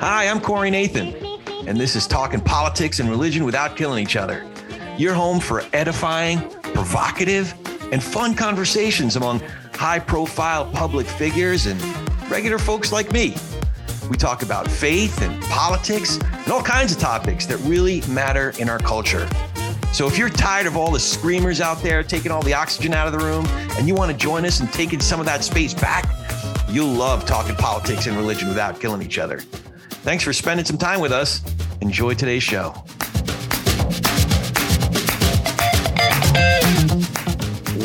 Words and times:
Hi, 0.00 0.28
I'm 0.28 0.40
Corey 0.40 0.70
Nathan, 0.70 1.16
and 1.66 1.76
this 1.76 1.96
is 1.96 2.06
Talking 2.06 2.40
Politics 2.40 3.00
and 3.00 3.10
Religion 3.10 3.44
Without 3.44 3.76
Killing 3.76 4.04
Each 4.04 4.14
Other. 4.14 4.46
Your 4.96 5.12
home 5.12 5.40
for 5.40 5.64
edifying, 5.72 6.48
provocative, 6.62 7.52
and 7.92 8.00
fun 8.00 8.36
conversations 8.36 9.16
among 9.16 9.40
high 9.72 9.98
profile 9.98 10.70
public 10.70 11.08
figures 11.08 11.66
and 11.66 11.82
regular 12.30 12.58
folks 12.58 12.92
like 12.92 13.12
me. 13.12 13.34
We 14.08 14.16
talk 14.16 14.42
about 14.42 14.70
faith 14.70 15.22
and 15.22 15.42
politics 15.44 16.18
and 16.22 16.52
all 16.52 16.62
kinds 16.62 16.92
of 16.92 16.98
topics 16.98 17.46
that 17.46 17.56
really 17.58 18.02
matter 18.02 18.52
in 18.60 18.68
our 18.68 18.78
culture. 18.78 19.28
So 19.94 20.08
if 20.08 20.18
you're 20.18 20.28
tired 20.28 20.66
of 20.66 20.76
all 20.76 20.90
the 20.90 20.98
screamers 20.98 21.60
out 21.60 21.80
there 21.80 22.02
taking 22.02 22.32
all 22.32 22.42
the 22.42 22.52
oxygen 22.52 22.92
out 22.92 23.06
of 23.06 23.12
the 23.12 23.24
room 23.24 23.46
and 23.78 23.86
you 23.86 23.94
want 23.94 24.10
to 24.10 24.16
join 24.16 24.44
us 24.44 24.58
in 24.58 24.66
taking 24.66 24.98
some 24.98 25.20
of 25.20 25.26
that 25.26 25.44
space 25.44 25.72
back, 25.72 26.04
you'll 26.68 26.88
love 26.88 27.24
talking 27.26 27.54
politics 27.54 28.08
and 28.08 28.16
religion 28.16 28.48
without 28.48 28.80
killing 28.80 29.02
each 29.02 29.18
other. 29.18 29.38
Thanks 30.02 30.24
for 30.24 30.32
spending 30.32 30.66
some 30.66 30.78
time 30.78 30.98
with 30.98 31.12
us. 31.12 31.42
Enjoy 31.80 32.12
today's 32.12 32.42
show. 32.42 32.74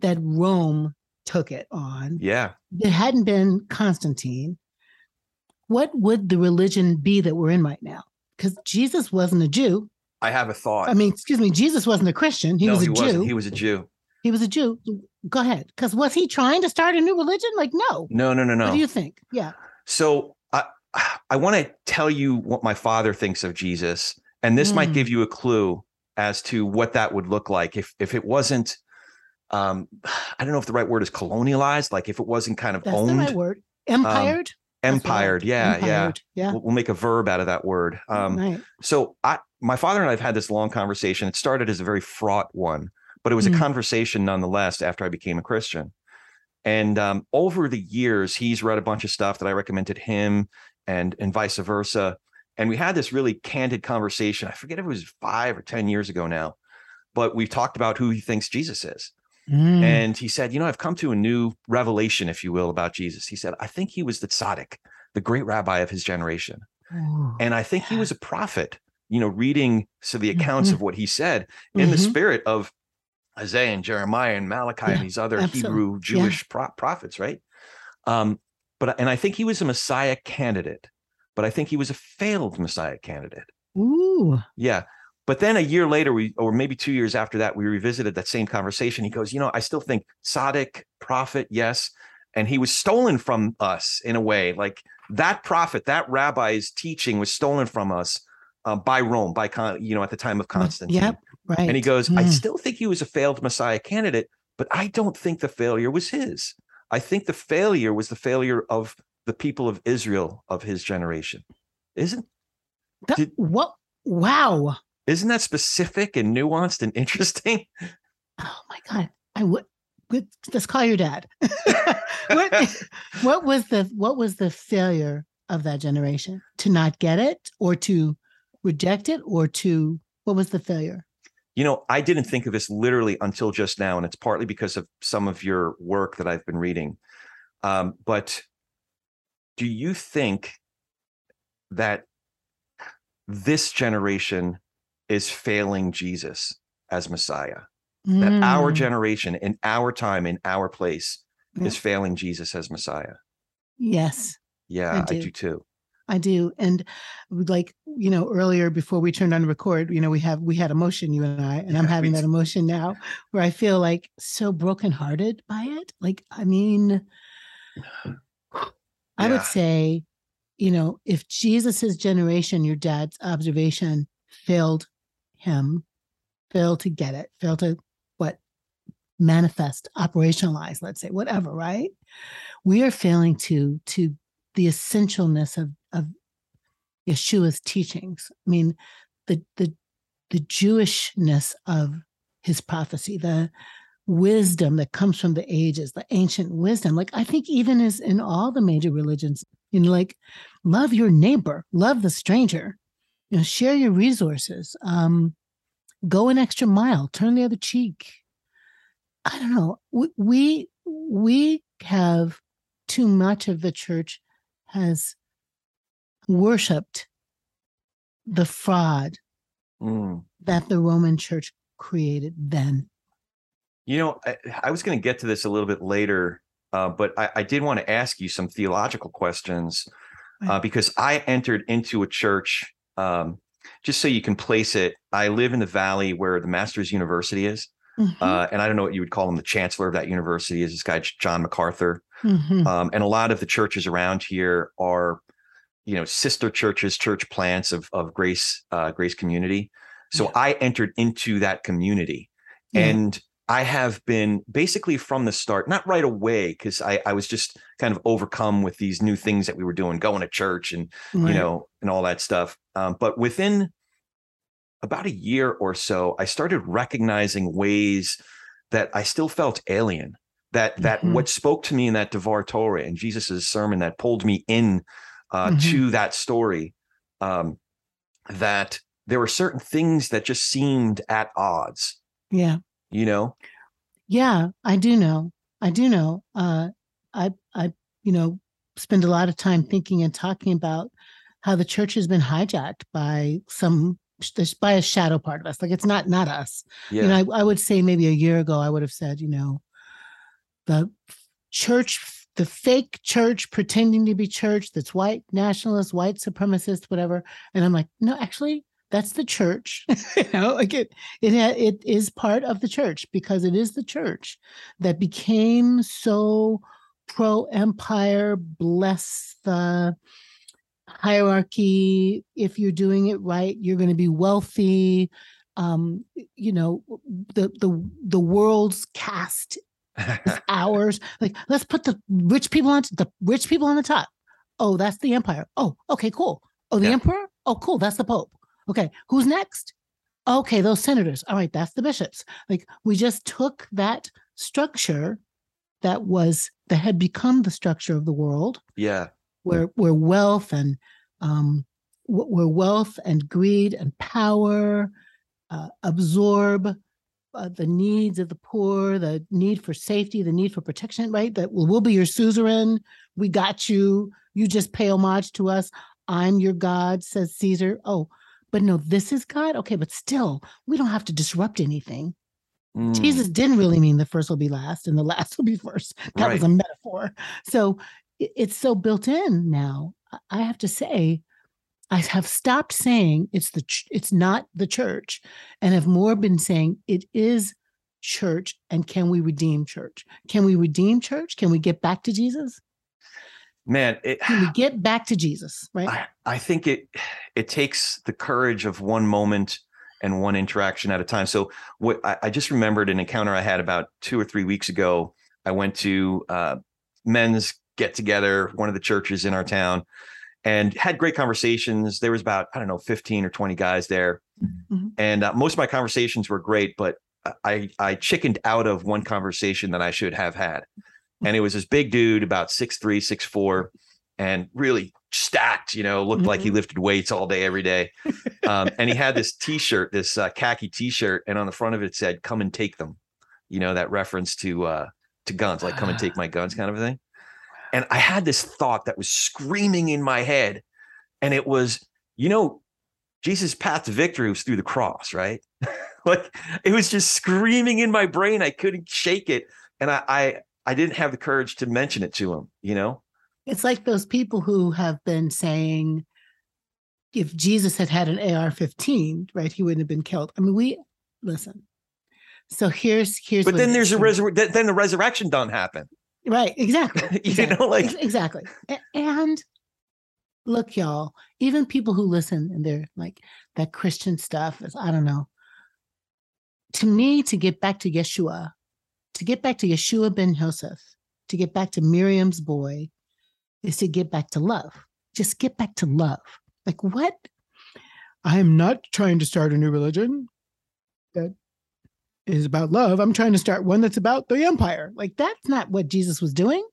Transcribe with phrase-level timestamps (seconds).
[0.00, 0.94] that Rome
[1.26, 2.52] took it on yeah.
[2.80, 4.58] it hadn't been Constantine
[5.68, 8.02] what would the religion be that we're in right now
[8.36, 9.88] because Jesus wasn't a Jew
[10.24, 10.88] I have a thought.
[10.88, 13.24] I mean excuse me Jesus wasn't a Christian he no, was a he Jew wasn't.
[13.26, 13.88] He was a Jew.
[14.22, 14.78] he was a Jew.
[15.28, 15.66] Go ahead.
[15.74, 17.50] Because was he trying to start a new religion?
[17.56, 18.06] Like, no.
[18.10, 18.66] No, no, no, no.
[18.66, 19.18] What do you think?
[19.32, 19.52] Yeah.
[19.86, 20.64] So I
[21.30, 24.94] I want to tell you what my father thinks of Jesus, and this might Mm.
[24.94, 25.82] give you a clue
[26.16, 28.76] as to what that would look like if if it wasn't.
[29.50, 29.88] Um,
[30.38, 32.82] I don't know if the right word is colonialized, like if it wasn't kind of
[32.84, 33.62] That's owned, the right word.
[33.86, 34.46] Empired.
[34.82, 35.42] That's I empired.
[35.42, 36.12] Yeah, yeah.
[36.34, 36.52] Yeah.
[36.52, 37.98] We'll, we'll make a verb out of that word.
[38.08, 38.60] Um, right.
[38.82, 41.26] so I, my father and I have had this long conversation.
[41.26, 42.90] It started as a very fraught one,
[43.22, 43.54] but it was Mm.
[43.54, 45.92] a conversation nonetheless after I became a Christian.
[46.64, 50.48] And um, over the years, he's read a bunch of stuff that I recommended him,
[50.86, 52.16] and and vice versa.
[52.56, 54.48] And we had this really candid conversation.
[54.48, 56.54] I forget if it was five or ten years ago now,
[57.14, 59.12] but we've talked about who he thinks Jesus is.
[59.50, 59.82] Mm.
[59.82, 62.94] And he said, you know, I've come to a new revelation, if you will, about
[62.94, 63.26] Jesus.
[63.26, 64.76] He said, I think he was the tzaddik,
[65.14, 66.60] the great rabbi of his generation.
[66.94, 67.34] Ooh.
[67.40, 68.78] And I think he was a prophet,
[69.08, 70.74] you know, reading so the accounts Mhm.
[70.74, 72.10] of what he said in the Mhm.
[72.10, 72.72] spirit of
[73.38, 75.70] Isaiah and Jeremiah and Malachi Yeah, and these other absolutely.
[75.70, 77.40] Hebrew Jewish pro- prophets, right?
[78.06, 78.40] Um,
[78.78, 80.88] but and I think he was a Messiah candidate,
[81.34, 83.44] but I think he was a failed Messiah candidate.
[83.76, 84.40] Ooh.
[84.56, 84.84] Yeah.
[85.26, 88.28] But then a year later, we or maybe two years after that, we revisited that
[88.28, 89.04] same conversation.
[89.04, 91.90] He goes, you know, I still think Tzaddik, prophet, yes.
[92.34, 94.52] And he was stolen from us in a way.
[94.52, 98.20] Like that prophet, that rabbi's teaching was stolen from us
[98.64, 100.96] uh, by Rome, by Con- you know, at the time of Constantine.
[101.02, 101.18] Yep.
[101.46, 101.58] Right.
[101.60, 102.30] And he goes, I Mm.
[102.30, 106.08] still think he was a failed Messiah candidate, but I don't think the failure was
[106.10, 106.54] his.
[106.90, 108.94] I think the failure was the failure of
[109.26, 111.44] the people of Israel of his generation.
[111.96, 112.26] Isn't
[113.08, 113.74] That- did- what?
[114.04, 114.76] Wow.
[115.06, 117.66] isn't that specific and nuanced and interesting?
[118.40, 119.10] Oh my God.
[119.36, 119.64] I would.
[120.52, 121.28] Let's call your dad.
[122.28, 122.76] what,
[123.22, 126.42] what was the what was the failure of that generation?
[126.58, 128.16] To not get it, or to
[128.64, 131.06] reject it, or to what was the failure?
[131.54, 134.76] You know, I didn't think of this literally until just now, and it's partly because
[134.76, 136.96] of some of your work that I've been reading.
[137.62, 138.42] Um, but
[139.56, 140.54] do you think
[141.70, 142.04] that
[143.28, 144.58] this generation
[145.08, 146.58] is failing Jesus
[146.90, 147.62] as Messiah?
[148.20, 151.22] That our Mm, generation, in our time, in our place,
[151.56, 151.66] Yeah.
[151.66, 153.14] is failing Jesus as Messiah?
[153.78, 154.36] Yes.
[154.68, 155.22] Yeah, I do.
[155.22, 155.64] do too.
[156.08, 156.52] I do.
[156.58, 156.84] And
[157.30, 160.70] like, you know, earlier before we turned on record, you know, we have we had
[160.70, 162.96] emotion, you and I, and I'm having that emotion now
[163.30, 165.92] where I feel like so brokenhearted by it.
[166.00, 167.06] Like, I mean,
[169.18, 170.02] I would say,
[170.58, 174.88] you know, if Jesus's generation, your dad's observation failed
[175.36, 175.84] him,
[176.50, 177.78] failed to get it, failed to
[178.18, 178.38] what
[179.18, 181.90] manifest, operationalize, let's say, whatever, right?
[182.64, 184.14] We are failing to to
[184.54, 186.06] the essentialness of of
[187.08, 188.30] Yeshua's teachings.
[188.46, 188.76] I mean,
[189.26, 189.74] the the
[190.30, 191.94] the Jewishness of
[192.42, 193.50] his prophecy, the
[194.06, 196.94] wisdom that comes from the ages, the ancient wisdom.
[196.94, 200.16] Like I think even is in all the major religions, you know, like
[200.62, 202.76] love your neighbor, love the stranger,
[203.30, 205.34] you know, share your resources, um,
[206.06, 208.12] go an extra mile, turn the other cheek.
[209.24, 209.78] I don't know.
[209.90, 212.38] We we, we have
[212.88, 214.20] too much of the church
[214.74, 215.14] has
[216.28, 217.06] worshipped
[218.26, 219.14] the fraud
[219.80, 220.24] mm.
[220.42, 222.88] that the Roman church created then.
[223.86, 226.40] You know, I, I was going to get to this a little bit later,
[226.72, 229.86] uh, but I, I, did want to ask you some theological questions
[230.46, 232.64] uh, because I entered into a church.
[232.96, 233.38] Um,
[233.82, 237.46] just so you can place it, I live in the valley where the Masters University
[237.46, 237.68] is.
[237.98, 238.22] Mm-hmm.
[238.22, 239.36] Uh, and I don't know what you would call him.
[239.36, 242.02] The chancellor of that university is this guy, John MacArthur.
[242.24, 242.66] Mm-hmm.
[242.66, 245.20] Um, and a lot of the churches around here are,
[245.84, 249.70] you know, sister churches, church plants of, of Grace, uh, Grace Community.
[250.12, 250.30] So yeah.
[250.34, 252.30] I entered into that community.
[252.72, 252.86] Yeah.
[252.86, 257.28] And I have been basically from the start, not right away, because I, I was
[257.28, 260.72] just kind of overcome with these new things that we were doing, going to church
[260.72, 261.28] and right.
[261.28, 262.56] you know, and all that stuff.
[262.74, 263.68] Um, but within
[264.82, 268.16] about a year or so, I started recognizing ways
[268.70, 270.14] that I still felt alien.
[270.54, 271.12] That that mm-hmm.
[271.12, 274.82] what spoke to me in that Devar Torah and Jesus's sermon that pulled me in
[275.30, 275.58] uh, mm-hmm.
[275.70, 276.74] to that story.
[277.20, 277.58] Um,
[278.30, 282.00] that there were certain things that just seemed at odds.
[282.30, 282.56] Yeah
[282.94, 283.36] you know
[284.08, 285.30] yeah i do know
[285.60, 286.68] i do know uh
[287.12, 287.72] i i
[288.04, 288.38] you know
[288.76, 290.90] spend a lot of time thinking and talking about
[291.40, 293.98] how the church has been hijacked by some
[294.60, 297.02] by a shadow part of us like it's not not us yeah.
[297.02, 299.28] you know I, I would say maybe a year ago i would have said you
[299.28, 299.60] know
[300.66, 300.90] the
[301.50, 307.22] church the fake church pretending to be church that's white nationalist white supremacist whatever.
[307.54, 309.86] And i'm like no actually that's the church.
[310.16, 313.82] You know like it it it is part of the church because it is the
[313.82, 314.38] church
[314.78, 316.60] that became so
[317.08, 319.96] pro empire bless the
[320.88, 322.24] hierarchy.
[322.36, 325.10] If you're doing it right you're going to be wealthy.
[325.56, 326.04] Um
[326.36, 326.82] you know
[327.34, 329.58] the the the world's caste
[329.98, 334.08] is ours like let's put the rich people on the rich people on the top
[334.58, 336.92] oh that's the empire oh okay cool oh the yeah.
[336.92, 338.30] emperor oh cool that's the pope
[338.68, 339.74] Okay, who's next?
[340.26, 341.22] Okay, those senators.
[341.28, 342.24] All right, that's the bishops.
[342.48, 345.18] Like we just took that structure
[345.82, 348.60] that was that had become the structure of the world.
[348.76, 349.08] Yeah.
[349.42, 350.78] Where where wealth and
[351.20, 351.66] um
[352.06, 354.90] where wealth and greed and power
[355.50, 356.74] uh, absorb
[357.34, 361.34] uh, the needs of the poor, the need for safety, the need for protection, right?
[361.34, 362.80] That will we'll be your suzerain.
[363.16, 364.12] We got you.
[364.34, 365.70] You just pay homage to us.
[366.08, 367.80] I'm your God, says Caesar.
[367.84, 368.08] Oh,
[368.50, 369.56] but no, this is God.
[369.56, 372.14] Okay, but still, we don't have to disrupt anything.
[372.76, 373.00] Mm.
[373.00, 375.96] Jesus didn't really mean the first will be last and the last will be first.
[376.16, 376.32] That right.
[376.34, 377.14] was a metaphor.
[377.48, 377.78] So
[378.18, 379.94] it's so built in now.
[380.30, 381.22] I have to say,
[381.90, 385.20] I have stopped saying it's the ch- it's not the church,
[385.60, 387.54] and have more been saying it is
[388.00, 388.58] church.
[388.70, 390.04] And can we redeem church?
[390.28, 391.36] Can we redeem church?
[391.36, 392.60] Can we get back to Jesus?
[393.66, 396.88] man it, can we get back to jesus right I, I, think it
[397.34, 399.60] it takes the courage of one moment
[400.02, 403.40] and one interaction at a time so what I, I just remembered an encounter i
[403.40, 405.14] had about two or three weeks ago
[405.46, 406.56] i went to uh,
[407.06, 409.84] men's get together one of the churches in our town
[410.44, 414.20] and had great conversations there was about i don't know 15 or 20 guys there
[414.42, 414.88] mm-hmm.
[414.98, 416.96] and uh, most of my conversations were great but
[417.44, 420.64] i i chickened out of one conversation that i should have had
[421.24, 423.70] and it was this big dude, about six three, six four,
[424.18, 425.74] and really stacked.
[425.74, 426.28] You know, looked mm-hmm.
[426.28, 426.56] like he mm-hmm.
[426.56, 427.90] lifted weights all day, every day.
[428.46, 431.82] Um, and he had this T-shirt, this uh, khaki T-shirt, and on the front of
[431.82, 432.98] it said "Come and take them."
[433.48, 434.86] You know, that reference to uh,
[435.24, 436.98] to guns, like "Come and take my guns," kind of a thing.
[437.74, 440.62] And I had this thought that was screaming in my head,
[441.20, 441.84] and it was,
[442.16, 442.62] you know,
[443.24, 445.40] Jesus' path to victory was through the cross, right?
[446.06, 448.42] like it was just screaming in my brain.
[448.42, 449.46] I couldn't shake it.
[449.80, 453.02] And I, I I didn't have the courage to mention it to him, you know?
[453.44, 456.06] It's like those people who have been saying,
[457.12, 460.30] if Jesus had had an AR 15, right, he wouldn't have been killed.
[460.38, 460.78] I mean, we
[461.24, 461.64] listen.
[462.50, 465.88] So here's, here's, but then there's a resurrection, then the resurrection don't happen.
[466.26, 466.54] Right.
[466.56, 467.02] Exactly.
[467.24, 467.56] you exactly.
[467.56, 468.42] know, like, exactly.
[468.94, 469.42] And
[470.46, 473.20] look, y'all, even people who listen and they're like,
[473.56, 475.28] that Christian stuff is, I don't know.
[476.74, 478.50] To me, to get back to Yeshua,
[479.14, 480.80] to get back to Yeshua ben Joseph,
[481.28, 482.88] to get back to Miriam's boy,
[483.62, 484.72] is to get back to love.
[485.14, 486.20] Just get back to love.
[486.66, 487.14] Like, what?
[488.24, 490.28] I am not trying to start a new religion
[491.14, 491.34] that
[492.26, 493.00] is about love.
[493.00, 494.92] I'm trying to start one that's about the empire.
[494.94, 496.66] Like, that's not what Jesus was doing.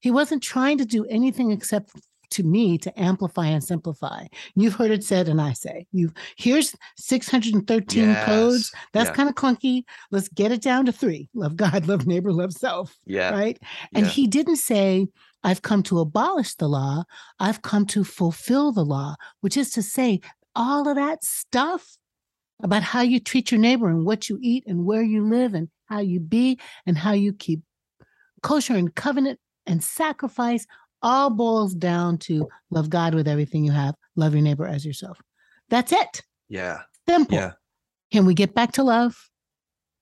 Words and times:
He 0.00 0.10
wasn't 0.10 0.42
trying 0.42 0.78
to 0.78 0.84
do 0.84 1.04
anything 1.06 1.50
except 1.50 1.90
to 2.30 2.42
me 2.42 2.78
to 2.78 3.00
amplify 3.00 3.46
and 3.46 3.64
simplify. 3.64 4.26
You've 4.54 4.74
heard 4.74 4.90
it 4.90 5.02
said, 5.02 5.28
and 5.28 5.40
I 5.40 5.52
say, 5.52 5.86
you 5.92 6.12
here's 6.36 6.74
613 6.96 8.02
yes. 8.02 8.26
codes. 8.26 8.72
That's 8.92 9.08
yeah. 9.10 9.14
kind 9.14 9.28
of 9.28 9.34
clunky. 9.34 9.84
Let's 10.10 10.28
get 10.28 10.52
it 10.52 10.60
down 10.60 10.86
to 10.86 10.92
three: 10.92 11.28
love 11.34 11.56
God, 11.56 11.88
love 11.88 12.06
neighbor, 12.06 12.32
love 12.32 12.52
self. 12.52 12.96
Yeah. 13.06 13.30
Right. 13.30 13.58
And 13.94 14.06
yeah. 14.06 14.12
he 14.12 14.26
didn't 14.26 14.56
say, 14.56 15.06
I've 15.42 15.62
come 15.62 15.82
to 15.84 16.00
abolish 16.00 16.54
the 16.54 16.68
law. 16.68 17.04
I've 17.38 17.62
come 17.62 17.86
to 17.86 18.04
fulfill 18.04 18.72
the 18.72 18.84
law, 18.84 19.14
which 19.40 19.56
is 19.56 19.70
to 19.70 19.82
say, 19.82 20.20
all 20.54 20.88
of 20.88 20.96
that 20.96 21.22
stuff 21.24 21.96
about 22.62 22.82
how 22.82 23.00
you 23.00 23.20
treat 23.20 23.50
your 23.50 23.60
neighbor 23.60 23.88
and 23.88 24.04
what 24.04 24.28
you 24.28 24.38
eat 24.40 24.64
and 24.66 24.84
where 24.84 25.02
you 25.02 25.28
live 25.28 25.54
and 25.54 25.68
how 25.86 26.00
you 26.00 26.20
be 26.20 26.58
and 26.86 26.98
how 26.98 27.12
you 27.12 27.32
keep 27.32 27.60
kosher 28.42 28.74
and 28.74 28.94
covenant 28.94 29.38
and 29.66 29.82
sacrifice 29.82 30.66
all 31.02 31.30
boils 31.30 31.74
down 31.74 32.18
to 32.18 32.48
love 32.70 32.90
God 32.90 33.14
with 33.14 33.28
everything 33.28 33.64
you 33.64 33.72
have, 33.72 33.94
love 34.16 34.34
your 34.34 34.42
neighbor 34.42 34.66
as 34.66 34.84
yourself. 34.84 35.20
That's 35.68 35.92
it. 35.92 36.22
Yeah. 36.48 36.80
Simple. 37.08 37.36
Yeah. 37.36 37.52
Can 38.10 38.26
we 38.26 38.34
get 38.34 38.54
back 38.54 38.72
to 38.72 38.82
love? 38.82 39.30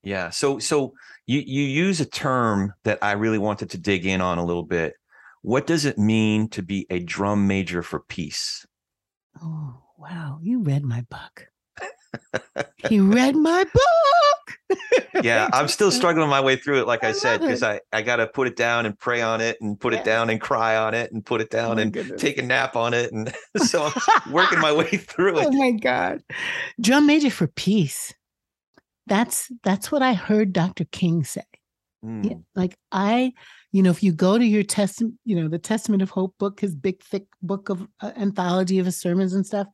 Yeah. 0.02 0.30
So 0.30 0.58
so 0.58 0.94
you 1.26 1.40
you 1.40 1.62
use 1.62 2.00
a 2.00 2.06
term 2.06 2.72
that 2.84 2.98
I 3.02 3.12
really 3.12 3.38
wanted 3.38 3.70
to 3.70 3.78
dig 3.78 4.06
in 4.06 4.20
on 4.20 4.38
a 4.38 4.44
little 4.44 4.62
bit. 4.62 4.94
What 5.42 5.66
does 5.66 5.84
it 5.84 5.98
mean 5.98 6.48
to 6.50 6.62
be 6.62 6.86
a 6.90 7.00
drum 7.00 7.46
major 7.46 7.82
for 7.82 8.00
peace? 8.00 8.66
Oh, 9.42 9.82
wow. 9.98 10.40
You 10.42 10.62
read 10.62 10.84
my 10.84 11.02
book. 11.02 11.46
He 12.88 13.00
read 13.00 13.36
my 13.36 13.64
book. 13.64 14.78
yeah, 15.22 15.48
I'm 15.52 15.68
still 15.68 15.90
struggling 15.90 16.28
my 16.28 16.40
way 16.40 16.56
through 16.56 16.80
it, 16.80 16.86
like 16.86 17.04
I, 17.04 17.08
I 17.08 17.12
said, 17.12 17.40
because 17.40 17.62
I, 17.62 17.80
I 17.92 18.02
got 18.02 18.16
to 18.16 18.26
put 18.26 18.48
it 18.48 18.56
down 18.56 18.86
and 18.86 18.98
pray 18.98 19.22
on 19.22 19.40
it 19.40 19.58
and 19.60 19.78
put 19.78 19.94
it 19.94 20.04
down 20.04 20.30
and 20.30 20.40
cry 20.40 20.76
on 20.76 20.94
it 20.94 21.12
and 21.12 21.24
put 21.24 21.40
it 21.40 21.50
down 21.50 21.78
oh 21.78 21.82
and 21.82 21.92
goodness. 21.92 22.20
take 22.20 22.38
a 22.38 22.42
nap 22.42 22.76
on 22.76 22.94
it. 22.94 23.12
And 23.12 23.32
so 23.56 23.90
I'm 24.24 24.32
working 24.32 24.60
my 24.60 24.72
way 24.72 24.88
through 24.88 25.38
it. 25.38 25.46
Oh 25.46 25.52
my 25.52 25.72
God. 25.72 26.22
Drum 26.80 27.06
major 27.06 27.30
for 27.30 27.46
peace. 27.46 28.14
That's 29.06 29.50
that's 29.62 29.92
what 29.92 30.02
I 30.02 30.14
heard 30.14 30.52
Dr. 30.52 30.84
King 30.84 31.24
say. 31.24 31.44
Mm. 32.04 32.30
Yeah, 32.30 32.36
like 32.54 32.76
I, 32.92 33.32
you 33.72 33.82
know, 33.82 33.90
if 33.90 34.02
you 34.02 34.12
go 34.12 34.36
to 34.36 34.44
your 34.44 34.62
testament, 34.62 35.14
you 35.24 35.40
know, 35.40 35.48
the 35.48 35.58
Testament 35.58 36.02
of 36.02 36.10
Hope 36.10 36.34
book, 36.38 36.60
his 36.60 36.74
big 36.74 37.02
thick 37.02 37.26
book 37.40 37.68
of 37.68 37.86
uh, 38.00 38.12
anthology 38.16 38.78
of 38.78 38.86
his 38.86 38.96
sermons 38.96 39.32
and 39.32 39.46
stuff, 39.46 39.68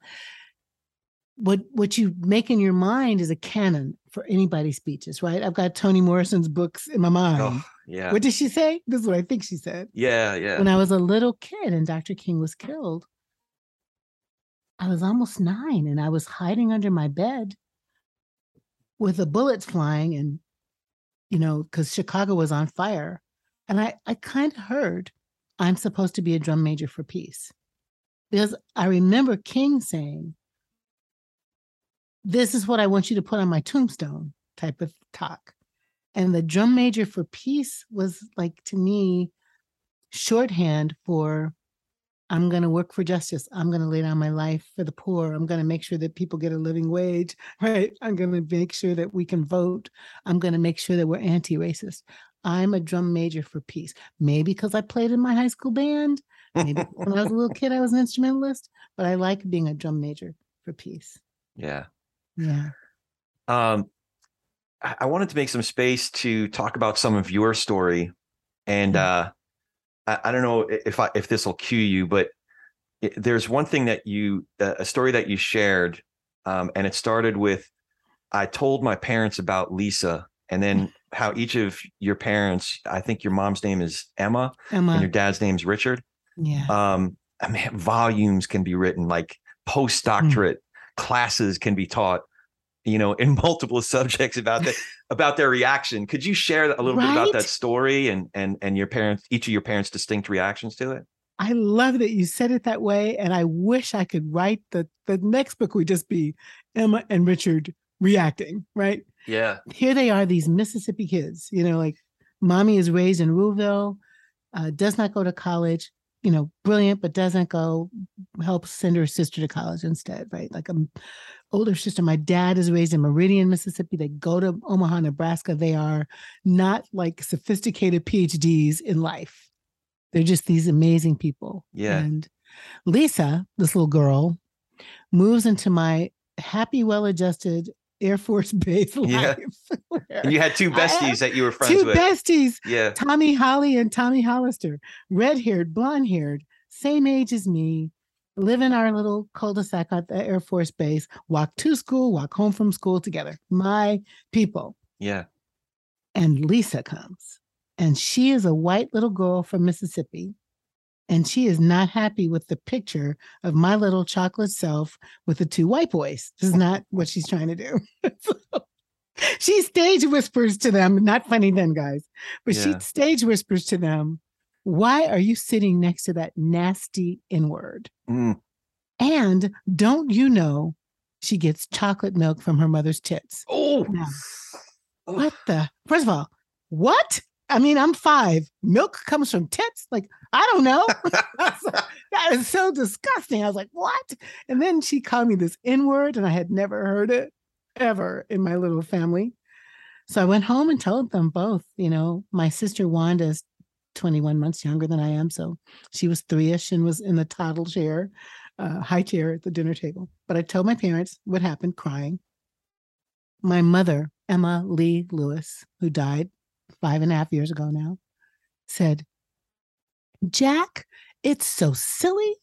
what 1.37 1.61
what 1.73 1.99
you 1.99 2.15
make 2.21 2.51
in 2.51 2.61
your 2.61 2.73
mind 2.73 3.21
is 3.21 3.31
a 3.31 3.37
canon 3.37 3.97
for 4.11 4.25
anybody's 4.29 4.77
speeches, 4.77 5.23
right? 5.23 5.43
I've 5.43 5.55
got 5.55 5.75
Toni 5.75 6.01
Morrison's 6.01 6.49
books 6.49 6.87
in 6.89 7.01
my 7.01 7.09
oh, 7.09 7.13
mind. 7.13 7.43
Oh, 7.43 7.65
yeah. 7.87 8.13
What 8.13 8.23
did 8.23 8.35
she 8.35 8.49
say? 8.49 8.81
This 8.87 9.01
is 9.01 9.07
what 9.07 9.17
I 9.17 9.23
think 9.23 9.43
she 9.43 9.57
said. 9.57 9.89
Yeah, 9.93 10.35
yeah. 10.35 10.59
When 10.59 10.69
I 10.69 10.77
was 10.77 10.91
a 10.91 10.99
little 10.99 11.35
kid 11.35 11.73
and 11.73 11.87
Dr. 11.87 12.15
King 12.15 12.39
was 12.39 12.55
killed, 12.55 13.07
I 14.79 14.89
was 14.89 15.03
almost 15.03 15.41
nine 15.41 15.87
and 15.87 16.01
I 16.01 16.11
was 16.11 16.27
hiding 16.27 16.73
under 16.73 16.91
my 16.91 17.09
bed 17.09 17.55
with 18.99 19.17
the 19.17 19.27
bullets 19.27 19.65
flying 19.65 20.15
and 20.15 20.39
you 21.33 21.39
know, 21.39 21.63
because 21.63 21.95
Chicago 21.95 22.35
was 22.35 22.53
on 22.53 22.67
fire. 22.67 23.23
And 23.67 23.81
I, 23.81 23.95
I 24.07 24.15
kind 24.15 24.53
of 24.53 24.65
heard 24.65 25.11
I'm 25.59 25.77
supposed 25.77 26.15
to 26.17 26.23
be 26.23 26.35
a 26.35 26.39
drum 26.39 26.63
major 26.63 26.87
for 26.87 27.03
peace. 27.03 27.51
Because 28.31 28.55
I 28.77 28.85
remember 28.85 29.39
King 29.39 29.81
saying, 29.81 30.35
this 32.25 32.55
is 32.55 32.67
what 32.67 32.81
I 32.81 32.87
want 32.87 33.11
you 33.11 33.17
to 33.17 33.23
put 33.23 33.41
on 33.41 33.49
my 33.49 33.61
tombstone 33.61 34.33
type 34.57 34.81
of 34.81 34.93
talk. 35.13 35.53
And 36.15 36.35
the 36.35 36.43
drum 36.43 36.75
major 36.75 37.07
for 37.07 37.25
peace 37.25 37.85
was 37.91 38.29
like 38.37 38.63
to 38.67 38.77
me 38.77 39.31
shorthand 40.11 40.95
for 41.05 41.55
I'm 42.33 42.49
going 42.49 42.63
to 42.63 42.71
work 42.71 42.95
for 42.95 43.05
justice. 43.05 43.47
I'm 43.53 43.69
going 43.69 43.83
to 43.83 43.87
lay 43.87 44.01
down 44.01 44.17
my 44.17 44.31
life 44.31 44.67
for 44.75 44.85
the 44.85 44.93
poor. 44.93 45.35
I'm 45.35 45.45
going 45.45 45.61
to 45.61 45.67
make 45.67 45.85
sure 45.85 45.99
that 45.99 46.15
people 46.15 46.39
get 46.39 46.53
a 46.53 46.59
living 46.59 46.91
wage, 46.91 47.37
right? 47.61 47.93
I'm 48.01 48.17
going 48.17 48.33
to 48.33 48.57
make 48.57 48.73
sure 48.73 48.95
that 48.95 49.13
we 49.13 49.27
can 49.27 49.45
vote. 49.45 49.91
I'm 50.25 50.39
going 50.39 50.55
to 50.55 50.59
make 50.59 50.79
sure 50.79 50.97
that 50.97 51.07
we're 51.07 51.19
anti 51.19 51.57
racist. 51.57 52.03
I'm 52.45 52.75
a 52.75 52.81
drum 52.81 53.13
major 53.13 53.43
for 53.43 53.61
peace. 53.61 53.93
Maybe 54.19 54.55
because 54.55 54.75
I 54.75 54.81
played 54.81 55.13
in 55.13 55.21
my 55.21 55.35
high 55.35 55.49
school 55.49 55.71
band. 55.71 56.23
Maybe 56.55 56.83
when 56.95 57.13
I 57.19 57.23
was 57.23 57.31
a 57.31 57.35
little 57.35 57.49
kid, 57.55 57.71
I 57.71 57.81
was 57.81 57.93
an 57.93 58.01
instrumentalist, 58.01 58.71
but 58.97 59.07
I 59.07 59.15
like 59.15 59.49
being 59.49 59.69
a 59.69 59.75
drum 59.75 60.01
major 60.01 60.35
for 60.65 60.73
peace. 60.73 61.19
Yeah. 61.55 61.85
Yeah. 62.37 62.71
Um, 63.49 63.87
I, 64.83 64.97
I 65.01 65.07
wanted 65.07 65.31
to 65.31 65.37
make 65.37 65.49
some 65.49 65.63
space 65.63 66.11
to 66.13 66.49
talk 66.49 66.77
about 66.77 66.99
some 66.99 67.15
of 67.15 67.31
your 67.31 67.55
story, 67.55 68.13
and 68.67 68.95
mm-hmm. 68.95 69.29
uh, 69.29 69.31
I, 70.07 70.29
I 70.29 70.33
don't 70.33 70.43
know 70.43 70.69
if 70.69 71.01
I 71.01 71.11
if 71.15 71.29
this 71.29 71.47
will 71.47 71.55
cue 71.55 71.79
you, 71.79 72.07
but 72.07 72.29
it, 73.01 73.15
there's 73.17 73.49
one 73.49 73.65
thing 73.65 73.87
that 73.87 74.07
you 74.07 74.47
uh, 74.61 74.75
a 74.79 74.85
story 74.85 75.13
that 75.13 75.29
you 75.29 75.37
shared, 75.37 76.03
um, 76.47 76.71
and 76.75 76.87
it 76.87 76.95
started 76.95 77.37
with 77.37 77.69
I 78.31 78.47
told 78.47 78.83
my 78.83 78.97
parents 78.97 79.39
about 79.39 79.73
Lisa, 79.73 80.27
and 80.49 80.63
then 80.63 80.89
mm. 80.89 80.93
how 81.13 81.33
each 81.37 81.57
of 81.57 81.79
your 82.01 82.15
parents, 82.15 82.81
I 82.87 83.01
think 83.01 83.23
your 83.23 83.35
mom's 83.35 83.63
name 83.63 83.83
is 83.83 84.07
Emma, 84.17 84.53
Emma, 84.71 84.93
and 84.93 85.01
your 85.03 85.11
dad's 85.11 85.41
name 85.41 85.57
is 85.57 85.67
Richard. 85.67 86.03
Yeah. 86.37 86.65
Um, 86.69 87.17
I 87.41 87.49
mean, 87.49 87.77
volumes 87.77 88.47
can 88.47 88.63
be 88.63 88.75
written, 88.75 89.09
like 89.09 89.37
postdoctorate 89.69 90.55
mm. 90.55 90.59
Classes 90.97 91.59
can 91.59 91.75
be 91.75 91.87
taught 91.87 92.23
you 92.85 92.99
know 92.99 93.13
in 93.15 93.35
multiple 93.43 93.83
subjects 93.83 94.37
about 94.37 94.65
that 94.65 94.75
about 95.11 95.37
their 95.37 95.51
reaction. 95.51 96.07
Could 96.07 96.25
you 96.25 96.35
share 96.35 96.65
a 96.65 96.83
little 96.83 96.97
right? 96.97 97.07
bit 97.07 97.13
about 97.13 97.33
that 97.33 97.45
story 97.45 98.09
and 98.09 98.29
and 98.35 98.57
and 98.63 98.77
your 98.77 98.87
parents 98.87 99.25
each 99.31 99.47
of 99.47 99.53
your 99.53 99.63
parents 99.63 99.91
distinct 99.91 100.29
reactions 100.29 100.77
to 100.77 100.93
it? 100.93 101.05
I 101.39 101.53
love 101.53 101.99
that 101.99 102.11
you 102.11 102.25
said 102.25 102.53
it 102.53 102.65
that 102.65 102.83
way 102.83 103.17
and 103.17 103.35
i 103.35 103.43
wish 103.43 103.95
i 103.95 104.05
could 104.05 104.33
write 104.33 104.63
the 104.71 104.87
the 105.07 105.19
next 105.19 105.57
book 105.57 105.75
would 105.75 105.89
just 105.89 106.09
be 106.09 106.35
emma 106.77 107.05
and 107.11 107.27
richard 107.27 107.75
reacting 108.01 108.65
right? 108.75 109.03
Yeah. 109.27 109.59
Here 109.73 109.95
they 109.95 110.11
are 110.11 110.27
these 110.27 110.49
mississippi 110.49 111.07
kids 111.07 111.49
you 111.51 111.65
know 111.65 111.79
like 111.79 111.97
mommy 112.43 112.77
is 112.77 112.91
raised 112.91 113.21
in 113.21 113.31
Rouville, 113.31 113.97
uh, 114.53 114.71
does 114.71 114.99
not 114.99 115.15
go 115.15 115.25
to 115.25 115.33
college 115.33 115.91
you 116.23 116.31
know, 116.31 116.51
brilliant, 116.65 117.01
but 117.01 117.13
doesn't 117.13 117.49
go 117.49 117.91
help 118.43 118.67
send 118.67 118.97
her 118.97 119.07
sister 119.07 119.41
to 119.41 119.49
college 119.49 119.85
instead, 119.85 120.29
right? 120.31 120.51
Like 120.53 120.69
a 120.69 120.75
older 121.51 121.75
sister. 121.75 122.03
My 122.03 122.17
dad 122.17 122.59
is 122.59 122.71
raised 122.71 122.95
in 122.95 123.01
Meridian, 123.01 123.49
Mississippi. 123.49 123.97
They 123.97 124.09
go 124.09 124.41
to 124.41 124.59
Omaha, 124.67 125.01
Nebraska. 125.01 125.55
They 125.55 125.75
are 125.75 126.07
not 126.45 126.87
like 126.93 127.23
sophisticated 127.23 128.07
PhDs 128.07 128.81
in 128.81 129.01
life. 129.01 129.51
They're 130.13 130.23
just 130.23 130.47
these 130.47 130.69
amazing 130.69 131.17
people. 131.17 131.65
Yeah. 131.73 131.99
And 131.99 132.29
Lisa, 132.87 133.47
this 133.59 133.75
little 133.75 133.89
girl, 133.89 134.39
moves 135.11 135.47
into 135.47 135.71
my 135.71 136.11
happy, 136.39 136.85
well 136.85 137.07
adjusted 137.07 137.71
Air 138.03 138.19
Force 138.19 138.53
Base 138.53 138.97
life. 138.97 139.39
Yeah. 139.71 140.19
and 140.23 140.33
you 140.33 140.41
had 140.41 140.55
two 140.57 140.71
besties 140.71 141.19
that 141.21 141.35
you 141.35 141.43
were 141.43 141.53
friends 141.53 141.73
two 141.81 141.87
with. 141.87 141.95
Two 141.97 142.01
besties. 142.01 142.59
Yeah. 142.67 142.91
Tommy 142.91 143.35
Holly 143.35 143.77
and 143.77 143.91
Tommy 143.91 144.23
Hollister, 144.23 144.81
red 145.11 145.41
haired, 145.41 145.73
blonde 145.73 146.09
haired, 146.09 146.45
same 146.69 147.07
age 147.07 147.33
as 147.33 147.47
me, 147.47 147.91
live 148.37 148.63
in 148.63 148.73
our 148.73 148.93
little 148.93 149.29
cul-de-sac 149.35 149.89
at 149.93 150.09
the 150.09 150.17
Air 150.17 150.41
Force 150.41 150.71
Base, 150.71 151.07
walk 151.29 151.55
to 151.57 151.77
school, 151.77 152.13
walk 152.13 152.35
home 152.35 152.53
from 152.53 152.73
school 152.73 153.01
together. 153.01 153.39
My 153.51 154.01
people. 154.33 154.77
Yeah. 154.99 155.25
And 156.15 156.45
Lisa 156.45 156.83
comes, 156.83 157.41
and 157.79 157.97
she 157.97 158.31
is 158.31 158.45
a 158.45 158.55
white 158.55 158.89
little 158.93 159.11
girl 159.11 159.43
from 159.43 159.65
Mississippi. 159.65 160.35
And 161.13 161.29
she 161.29 161.47
is 161.47 161.61
not 161.61 161.91
happy 161.91 162.29
with 162.29 162.47
the 162.49 162.57
picture 162.57 163.17
of 163.43 163.55
my 163.55 163.77
little 163.77 164.05
chocolate 164.05 164.51
self 164.51 164.99
with 165.27 165.39
the 165.39 165.47
two 165.47 165.69
white 165.69 165.91
boys. 165.91 166.33
This 166.41 166.51
is 166.51 166.57
not 166.57 166.85
what 166.91 167.09
she's 167.09 167.29
trying 167.29 167.49
to 167.49 167.55
do. 167.55 167.79
so, 168.21 168.35
she 169.39 169.63
stage 169.63 170.05
whispers 170.07 170.57
to 170.59 170.71
them, 170.71 171.05
not 171.05 171.29
funny 171.29 171.51
then, 171.51 171.75
guys, 171.75 172.09
but 172.45 172.55
yeah. 172.55 172.63
she 172.63 172.81
stage 172.81 173.23
whispers 173.25 173.65
to 173.67 173.79
them 173.79 174.21
why 174.65 175.07
are 175.07 175.19
you 175.19 175.35
sitting 175.35 175.81
next 175.81 176.05
to 176.05 176.13
that 176.15 176.33
nasty 176.37 177.21
N 177.31 177.49
word? 177.49 177.91
Mm. 178.09 178.41
And 179.01 179.51
don't 179.75 180.11
you 180.11 180.29
know 180.29 180.75
she 181.21 181.37
gets 181.37 181.67
chocolate 181.67 182.17
milk 182.17 182.41
from 182.41 182.59
her 182.59 182.69
mother's 182.69 183.01
tits? 183.01 183.45
Oh, 183.49 183.85
now, 183.89 184.07
what 185.05 185.35
the? 185.47 185.69
First 185.89 186.05
of 186.05 186.09
all, 186.09 186.29
what? 186.69 187.21
I 187.53 187.59
mean, 187.59 187.77
I'm 187.77 187.93
five. 187.93 188.51
Milk 188.63 188.99
comes 189.05 189.31
from 189.31 189.47
tits? 189.47 189.87
Like, 189.91 190.09
I 190.33 190.49
don't 190.53 190.65
know. 190.65 190.87
that 191.39 192.33
is 192.33 192.49
so 192.49 192.73
disgusting. 192.73 193.45
I 193.45 193.47
was 193.47 193.57
like, 193.57 193.69
what? 193.73 194.15
And 194.49 194.61
then 194.61 194.81
she 194.81 195.03
called 195.03 195.29
me 195.29 195.35
this 195.35 195.59
N 195.63 195.87
word, 195.87 196.17
and 196.17 196.27
I 196.27 196.31
had 196.31 196.51
never 196.51 196.87
heard 196.87 197.11
it 197.11 197.31
ever 197.77 198.25
in 198.31 198.41
my 198.41 198.57
little 198.57 198.81
family. 198.81 199.35
So 200.09 200.23
I 200.23 200.25
went 200.25 200.45
home 200.45 200.71
and 200.71 200.81
told 200.81 201.11
them 201.11 201.29
both, 201.29 201.63
you 201.77 201.91
know, 201.91 202.25
my 202.33 202.49
sister 202.49 202.89
Wanda's 202.89 203.45
21 203.97 204.39
months 204.39 204.65
younger 204.65 204.87
than 204.87 204.99
I 204.99 205.11
am. 205.11 205.29
So 205.29 205.59
she 205.93 206.09
was 206.09 206.23
three 206.23 206.53
ish 206.53 206.73
and 206.73 206.85
was 206.85 207.01
in 207.01 207.17
the 207.17 207.27
toddle 207.27 207.67
chair, 207.67 208.11
uh, 208.59 208.81
high 208.81 209.03
chair 209.03 209.35
at 209.35 209.43
the 209.43 209.51
dinner 209.51 209.75
table. 209.75 210.09
But 210.27 210.39
I 210.39 210.43
told 210.43 210.65
my 210.65 210.75
parents 210.75 211.19
what 211.25 211.43
happened, 211.43 211.77
crying. 211.77 212.19
My 213.43 213.61
mother, 213.61 214.11
Emma 214.27 214.65
Lee 214.67 215.07
Lewis, 215.13 215.65
who 215.81 215.91
died 215.91 216.31
five 216.83 217.01
and 217.01 217.11
a 217.11 217.15
half 217.15 217.33
years 217.33 217.51
ago 217.51 217.71
now, 217.71 217.97
said, 218.69 219.07
Jack, 220.29 220.87
it's 221.23 221.47
so 221.47 221.73
silly, 221.73 222.35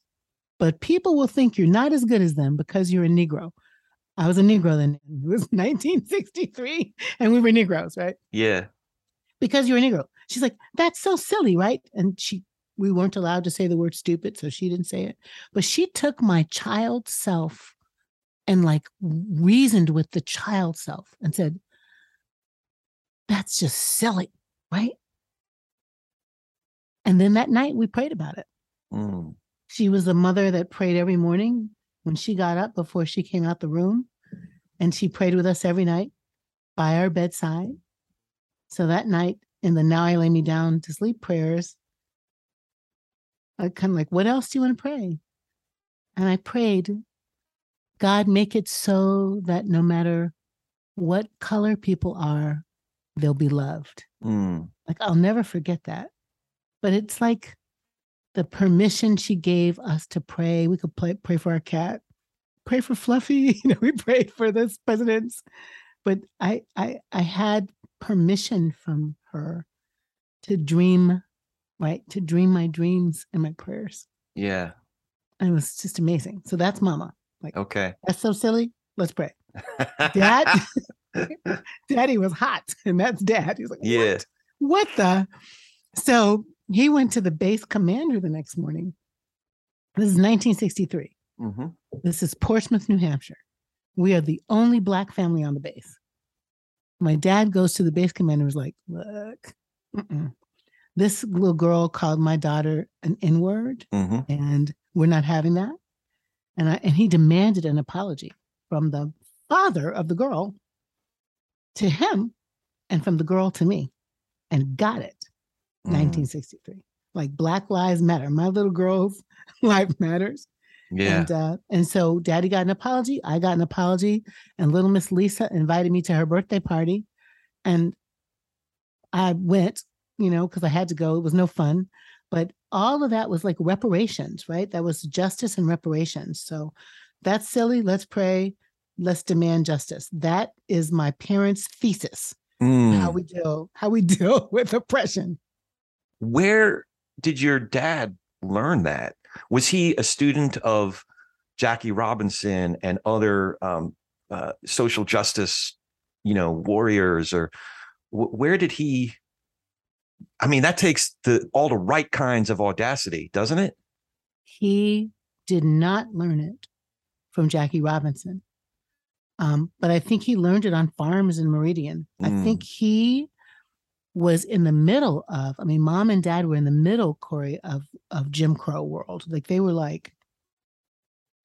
but 0.57 0.79
people 0.79 1.15
will 1.15 1.27
think 1.27 1.57
you're 1.57 1.67
not 1.67 1.93
as 1.93 2.05
good 2.05 2.21
as 2.21 2.33
them 2.33 2.57
because 2.57 2.91
you're 2.91 3.05
a 3.05 3.09
Negro. 3.09 3.51
I 4.17 4.27
was 4.27 4.37
a 4.37 4.41
Negro 4.41 4.75
then. 4.75 4.95
It 4.95 5.27
was 5.27 5.41
1963 5.51 6.93
and 7.19 7.31
we 7.31 7.39
were 7.39 7.51
Negroes, 7.51 7.95
right? 7.97 8.15
Yeah. 8.31 8.65
Because 9.39 9.69
you're 9.69 9.77
a 9.77 9.81
Negro. 9.81 10.05
She's 10.29 10.43
like, 10.43 10.55
that's 10.75 10.99
so 10.99 11.15
silly, 11.15 11.55
right? 11.55 11.81
And 11.93 12.19
she, 12.19 12.43
we 12.77 12.91
weren't 12.91 13.15
allowed 13.15 13.43
to 13.43 13.51
say 13.51 13.67
the 13.67 13.77
word 13.77 13.95
stupid, 13.95 14.37
so 14.37 14.49
she 14.49 14.69
didn't 14.69 14.87
say 14.87 15.03
it. 15.03 15.17
But 15.53 15.63
she 15.63 15.87
took 15.87 16.21
my 16.21 16.43
child 16.43 17.07
self 17.07 17.75
and 18.47 18.65
like 18.65 18.87
reasoned 19.01 19.89
with 19.89 20.11
the 20.11 20.21
child 20.21 20.77
self 20.77 21.13
and 21.21 21.33
said, 21.33 21.59
that's 23.29 23.59
just 23.59 23.77
silly, 23.77 24.31
right? 24.71 24.91
And 27.05 27.21
then 27.21 27.35
that 27.35 27.49
night 27.49 27.75
we 27.75 27.87
prayed 27.87 28.11
about 28.11 28.37
it. 28.37 28.45
Mm. 28.91 29.35
She 29.67 29.87
was 29.87 30.07
a 30.07 30.13
mother 30.13 30.51
that 30.51 30.71
prayed 30.71 30.97
every 30.97 31.15
morning 31.15 31.69
when 32.03 32.15
she 32.15 32.35
got 32.35 32.57
up 32.57 32.75
before 32.75 33.05
she 33.05 33.23
came 33.23 33.45
out 33.45 33.59
the 33.59 33.69
room. 33.69 34.07
And 34.79 34.95
she 34.95 35.09
prayed 35.09 35.35
with 35.35 35.45
us 35.45 35.65
every 35.65 35.85
night 35.85 36.11
by 36.75 36.97
our 36.97 37.09
bedside. 37.09 37.69
So 38.69 38.87
that 38.87 39.07
night 39.07 39.37
in 39.61 39.75
the 39.75 39.83
Now 39.83 40.05
I 40.05 40.15
Lay 40.15 40.29
Me 40.29 40.41
Down 40.41 40.79
to 40.81 40.93
Sleep 40.93 41.21
prayers, 41.21 41.75
I 43.57 43.69
kind 43.69 43.91
of 43.91 43.97
like, 43.97 44.11
what 44.11 44.25
else 44.25 44.49
do 44.49 44.57
you 44.57 44.61
want 44.63 44.77
to 44.77 44.81
pray? 44.81 45.19
And 46.15 46.29
I 46.29 46.37
prayed, 46.37 46.89
God, 47.99 48.27
make 48.27 48.55
it 48.55 48.69
so 48.69 49.41
that 49.45 49.65
no 49.65 49.81
matter 49.81 50.33
what 50.95 51.27
color 51.39 51.75
people 51.75 52.15
are, 52.17 52.63
they'll 53.19 53.33
be 53.33 53.49
loved. 53.49 54.05
Mm. 54.23 54.69
Like, 54.87 54.97
I'll 55.01 55.15
never 55.15 55.43
forget 55.43 55.83
that. 55.85 56.09
But 56.81 56.93
it's 56.93 57.19
like 57.21 57.55
the 58.35 58.43
permission 58.43 59.17
she 59.17 59.35
gave 59.35 59.79
us 59.79 60.07
to 60.07 60.21
pray. 60.21 60.67
We 60.67 60.77
could 60.77 60.95
pray, 60.95 61.15
pray 61.15 61.37
for 61.37 61.51
our 61.51 61.59
cat, 61.59 62.01
pray 62.65 62.79
for 62.81 62.95
Fluffy. 62.95 63.59
You 63.63 63.71
know, 63.71 63.77
we 63.81 63.91
prayed 63.91 64.31
for 64.31 64.51
this 64.51 64.77
presidents. 64.77 65.43
But 66.05 66.19
I, 66.39 66.63
I, 66.75 66.99
I 67.11 67.21
had 67.21 67.69
permission 67.99 68.71
from 68.71 69.15
her 69.31 69.65
to 70.43 70.55
dream, 70.57 71.21
right? 71.79 72.01
To 72.11 72.21
dream 72.21 72.51
my 72.51 72.67
dreams 72.67 73.25
and 73.33 73.43
my 73.43 73.53
prayers. 73.57 74.07
Yeah. 74.35 74.71
And 75.39 75.49
it 75.49 75.53
was 75.53 75.75
just 75.75 75.99
amazing. 75.99 76.43
So 76.45 76.55
that's 76.55 76.81
mama. 76.81 77.13
Like, 77.41 77.57
Okay. 77.57 77.93
that's 78.05 78.19
so 78.19 78.31
silly. 78.31 78.71
Let's 78.97 79.11
pray. 79.11 79.33
Dad, 80.13 80.61
daddy 81.89 82.17
was 82.17 82.33
hot. 82.33 82.73
And 82.85 82.99
that's 82.99 83.21
dad. 83.21 83.57
He's 83.57 83.69
like, 83.69 83.79
yeah. 83.81 84.17
what 84.59 84.87
the? 84.95 85.27
So 85.95 86.45
he 86.71 86.89
went 86.89 87.13
to 87.13 87.21
the 87.21 87.31
base 87.31 87.65
commander 87.65 88.19
the 88.19 88.29
next 88.29 88.57
morning. 88.57 88.93
This 89.95 90.05
is 90.05 90.15
1963. 90.15 91.15
hmm 91.37 91.67
This 92.03 92.23
is 92.23 92.33
Portsmouth, 92.35 92.87
New 92.89 92.97
Hampshire. 92.97 93.37
We 93.95 94.13
are 94.13 94.21
the 94.21 94.41
only 94.49 94.79
black 94.79 95.11
family 95.13 95.43
on 95.43 95.53
the 95.53 95.59
base. 95.59 95.97
My 96.99 97.15
dad 97.15 97.51
goes 97.51 97.73
to 97.75 97.83
the 97.83 97.91
base 97.91 98.11
commander 98.11 98.43
and 98.43 98.47
was 98.47 98.55
like, 98.55 98.75
look, 98.87 99.53
mm-mm. 99.95 100.33
this 100.95 101.23
little 101.23 101.53
girl 101.53 101.89
called 101.89 102.19
my 102.19 102.35
daughter 102.35 102.87
an 103.03 103.17
N 103.21 103.39
word, 103.39 103.85
hmm 103.91 104.19
and 104.27 104.73
we're 104.93 105.05
not 105.05 105.23
having 105.23 105.53
that. 105.55 105.71
And, 106.57 106.69
I, 106.69 106.79
and 106.83 106.93
he 106.93 107.07
demanded 107.07 107.65
an 107.65 107.77
apology 107.77 108.33
from 108.67 108.91
the 108.91 109.13
father 109.47 109.91
of 109.91 110.07
the 110.07 110.15
girl 110.15 110.55
to 111.75 111.89
him 111.89 112.33
and 112.89 113.03
from 113.03 113.17
the 113.17 113.23
girl 113.23 113.51
to 113.51 113.65
me 113.65 113.91
and 114.51 114.77
got 114.77 115.01
it. 115.01 115.15
Mm. 115.87 115.93
1963. 115.93 116.83
Like 117.13 117.31
Black 117.31 117.69
Lives 117.69 118.01
Matter. 118.01 118.29
My 118.29 118.47
little 118.47 118.71
girl's 118.71 119.23
life 119.61 119.91
matters. 119.99 120.47
Yeah. 120.91 121.19
And 121.19 121.31
uh, 121.31 121.57
and 121.69 121.87
so 121.87 122.19
daddy 122.19 122.49
got 122.49 122.63
an 122.63 122.69
apology. 122.69 123.19
I 123.23 123.39
got 123.39 123.53
an 123.53 123.61
apology. 123.61 124.23
And 124.57 124.71
little 124.71 124.89
Miss 124.89 125.11
Lisa 125.11 125.47
invited 125.51 125.91
me 125.91 126.01
to 126.03 126.13
her 126.13 126.25
birthday 126.25 126.59
party. 126.59 127.05
And 127.63 127.93
I 129.13 129.33
went, 129.33 129.83
you 130.17 130.29
know, 130.29 130.47
because 130.47 130.63
I 130.63 130.69
had 130.69 130.89
to 130.89 130.95
go. 130.95 131.15
It 131.15 131.23
was 131.23 131.33
no 131.33 131.47
fun. 131.47 131.87
But 132.31 132.51
all 132.71 133.03
of 133.03 133.11
that 133.11 133.29
was 133.29 133.43
like 133.43 133.57
reparations, 133.59 134.47
right? 134.47 134.69
That 134.71 134.83
was 134.83 135.01
justice 135.01 135.57
and 135.57 135.67
reparations. 135.67 136.41
So 136.41 136.73
that's 137.21 137.49
silly. 137.49 137.81
Let's 137.81 138.05
pray. 138.05 138.55
Let's 138.99 139.23
demand 139.23 139.65
justice. 139.65 140.09
That 140.11 140.51
is 140.67 140.91
my 140.91 141.11
parents' 141.11 141.67
thesis. 141.67 142.35
Mm. 142.61 142.99
How 142.99 143.11
we 143.11 143.23
deal, 143.23 143.69
how 143.73 143.89
we 143.89 144.01
deal 144.19 144.49
with 144.51 144.73
oppression. 144.73 145.39
Where 146.19 146.85
did 147.19 147.39
your 147.39 147.59
dad 147.59 148.17
learn 148.41 148.83
that? 148.83 149.15
Was 149.49 149.67
he 149.67 149.95
a 149.95 150.03
student 150.03 150.57
of 150.57 151.05
Jackie 151.57 151.91
Robinson 151.91 152.77
and 152.83 152.99
other 153.05 153.57
um, 153.61 153.95
uh, 154.29 154.53
social 154.65 155.05
justice, 155.05 155.77
you 156.23 156.33
know, 156.33 156.51
warriors, 156.51 157.31
or 157.31 157.51
wh- 158.09 158.33
where 158.33 158.57
did 158.57 158.73
he? 158.73 159.13
I 160.41 160.47
mean, 160.47 160.63
that 160.63 160.77
takes 160.77 161.15
the 161.23 161.49
all 161.53 161.69
the 161.69 161.77
right 161.77 162.09
kinds 162.11 162.49
of 162.49 162.59
audacity, 162.59 163.29
doesn't 163.31 163.59
it? 163.59 163.75
he 164.59 165.11
did 165.47 165.63
not 165.63 166.13
learn 166.13 166.39
it 166.39 166.67
from 167.31 167.49
Jackie 167.49 167.81
Robinson. 167.81 168.41
Um, 169.39 169.71
but 169.79 169.89
I 169.89 169.99
think 169.99 170.21
he 170.23 170.35
learned 170.35 170.65
it 170.65 170.73
on 170.73 170.89
farms 170.91 171.39
in 171.39 171.49
Meridian. 171.49 172.07
I 172.21 172.29
Mm. 172.29 172.43
think 172.43 172.63
he 172.63 173.29
was 174.13 174.43
in 174.43 174.63
the 174.65 174.71
middle 174.71 175.23
of, 175.29 175.55
I 175.59 175.63
mean, 175.63 175.81
mom 175.81 176.09
and 176.09 176.21
dad 176.21 176.45
were 176.45 176.55
in 176.55 176.65
the 176.65 176.71
middle, 176.71 177.15
Corey, 177.15 177.59
of 177.63 177.83
of 178.11 178.31
Jim 178.31 178.55
Crow 178.55 178.83
world. 178.83 179.23
Like 179.27 179.47
they 179.47 179.59
were 179.61 179.71
like, 179.73 180.13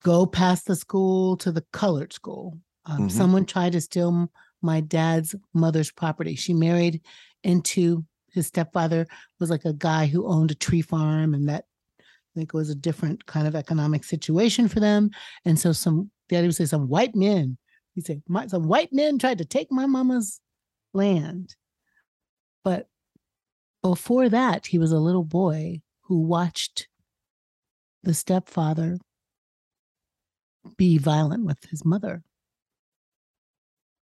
go 0.03 0.27
past 0.27 0.67
the 0.67 0.77
school 0.77 1.37
to 1.39 1.51
the 1.53 1.65
colored 1.73 2.13
school. 2.13 2.59
Um, 2.87 3.07
Mhm. 3.07 3.11
Someone 3.11 3.47
tried 3.47 3.73
to 3.73 3.81
steal 3.81 4.31
my 4.61 4.81
dad's 4.81 5.35
mother's 5.55 5.91
property. 5.93 6.35
She 6.35 6.53
married 6.55 7.01
into 7.43 8.05
his 8.33 8.47
stepfather 8.49 9.07
was 9.39 9.51
like 9.51 9.65
a 9.65 9.73
guy 9.73 10.07
who 10.07 10.27
owned 10.27 10.51
a 10.51 10.55
tree 10.57 10.83
farm 10.83 11.35
and 11.35 11.49
that 11.49 11.67
I 12.01 12.05
think 12.35 12.51
it 12.53 12.57
was 12.57 12.71
a 12.71 12.75
different 12.75 13.27
kind 13.27 13.47
of 13.47 13.55
economic 13.55 14.03
situation 14.05 14.67
for 14.69 14.81
them. 14.81 15.11
And 15.45 15.59
so 15.59 15.73
some 15.73 16.11
daddy 16.29 16.49
would 16.49 16.57
say 16.57 16.65
some 16.67 16.89
white 16.89 17.15
men, 17.15 17.57
he'd 17.95 18.07
say, 18.07 18.21
my, 18.29 18.47
some 18.47 18.67
white 18.69 18.93
men 18.93 19.19
tried 19.19 19.39
to 19.39 19.45
take 19.45 19.71
my 19.71 19.87
mama's 19.87 20.41
land. 20.93 21.55
But 22.63 22.89
before 23.83 24.29
that, 24.29 24.67
he 24.67 24.79
was 24.79 24.93
a 24.93 24.99
little 24.99 25.25
boy 25.25 25.83
who 26.03 26.21
watched 26.21 26.89
the 28.03 28.15
stepfather 28.15 28.99
be 30.77 30.99
violent 30.99 31.45
with 31.45 31.59
his 31.71 31.85
mother. 31.85 32.23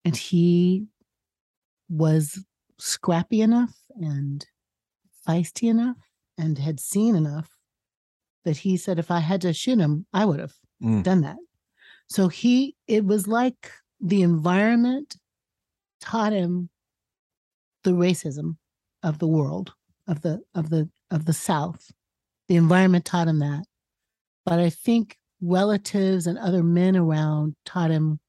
And 0.05 0.17
he 0.17 0.87
was 1.89 2.45
scrappy 2.79 3.41
enough 3.41 3.75
and 3.97 4.45
feisty 5.27 5.69
enough 5.69 5.97
and 6.37 6.59
had 6.59 6.81
seen 6.81 7.17
enough 7.17 7.51
that 8.45 8.59
he 8.59 8.77
said 8.77 8.99
if 8.99 9.11
I 9.11 9.21
had 9.21 9.41
to 9.43 9.53
shoot 9.53 9.79
him, 9.79 10.07
I 10.13 10.25
would 10.25 10.41
have 10.41 10.55
Mm. 10.83 11.03
done 11.03 11.21
that. 11.23 11.37
So 12.15 12.29
he, 12.29 12.77
it 12.87 13.05
was 13.05 13.27
like 13.27 13.73
the 14.01 14.23
environment 14.23 15.17
taught 16.01 16.33
him 16.33 16.71
the 17.83 17.91
racism 17.91 18.57
of 19.03 19.19
the 19.19 19.27
world, 19.27 19.73
of 20.07 20.23
the 20.23 20.41
of 20.55 20.71
the 20.71 20.89
of 21.11 21.25
the 21.25 21.33
South. 21.33 21.91
The 22.47 22.55
environment 22.55 23.05
taught 23.05 23.27
him 23.27 23.41
that. 23.41 23.65
But 24.47 24.61
I 24.61 24.71
think 24.71 25.19
relatives 25.43 26.29
and 26.29 26.39
other 26.39 26.63
men 26.63 26.97
around 26.97 27.57
taught 27.65 27.91
him 27.91 28.21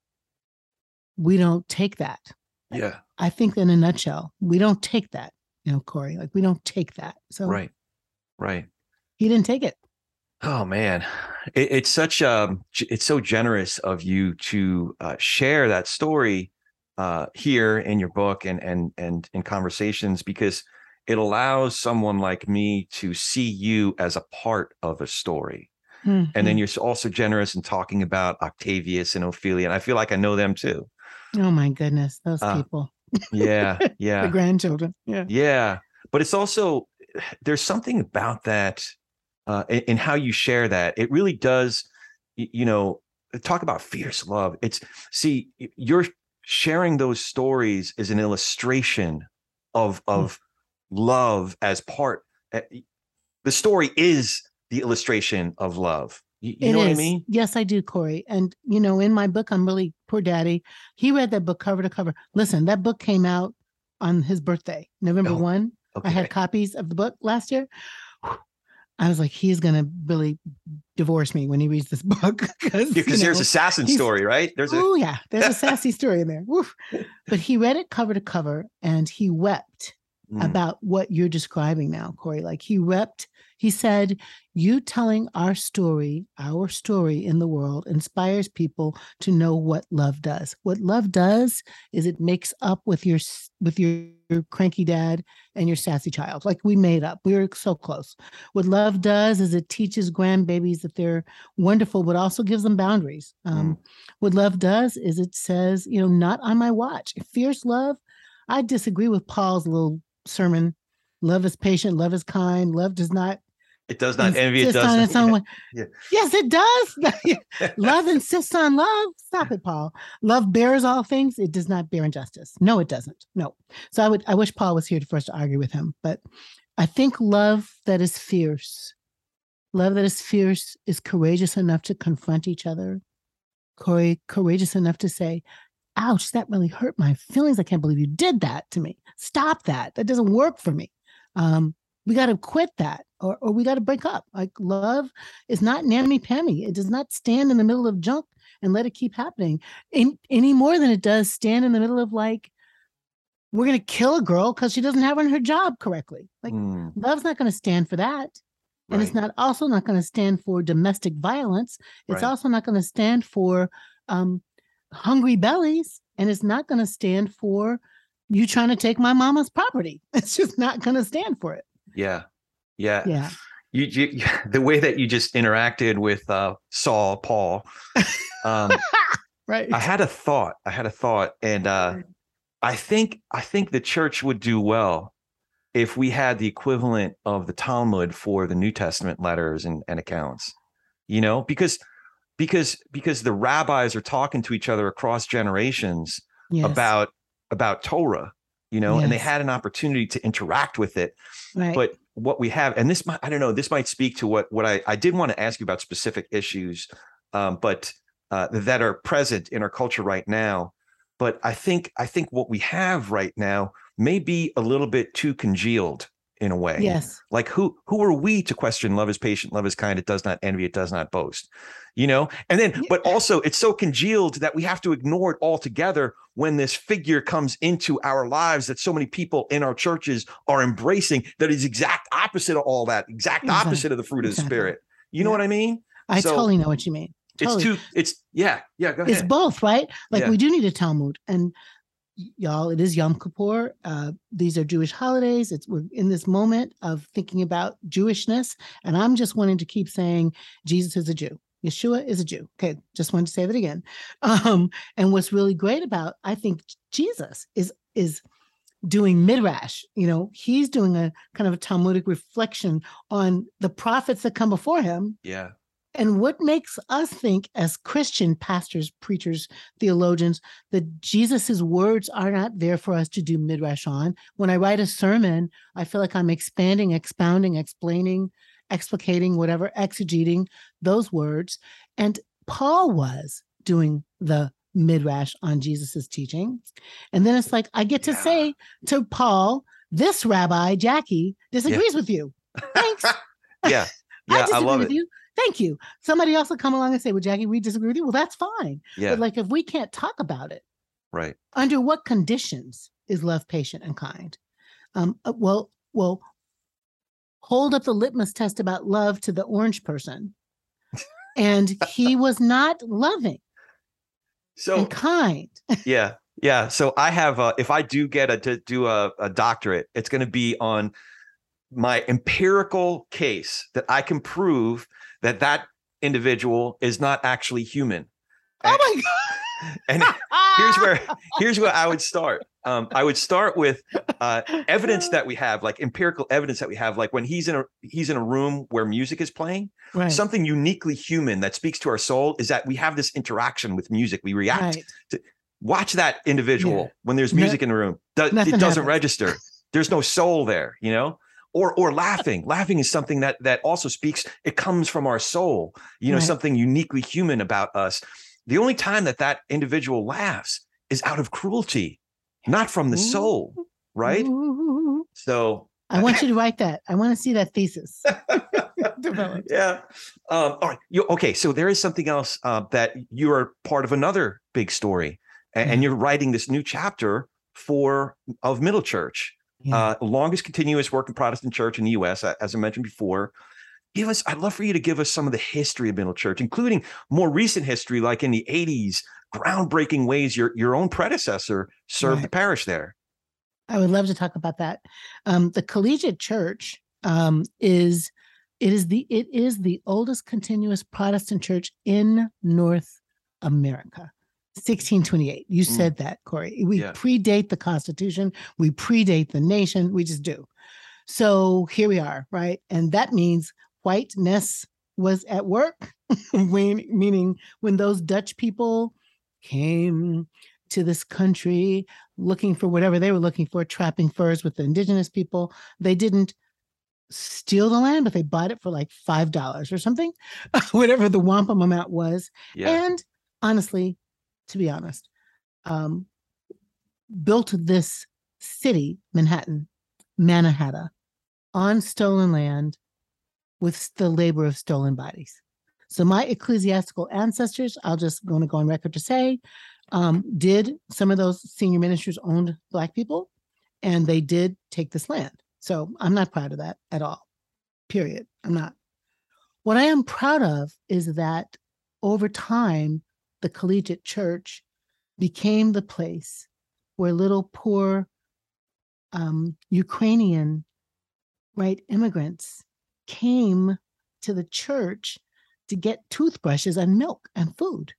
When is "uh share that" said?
15.00-15.88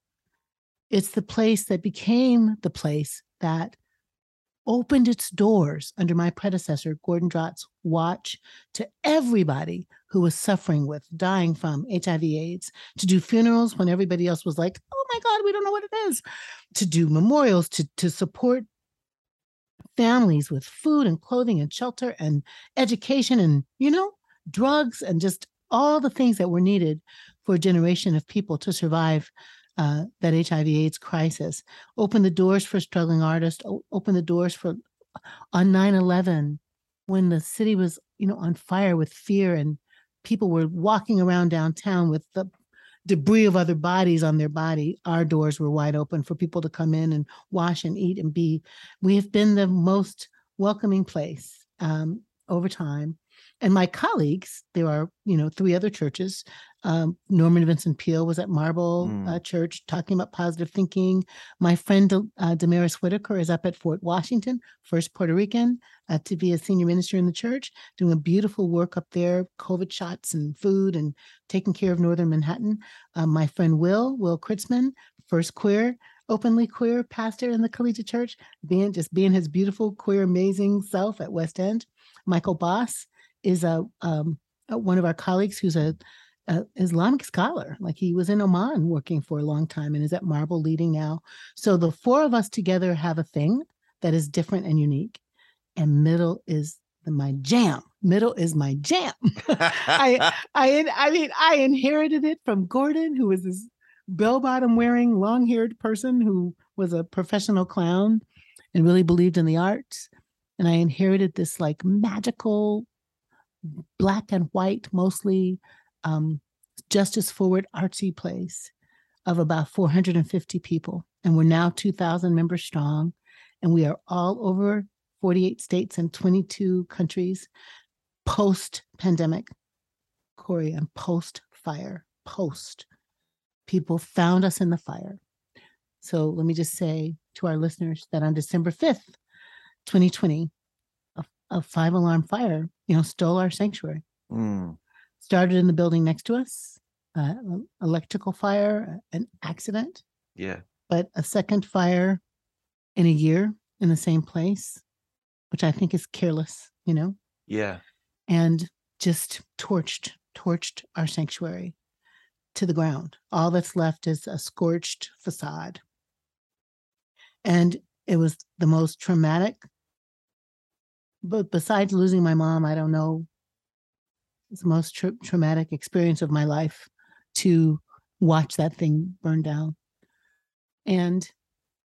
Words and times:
It's 0.91 1.13
the 1.13 1.23
place 1.23 1.67
that 1.67 1.81
became 1.81 2.57
the 2.63 2.71
place 2.83 3.23
that 3.39 3.77
opened 4.67 5.09
its 5.09 5.31
doors 5.31 5.93
under 5.99 6.15
my 6.15 6.31
predecessor, 6.31 6.99
Gordon 7.05 7.29
Dragt's 7.29 7.67
watch, 7.85 8.39
to 8.75 8.89
everybody 9.05 9.87
who 10.09 10.21
was 10.21 10.35
suffering 10.35 10.87
with, 10.87 11.07
dying 11.17 11.55
from 11.55 11.87
HIV 11.91 12.25
AIDS, 12.25 12.73
to 12.99 13.07
do 13.07 13.21
funerals 13.21 13.77
when 13.77 13.89
everybody 13.89 14.27
else 14.27 14.45
was 14.45 14.59
like, 14.59 14.81
oh 14.93 15.07
my 15.13 15.21
God, 15.21 15.45
we 15.45 15.53
don't 15.53 15.65
know 15.65 15.71
what 15.71 15.85
it 15.85 15.97
is, 16.09 16.23
to 16.75 16.87
do 16.87 17.09
memorials, 17.09 17.69
to, 17.71 17.89
to 17.97 18.11
support 18.11 18.65
families 19.97 20.51
with 20.51 20.65
food 20.65 21.07
and 21.07 21.21
clothing 21.21 21.61
and 21.61 21.73
shelter 21.73 22.15
and 22.19 22.43
education 22.77 23.41
and, 23.41 23.65
you 23.79 23.91
know, 23.91 24.13
drugs 24.51 25.03
and 25.03 25.21
just 25.21 25.47
all 25.71 26.01
the 26.01 26.11
things 26.11 26.39
that 26.39 26.49
were 26.49 26.61
needed 26.61 27.01
for 27.45 27.55
a 27.55 27.59
generation 27.59 28.15
of 28.15 28.27
people 28.27 28.59
to 28.59 28.73
survive 28.73 29.31
uh, 29.79 30.05
that 30.21 30.49
HIV 30.49 30.67
AIDS 30.69 30.99
crisis. 30.99 31.63
Open 31.97 32.23
the 32.23 32.31
doors 32.31 32.65
for 32.65 32.81
struggling 32.81 33.23
artists, 33.23 33.63
open 33.93 34.15
the 34.15 34.23
doors 34.23 34.55
for 34.55 34.75
on 35.53 35.73
9 35.73 35.95
11 35.95 36.59
when 37.07 37.29
the 37.29 37.41
city 37.41 37.75
was, 37.75 37.99
you 38.19 38.27
know, 38.27 38.37
on 38.37 38.55
fire 38.55 38.97
with 38.97 39.13
fear 39.13 39.55
and 39.55 39.79
people 40.25 40.51
were 40.51 40.67
walking 40.67 41.21
around 41.21 41.51
downtown 41.51 42.11
with 42.11 42.27
the 42.35 42.51
debris 43.07 43.45
of 43.45 43.57
other 43.57 43.75
bodies 43.75 44.25
on 44.25 44.37
their 44.37 44.49
body. 44.49 44.99
Our 45.05 45.25
doors 45.25 45.61
were 45.61 45.71
wide 45.71 45.95
open 45.95 46.25
for 46.25 46.35
people 46.35 46.61
to 46.63 46.69
come 46.69 46.93
in 46.93 47.13
and 47.13 47.27
wash 47.51 47.85
and 47.85 47.97
eat 47.97 48.19
and 48.19 48.35
be. 48.35 48.63
We 49.01 49.15
have 49.17 49.31
been 49.31 49.55
the 49.55 49.69
most 49.69 50.29
welcoming 50.59 51.05
place 51.05 51.65
um, 51.79 52.23
over 52.49 52.69
time. 52.69 53.17
And 53.61 53.73
my 53.73 53.87
colleagues, 53.87 54.65
there 54.75 54.89
are, 54.89 55.09
you 55.25 55.37
know, 55.37 55.49
three 55.49 55.75
other 55.75 55.91
churches. 55.91 56.45
Um, 56.87 57.17
Norman 57.29 57.67
Vincent 57.67 57.99
Peale 57.99 58.25
was 58.25 58.39
at 58.39 58.49
Marble 58.49 59.09
Mm. 59.09 59.29
uh, 59.29 59.41
Church 59.41 59.85
talking 59.87 60.15
about 60.15 60.31
positive 60.33 60.71
thinking. 60.71 61.25
My 61.59 61.75
friend 61.75 62.31
uh, 62.39 62.55
Damaris 62.55 63.03
Whitaker 63.03 63.37
is 63.39 63.51
up 63.51 63.67
at 63.67 63.75
Fort 63.75 64.01
Washington, 64.03 64.61
first 64.83 65.13
Puerto 65.13 65.35
Rican 65.35 65.81
uh, 66.09 66.19
to 66.25 66.37
be 66.37 66.53
a 66.53 66.59
senior 66.59 66.87
minister 66.87 67.17
in 67.17 67.27
the 67.27 67.33
church, 67.33 67.73
doing 67.99 68.13
a 68.13 68.17
beautiful 68.17 68.71
work 68.71 68.97
up 68.97 69.07
there, 69.11 69.47
COVID 69.59 69.91
shots 69.91 70.33
and 70.35 70.57
food 70.57 70.95
and 70.95 71.13
taking 71.49 71.73
care 71.73 71.93
of 71.93 71.99
Northern 71.99 72.31
Manhattan. 72.31 72.79
Uh, 73.17 73.27
my 73.27 73.49
friend 73.49 73.81
Will, 73.81 74.17
Will 74.17 74.39
Kritzman, 74.39 74.93
first 75.27 75.55
queer, 75.57 75.97
openly 76.29 76.69
queer 76.69 77.03
pastor 77.03 77.51
in 77.51 77.63
the 77.63 77.69
collegiate 77.69 78.07
church, 78.07 78.37
being 78.65 78.93
just 78.93 79.13
being 79.13 79.33
his 79.33 79.49
beautiful, 79.49 79.93
queer, 79.93 80.23
amazing 80.23 80.83
self 80.83 81.21
at 81.21 81.33
West 81.33 81.59
End. 81.59 81.85
Michael 82.27 82.55
Bos 82.55 83.07
is 83.43 83.65
a, 83.65 83.85
um, 84.03 84.39
uh, 84.73 84.79
one 84.79 84.99
of 84.99 85.05
our 85.05 85.15
colleagues 85.15 85.59
who's 85.59 85.77
a, 85.77 85.97
a 86.49 86.65
Islamic 86.77 87.25
scholar. 87.25 87.77
Like 87.81 87.97
he 87.97 88.15
was 88.15 88.31
in 88.31 88.41
Oman 88.41 88.89
working 88.89 89.21
for 89.21 89.39
a 89.39 89.45
long 89.45 89.67
time 89.67 89.95
and 89.95 90.05
is 90.05 90.13
at 90.13 90.23
Marble 90.23 90.61
leading 90.61 90.93
now. 90.93 91.21
So 91.57 91.77
the 91.77 91.93
four 91.93 92.23
of 92.23 92.35
us 92.35 92.49
together 92.49 92.95
have 92.95 93.19
a 93.19 93.25
thing 93.25 93.63
that 94.03 94.15
is 94.15 94.29
different 94.29 94.67
and 94.67 94.79
unique. 94.79 95.19
And 95.77 96.05
middle 96.05 96.43
is 96.47 96.79
my 97.07 97.35
jam. 97.43 97.83
Middle 98.03 98.35
is 98.35 98.55
my 98.55 98.77
jam. 98.81 99.13
I, 99.49 100.33
I, 100.55 100.87
I 100.95 101.11
mean, 101.11 101.31
I 101.39 101.57
inherited 101.57 102.25
it 102.25 102.41
from 102.45 102.67
Gordon, 102.67 103.17
who 103.17 103.29
was 103.29 103.43
this 103.43 103.67
bell 104.09 104.41
bottom 104.41 104.77
wearing, 104.77 105.19
long 105.19 105.47
haired 105.47 105.79
person 105.79 106.21
who 106.21 106.55
was 106.77 106.93
a 106.93 107.05
professional 107.05 107.65
clown 107.65 108.21
and 108.75 108.85
really 108.85 109.03
believed 109.03 109.39
in 109.39 109.47
the 109.47 109.57
arts. 109.57 110.09
And 110.59 110.69
I 110.69 110.73
inherited 110.73 111.35
this 111.35 111.61
like 111.61 111.85
magical 111.85 112.87
black 113.99 114.25
and 114.31 114.49
white, 114.53 114.89
mostly 114.93 115.59
um, 116.07 116.41
justice 116.89 117.31
forward 117.31 117.67
artsy 117.75 118.15
place 118.15 118.71
of 119.27 119.39
about 119.39 119.69
450 119.69 120.59
people. 120.61 121.05
And 121.25 121.37
we're 121.37 121.43
now 121.43 121.71
2,000 121.75 122.35
members 122.35 122.63
strong. 122.63 123.13
And 123.61 123.73
we 123.73 123.85
are 123.85 123.99
all 124.07 124.47
over 124.47 124.87
48 125.21 125.61
states 125.61 125.99
and 125.99 126.13
22 126.13 126.85
countries 126.85 127.49
post 128.25 128.83
pandemic. 128.99 129.49
Corey, 130.37 130.73
and 130.73 130.93
post 130.95 131.41
fire, 131.53 132.05
post. 132.25 132.87
People 133.67 133.99
found 133.99 134.45
us 134.45 134.61
in 134.61 134.71
the 134.71 134.79
fire. 134.79 135.19
So 136.01 136.29
let 136.29 136.47
me 136.47 136.55
just 136.55 136.77
say 136.77 137.17
to 137.37 137.49
our 137.49 137.57
listeners 137.57 138.07
that 138.13 138.23
on 138.23 138.35
December 138.35 138.71
5th, 138.71 139.17
2020, 139.87 140.51
a, 141.17 141.25
a 141.51 141.63
five 141.63 141.95
alarm 141.95 142.23
fire, 142.23 142.69
you 142.87 142.97
know, 142.97 143.03
stole 143.03 143.39
our 143.39 143.51
sanctuary 143.51 144.03
Mm, 144.31 144.77
started 145.27 145.57
in 145.57 145.67
the 145.67 145.73
building 145.73 146.05
next 146.05 146.23
to 146.23 146.37
us, 146.37 146.79
uh, 147.17 147.35
electrical 147.83 148.31
fire, 148.31 149.01
an 149.13 149.27
accident, 149.43 150.05
yeah. 150.37 150.61
but 150.89 151.09
a 151.17 151.23
second 151.25 151.67
fire 151.67 152.21
in 152.95 153.07
a 153.07 153.11
year 153.11 153.53
in 153.81 153.89
the 153.89 153.97
same 153.97 154.23
place, 154.23 154.81
which 155.51 155.65
I 155.65 155.73
think 155.73 155.95
is 155.95 156.07
careless, 156.07 156.71
you 156.85 156.95
know, 156.95 157.17
Yeah. 157.49 157.81
and 158.29 158.69
just 159.01 159.41
torched, 159.59 160.13
torched 160.37 160.85
our 160.95 161.09
sanctuary 161.09 161.75
to 162.55 162.65
the 162.65 162.73
ground. 162.73 163.17
All 163.33 163.51
that's 163.51 163.75
left 163.75 164.07
is 164.07 164.29
a 164.29 164.39
scorched 164.39 165.11
facade. 165.19 165.81
And 167.45 167.77
it 168.07 168.19
was 168.19 168.37
the 168.59 168.69
most 168.69 169.01
traumatic. 169.01 169.57
But 171.25 171.51
besides 171.51 171.93
losing 171.93 172.23
my 172.23 172.35
mom, 172.35 172.65
I 172.65 172.77
don't 172.77 172.93
know, 172.93 173.27
the 174.61 174.69
most 174.69 174.95
tra- 174.95 175.13
traumatic 175.23 175.69
experience 175.73 176.23
of 176.23 176.31
my 176.31 176.45
life 176.45 176.89
to 177.37 177.81
watch 178.21 178.57
that 178.57 178.75
thing 178.75 179.17
burn 179.23 179.43
down. 179.43 179.77
And, 180.87 181.29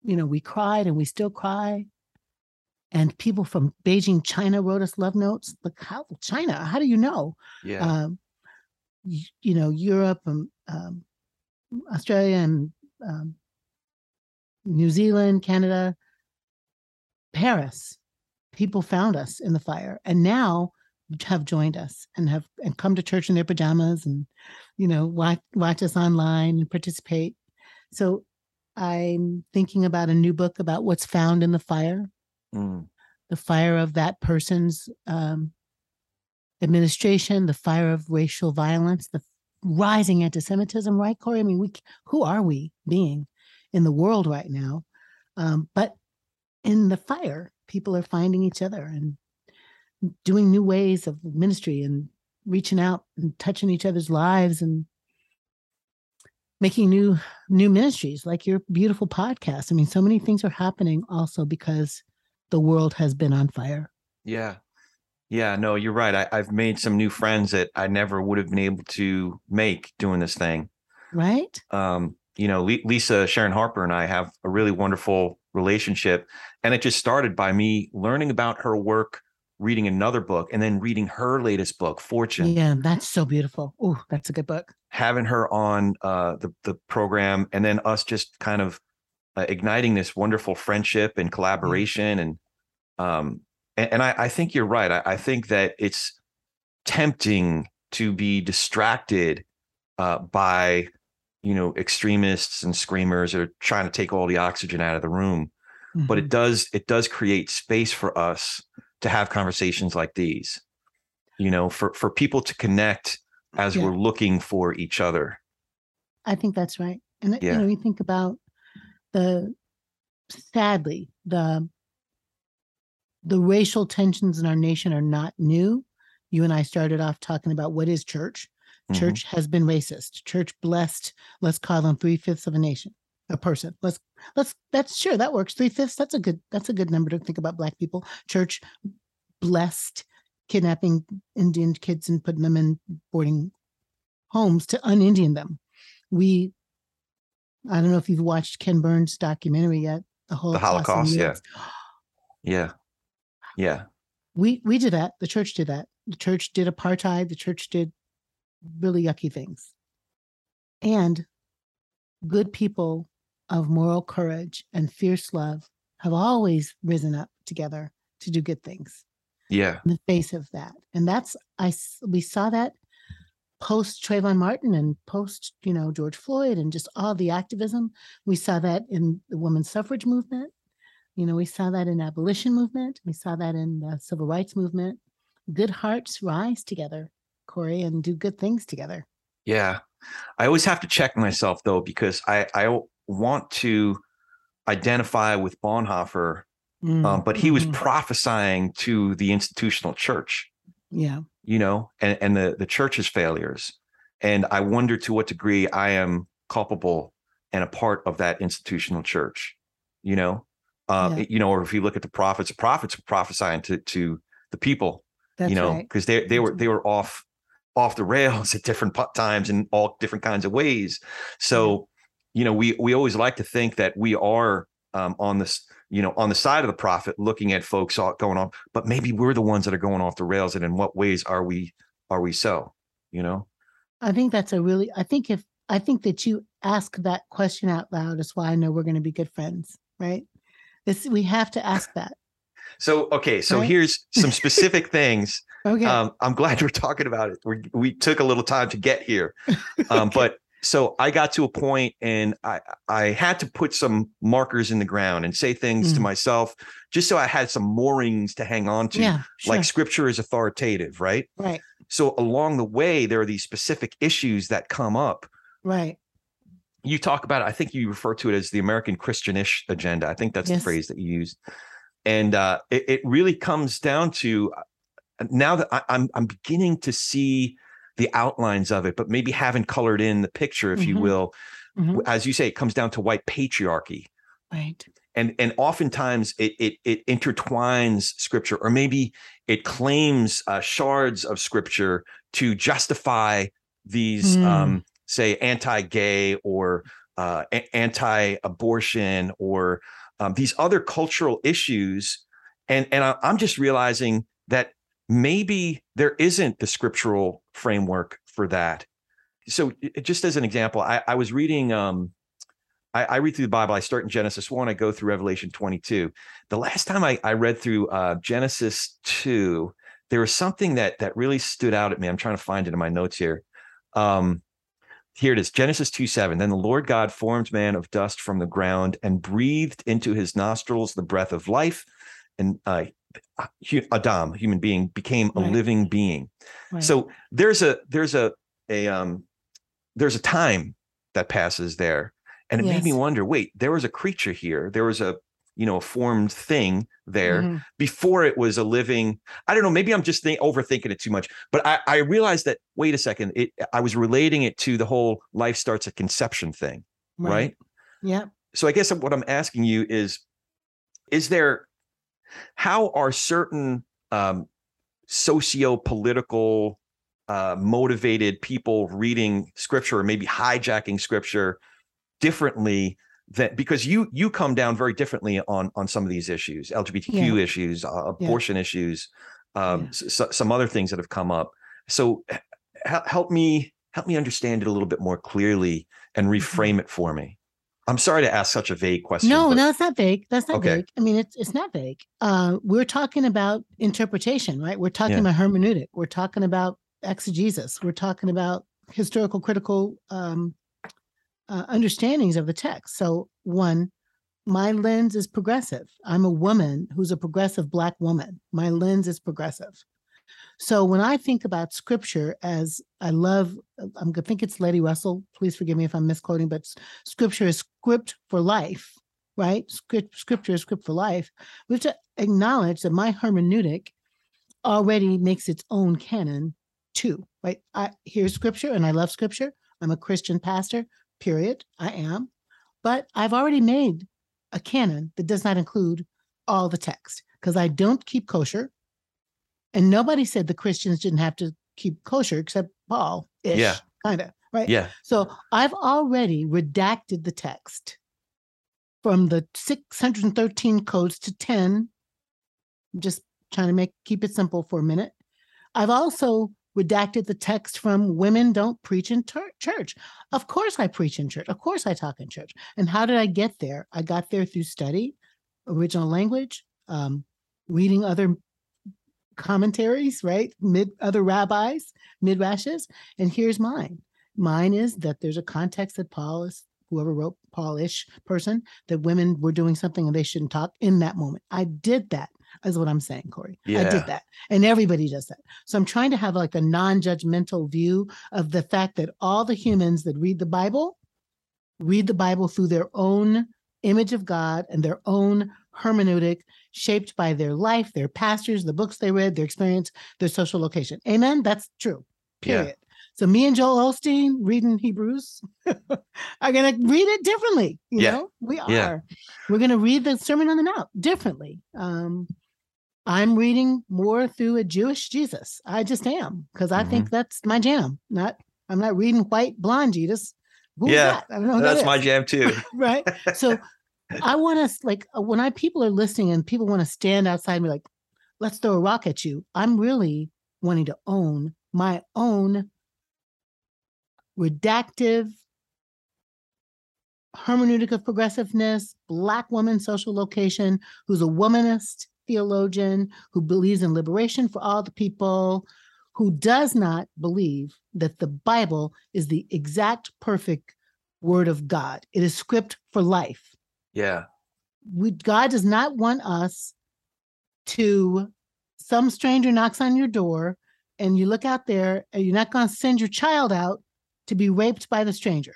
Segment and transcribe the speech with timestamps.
[0.04, 1.86] you know, we cried and we still cry.
[2.92, 5.56] And people from Beijing, China wrote us love notes.
[5.64, 7.36] Like, how, China, how do you know?
[7.64, 7.82] Yeah.
[7.86, 8.20] um,
[9.04, 11.04] y- you know, Europe and um,
[11.94, 12.72] Australia and
[13.06, 13.36] um,
[14.64, 15.96] New Zealand, Canada,
[17.34, 17.98] Paris.
[18.54, 20.72] People found us in the fire, and now
[21.24, 24.26] have joined us and have and come to church in their pajamas and
[24.78, 27.36] you know watch watch us online and participate.
[27.94, 28.24] So
[28.76, 32.06] I'm thinking about a new book about what's found in the fire
[32.54, 32.88] Mm.
[33.30, 35.52] the fire of that person's um,
[36.62, 39.22] administration, the fire of racial violence, the
[39.64, 41.40] rising anti-Semitism, right, Corey?
[41.40, 41.74] I mean, we
[42.06, 43.28] who are we being
[43.74, 44.84] in the world right now?
[45.38, 45.94] Um, but
[46.64, 49.18] in the fire, people are finding each other and
[50.24, 52.10] doing new ways of ministry and
[52.46, 54.86] reaching out and touching each other's lives and
[56.62, 57.18] making new
[57.50, 59.72] new ministries like your beautiful podcast.
[59.72, 62.04] I mean, so many things are happening also because
[62.52, 63.92] the world has been on fire.
[64.24, 64.56] Yeah.
[65.30, 65.56] Yeah.
[65.56, 66.16] No, you're right.
[66.16, 69.94] I, I've made some new friends that I never would have been able to make
[69.98, 70.70] doing this thing.
[71.14, 71.60] Right?
[71.72, 76.28] Um, you know, Li- Lisa Sharon Harper and I have a really wonderful relationship.
[76.64, 79.22] And it just started by me learning about her work,
[79.60, 82.48] reading another book, and then reading her latest book, Fortune.
[82.48, 83.74] Yeah, that's so beautiful.
[83.82, 84.74] Oh, that's a good book.
[84.90, 88.80] having her on uh, the the program, and then us just kind of
[89.36, 92.40] uh, igniting this wonderful friendship and collaboration, and
[92.98, 93.42] um,
[93.78, 94.92] and, and I, I think you're right.
[94.92, 96.14] I, I think that it's
[96.86, 99.44] tempting to be distracted
[99.98, 100.88] uh, by
[101.44, 105.02] you know extremists and screamers that are trying to take all the oxygen out of
[105.02, 105.52] the room
[106.08, 106.30] but it Mhm.
[106.30, 108.62] does it does create space for us
[109.06, 110.60] to have conversations like these
[111.38, 113.20] you know for for people to connect
[113.56, 113.84] as Yeah.
[113.84, 115.40] we're looking for each other
[116.26, 117.00] I think that's right.
[117.22, 117.52] And Yeah.
[117.54, 118.40] you know, you think about
[119.14, 119.54] the
[120.32, 121.70] sadly the
[123.24, 125.86] the racial tensions in our nation are not new.
[126.32, 128.50] You and I started off talking about what is church.
[128.92, 128.96] Mhm.
[129.00, 130.24] Church has been racist.
[130.26, 131.14] Church blessed.
[131.42, 132.96] Let's call them three fifths of a nation,
[133.30, 133.76] a person.
[133.82, 134.00] Let's
[134.36, 135.54] let's that's sure that works.
[135.54, 135.96] Three fifths.
[135.96, 138.06] That's a good that's a good number to think about black people.
[138.30, 138.62] Church
[139.42, 140.06] blessed
[140.48, 141.06] kidnapping
[141.36, 142.80] Indian kids and putting them in
[143.12, 143.52] boarding
[144.30, 145.60] homes to un-Indian them.
[146.12, 146.52] We
[147.70, 150.04] I don't know if you've watched Ken Burns' documentary yet.
[150.30, 151.36] The whole Holocaust, yeah.
[152.42, 152.72] yeah
[153.58, 153.84] yeah
[154.36, 157.92] we we did that the church did that the church did apartheid the church did
[158.80, 159.74] really yucky things
[160.82, 161.26] and
[162.28, 163.08] good people
[163.50, 165.64] of moral courage and fierce love
[166.00, 167.92] have always risen up together
[168.22, 169.06] to do good things
[169.50, 169.80] yeah.
[169.86, 170.74] in the face of that.
[170.94, 171.74] And that's I,
[172.08, 172.74] we saw that
[173.62, 177.92] post Trayvon Martin and post you know George Floyd and just all the activism.
[178.26, 180.52] We saw that in the women's suffrage movement.
[181.16, 183.00] You know we saw that in abolition movement.
[183.06, 185.00] We saw that in the civil rights movement.
[185.54, 187.10] Good hearts rise together
[187.48, 189.06] Corey and do good things together.
[189.46, 189.80] Yeah.
[190.38, 194.00] I always have to check myself though because i i want to
[194.68, 196.44] identify with bonhoeffer
[196.84, 197.74] um, but he was Mhm.
[197.74, 200.52] prophesying to the institutional church.
[200.92, 201.22] Yeah.
[201.44, 203.74] You know and, and the the church's failures.
[204.22, 207.12] And i wonder to what degree i am culpable
[207.52, 209.56] and a part of that institutional church
[210.04, 210.46] you know?
[210.88, 211.26] Uh, Yeah.
[211.30, 214.22] you know or if you look at the prophets the prophets were prophesying to to
[214.52, 215.04] the people
[215.38, 215.86] that's you know right.
[215.90, 217.24] because they they were they were off
[217.76, 221.00] off the rails at different times in all different kinds of ways.
[221.40, 221.88] So
[222.36, 226.02] you know we we always like to think that we are um, on this you
[226.04, 229.34] know on the side of the prophet looking at folks going on but maybe we're
[229.34, 231.74] the ones that are going off the rails and in what ways are we
[232.12, 232.74] are we so
[233.12, 233.48] you know
[234.02, 237.70] I think that's a really I think if I think that you ask that question
[237.70, 240.24] out loud is why I know we're going to be good friends, right?
[240.86, 242.14] This we have to ask that.
[242.80, 243.68] so okay so Right.
[243.68, 245.86] here's some specific things Okay.
[245.86, 249.02] um, i'm glad we're talking about it we we took a little time to get
[249.04, 249.34] here
[249.90, 254.10] um, but so i got to a point and i i had to put some
[254.22, 256.04] markers in the ground and say things to Mm.
[256.04, 256.56] myself
[256.92, 259.56] just so i had some moorings to hang on to yeah, sure.
[259.56, 264.48] like scripture is authoritative right right, so along the way there are these specific issues
[264.48, 265.26] that come up
[265.64, 265.98] right.
[266.84, 267.46] you talk about it.
[267.46, 270.08] I think you refer to it as the American Christianish agenda.
[270.08, 270.60] I think that's yes.
[270.60, 271.38] the phrase that you used.
[272.06, 274.54] And uh, it, it, really comes down to
[275.20, 277.58] uh, now that I, I'm I'm beginning to see
[277.98, 280.90] the outlines of it, but maybe haven't colored in the picture, if mm-hmm.
[280.90, 281.34] you will.
[281.78, 282.00] Mm-hmm.
[282.06, 284.06] As you say, it comes down to white patriarchy.
[284.52, 284.86] Right.
[285.16, 289.14] And and oftentimes it it, it intertwines scripture, or maybe
[289.48, 293.48] it claims uh, shards of scripture to justify
[293.86, 294.44] these, mm.
[294.44, 296.84] um, say, anti-gay or
[297.18, 299.80] uh, a- anti-abortion or
[300.20, 302.26] um, these other cultural issues.
[302.68, 304.72] And and I, I'm just realizing that
[305.08, 308.86] maybe there isn't the scriptural framework for that.
[309.48, 311.72] So, just as an example, I, I was reading.
[311.72, 312.12] Um,
[312.94, 313.76] I, I, read through the Bible.
[313.76, 314.70] I start in Genesis one.
[314.70, 316.12] I go through Revelation twenty two.
[316.50, 319.74] The last time I, I read through uh, Genesis two,
[320.10, 322.08] there was something that that really stood out at me.
[322.08, 323.44] I'm trying to find it in my notes here.
[323.94, 324.42] Um,
[325.16, 326.38] here it is Genesis 2 7.
[326.38, 330.36] Then the Lord God formed man of dust from the ground and breathed into his
[330.36, 331.86] nostrils the breath of life.
[332.38, 332.86] And uh,
[333.92, 335.52] Adam, human being, became a right.
[335.52, 336.30] living being.
[336.72, 336.84] Right.
[336.84, 338.34] So there's a there's a
[338.70, 339.24] a um
[339.96, 340.76] there's a time
[341.14, 342.14] that passes there,
[342.50, 342.76] and it yes.
[342.76, 343.26] made me wonder.
[343.26, 344.70] Wait, there was a creature here.
[344.72, 345.16] There was a
[345.56, 347.58] you know a formed thing there mm-hmm.
[347.78, 349.20] before it was a living.
[349.48, 349.70] I don't know.
[349.70, 351.30] Maybe I'm just think, overthinking it too much.
[351.52, 352.60] But I, I realized that.
[352.76, 353.34] Wait a second.
[353.36, 356.84] It I was relating it to the whole life starts at conception thing,
[357.18, 357.32] right?
[357.32, 357.56] right?
[358.04, 358.26] Yeah.
[358.54, 360.20] So I guess what I'm asking you is,
[361.12, 361.68] is there
[362.56, 364.48] how are certain um,
[365.08, 366.80] socio-political
[367.28, 371.60] uh, motivated people reading scripture or maybe hijacking scripture
[372.22, 372.98] differently
[373.30, 377.08] that because you you come down very differently on on some of these issues lgbtq
[377.14, 377.42] yeah.
[377.42, 378.62] issues uh, abortion yeah.
[378.62, 379.10] issues
[379.56, 380.26] um, yeah.
[380.30, 381.52] some other things that have come up
[381.88, 382.40] so h-
[383.06, 386.34] help me help me understand it a little bit more clearly and mm-hmm.
[386.36, 387.38] reframe it for me
[387.88, 389.30] I'm sorry to ask such a vague question.
[389.30, 389.56] No, but...
[389.56, 390.26] no, it's not vague.
[390.30, 390.78] That's not okay.
[390.78, 390.90] vague.
[390.98, 392.00] I mean, it's it's not vague.
[392.20, 394.80] Uh, we're talking about interpretation, right?
[394.80, 395.22] We're talking yeah.
[395.22, 395.88] about hermeneutic.
[395.94, 397.84] We're talking about exegesis.
[397.84, 400.56] We're talking about historical critical um,
[401.48, 402.98] uh, understandings of the text.
[402.98, 403.92] So, one,
[404.48, 405.88] my lens is progressive.
[406.06, 408.40] I'm a woman who's a progressive Black woman.
[408.52, 409.84] My lens is progressive.
[410.60, 414.82] So when I think about scripture as I love, uh, I'm gonna think it's Letty
[414.82, 415.24] Russell.
[415.36, 416.66] Please forgive me if I'm misquoting, but
[417.06, 418.94] scripture is script for life,
[419.38, 419.70] right?
[419.70, 421.32] Script, scripture is script for life.
[421.68, 423.90] We have to acknowledge that my hermeneutic
[424.64, 426.56] already makes its own canon
[426.94, 427.62] too, right?
[427.74, 429.54] I hear scripture and I love scripture.
[429.82, 430.86] I'm a Christian pastor,
[431.20, 431.66] period.
[431.78, 432.30] I am.
[432.82, 434.08] But I've already made
[434.52, 436.06] a canon that does not include
[436.48, 438.72] all the text because I don't keep kosher.
[439.76, 443.76] And nobody said the Christians didn't have to keep kosher except Paul ish, yeah.
[444.06, 444.70] kind of, right?
[444.70, 444.88] Yeah.
[445.04, 447.98] So I've already redacted the text
[449.04, 451.90] from the 613 codes to 10.
[452.94, 453.22] I'm just
[453.52, 455.12] trying to make keep it simple for a minute.
[455.76, 459.96] I've also redacted the text from women don't preach in ter- church.
[460.32, 461.48] Of course I preach in church.
[461.48, 462.52] Of course I talk in church.
[462.78, 463.88] And how did I get there?
[463.92, 465.16] I got there through study,
[465.68, 467.24] original language, um,
[467.68, 468.36] reading other
[469.36, 470.54] commentaries, right?
[470.62, 474.02] Mid other rabbis, midrashes, and here's mine.
[474.38, 479.40] Mine is that there's a context that Paul is whoever wrote Paulish person that women
[479.40, 481.44] were doing something and they shouldn't talk in that moment.
[481.52, 482.30] I did that.
[482.64, 483.60] Is what I'm saying, Corey.
[483.66, 483.82] Yeah.
[483.82, 484.24] I did that.
[484.50, 485.40] And everybody does that.
[485.66, 489.54] So I'm trying to have like a non-judgmental view of the fact that all the
[489.54, 490.98] humans that read the Bible
[491.80, 493.48] read the Bible through their own
[493.84, 496.40] image of God and their own hermeneutic
[496.72, 501.00] shaped by their life, their pastors, the books they read, their experience, their social location.
[501.08, 501.44] Amen.
[501.44, 502.06] That's true.
[502.42, 502.68] Period.
[502.68, 502.86] Yeah.
[503.16, 507.80] So me and Joel Osteen reading Hebrews are gonna read it differently.
[507.90, 508.12] You yeah.
[508.12, 508.70] know, we are.
[508.70, 508.98] Yeah.
[509.50, 511.62] We're gonna read the Sermon on the Mount differently.
[511.78, 512.28] Um,
[513.06, 515.62] I'm reading more through a Jewish Jesus.
[515.66, 516.90] I just am because I mm-hmm.
[516.90, 518.00] think that's my jam.
[518.10, 518.36] Not
[518.68, 520.34] I'm not reading white blonde Jesus.
[520.78, 521.42] Who's yeah, that?
[521.62, 522.52] that's that my jam too.
[522.74, 523.08] right.
[523.34, 523.58] So
[524.22, 527.28] I want us like uh, when I people are listening and people want to stand
[527.28, 527.88] outside and be like,
[528.40, 529.46] let's throw a rock at you.
[529.56, 530.30] I'm really
[530.62, 532.70] wanting to own my own
[534.38, 535.30] redactive
[537.36, 544.48] hermeneutic of progressiveness, black woman social location, who's a womanist theologian, who believes in liberation
[544.48, 545.66] for all the people,
[546.14, 550.76] who does not believe that the Bible is the exact perfect
[551.22, 552.06] word of God.
[552.14, 553.55] It is script for life.
[553.96, 554.26] Yeah.
[554.94, 556.74] We, God does not want us
[557.68, 558.28] to,
[558.78, 560.58] some stranger knocks on your door
[561.00, 563.82] and you look out there and you're not going to send your child out
[564.28, 565.56] to be raped by the stranger.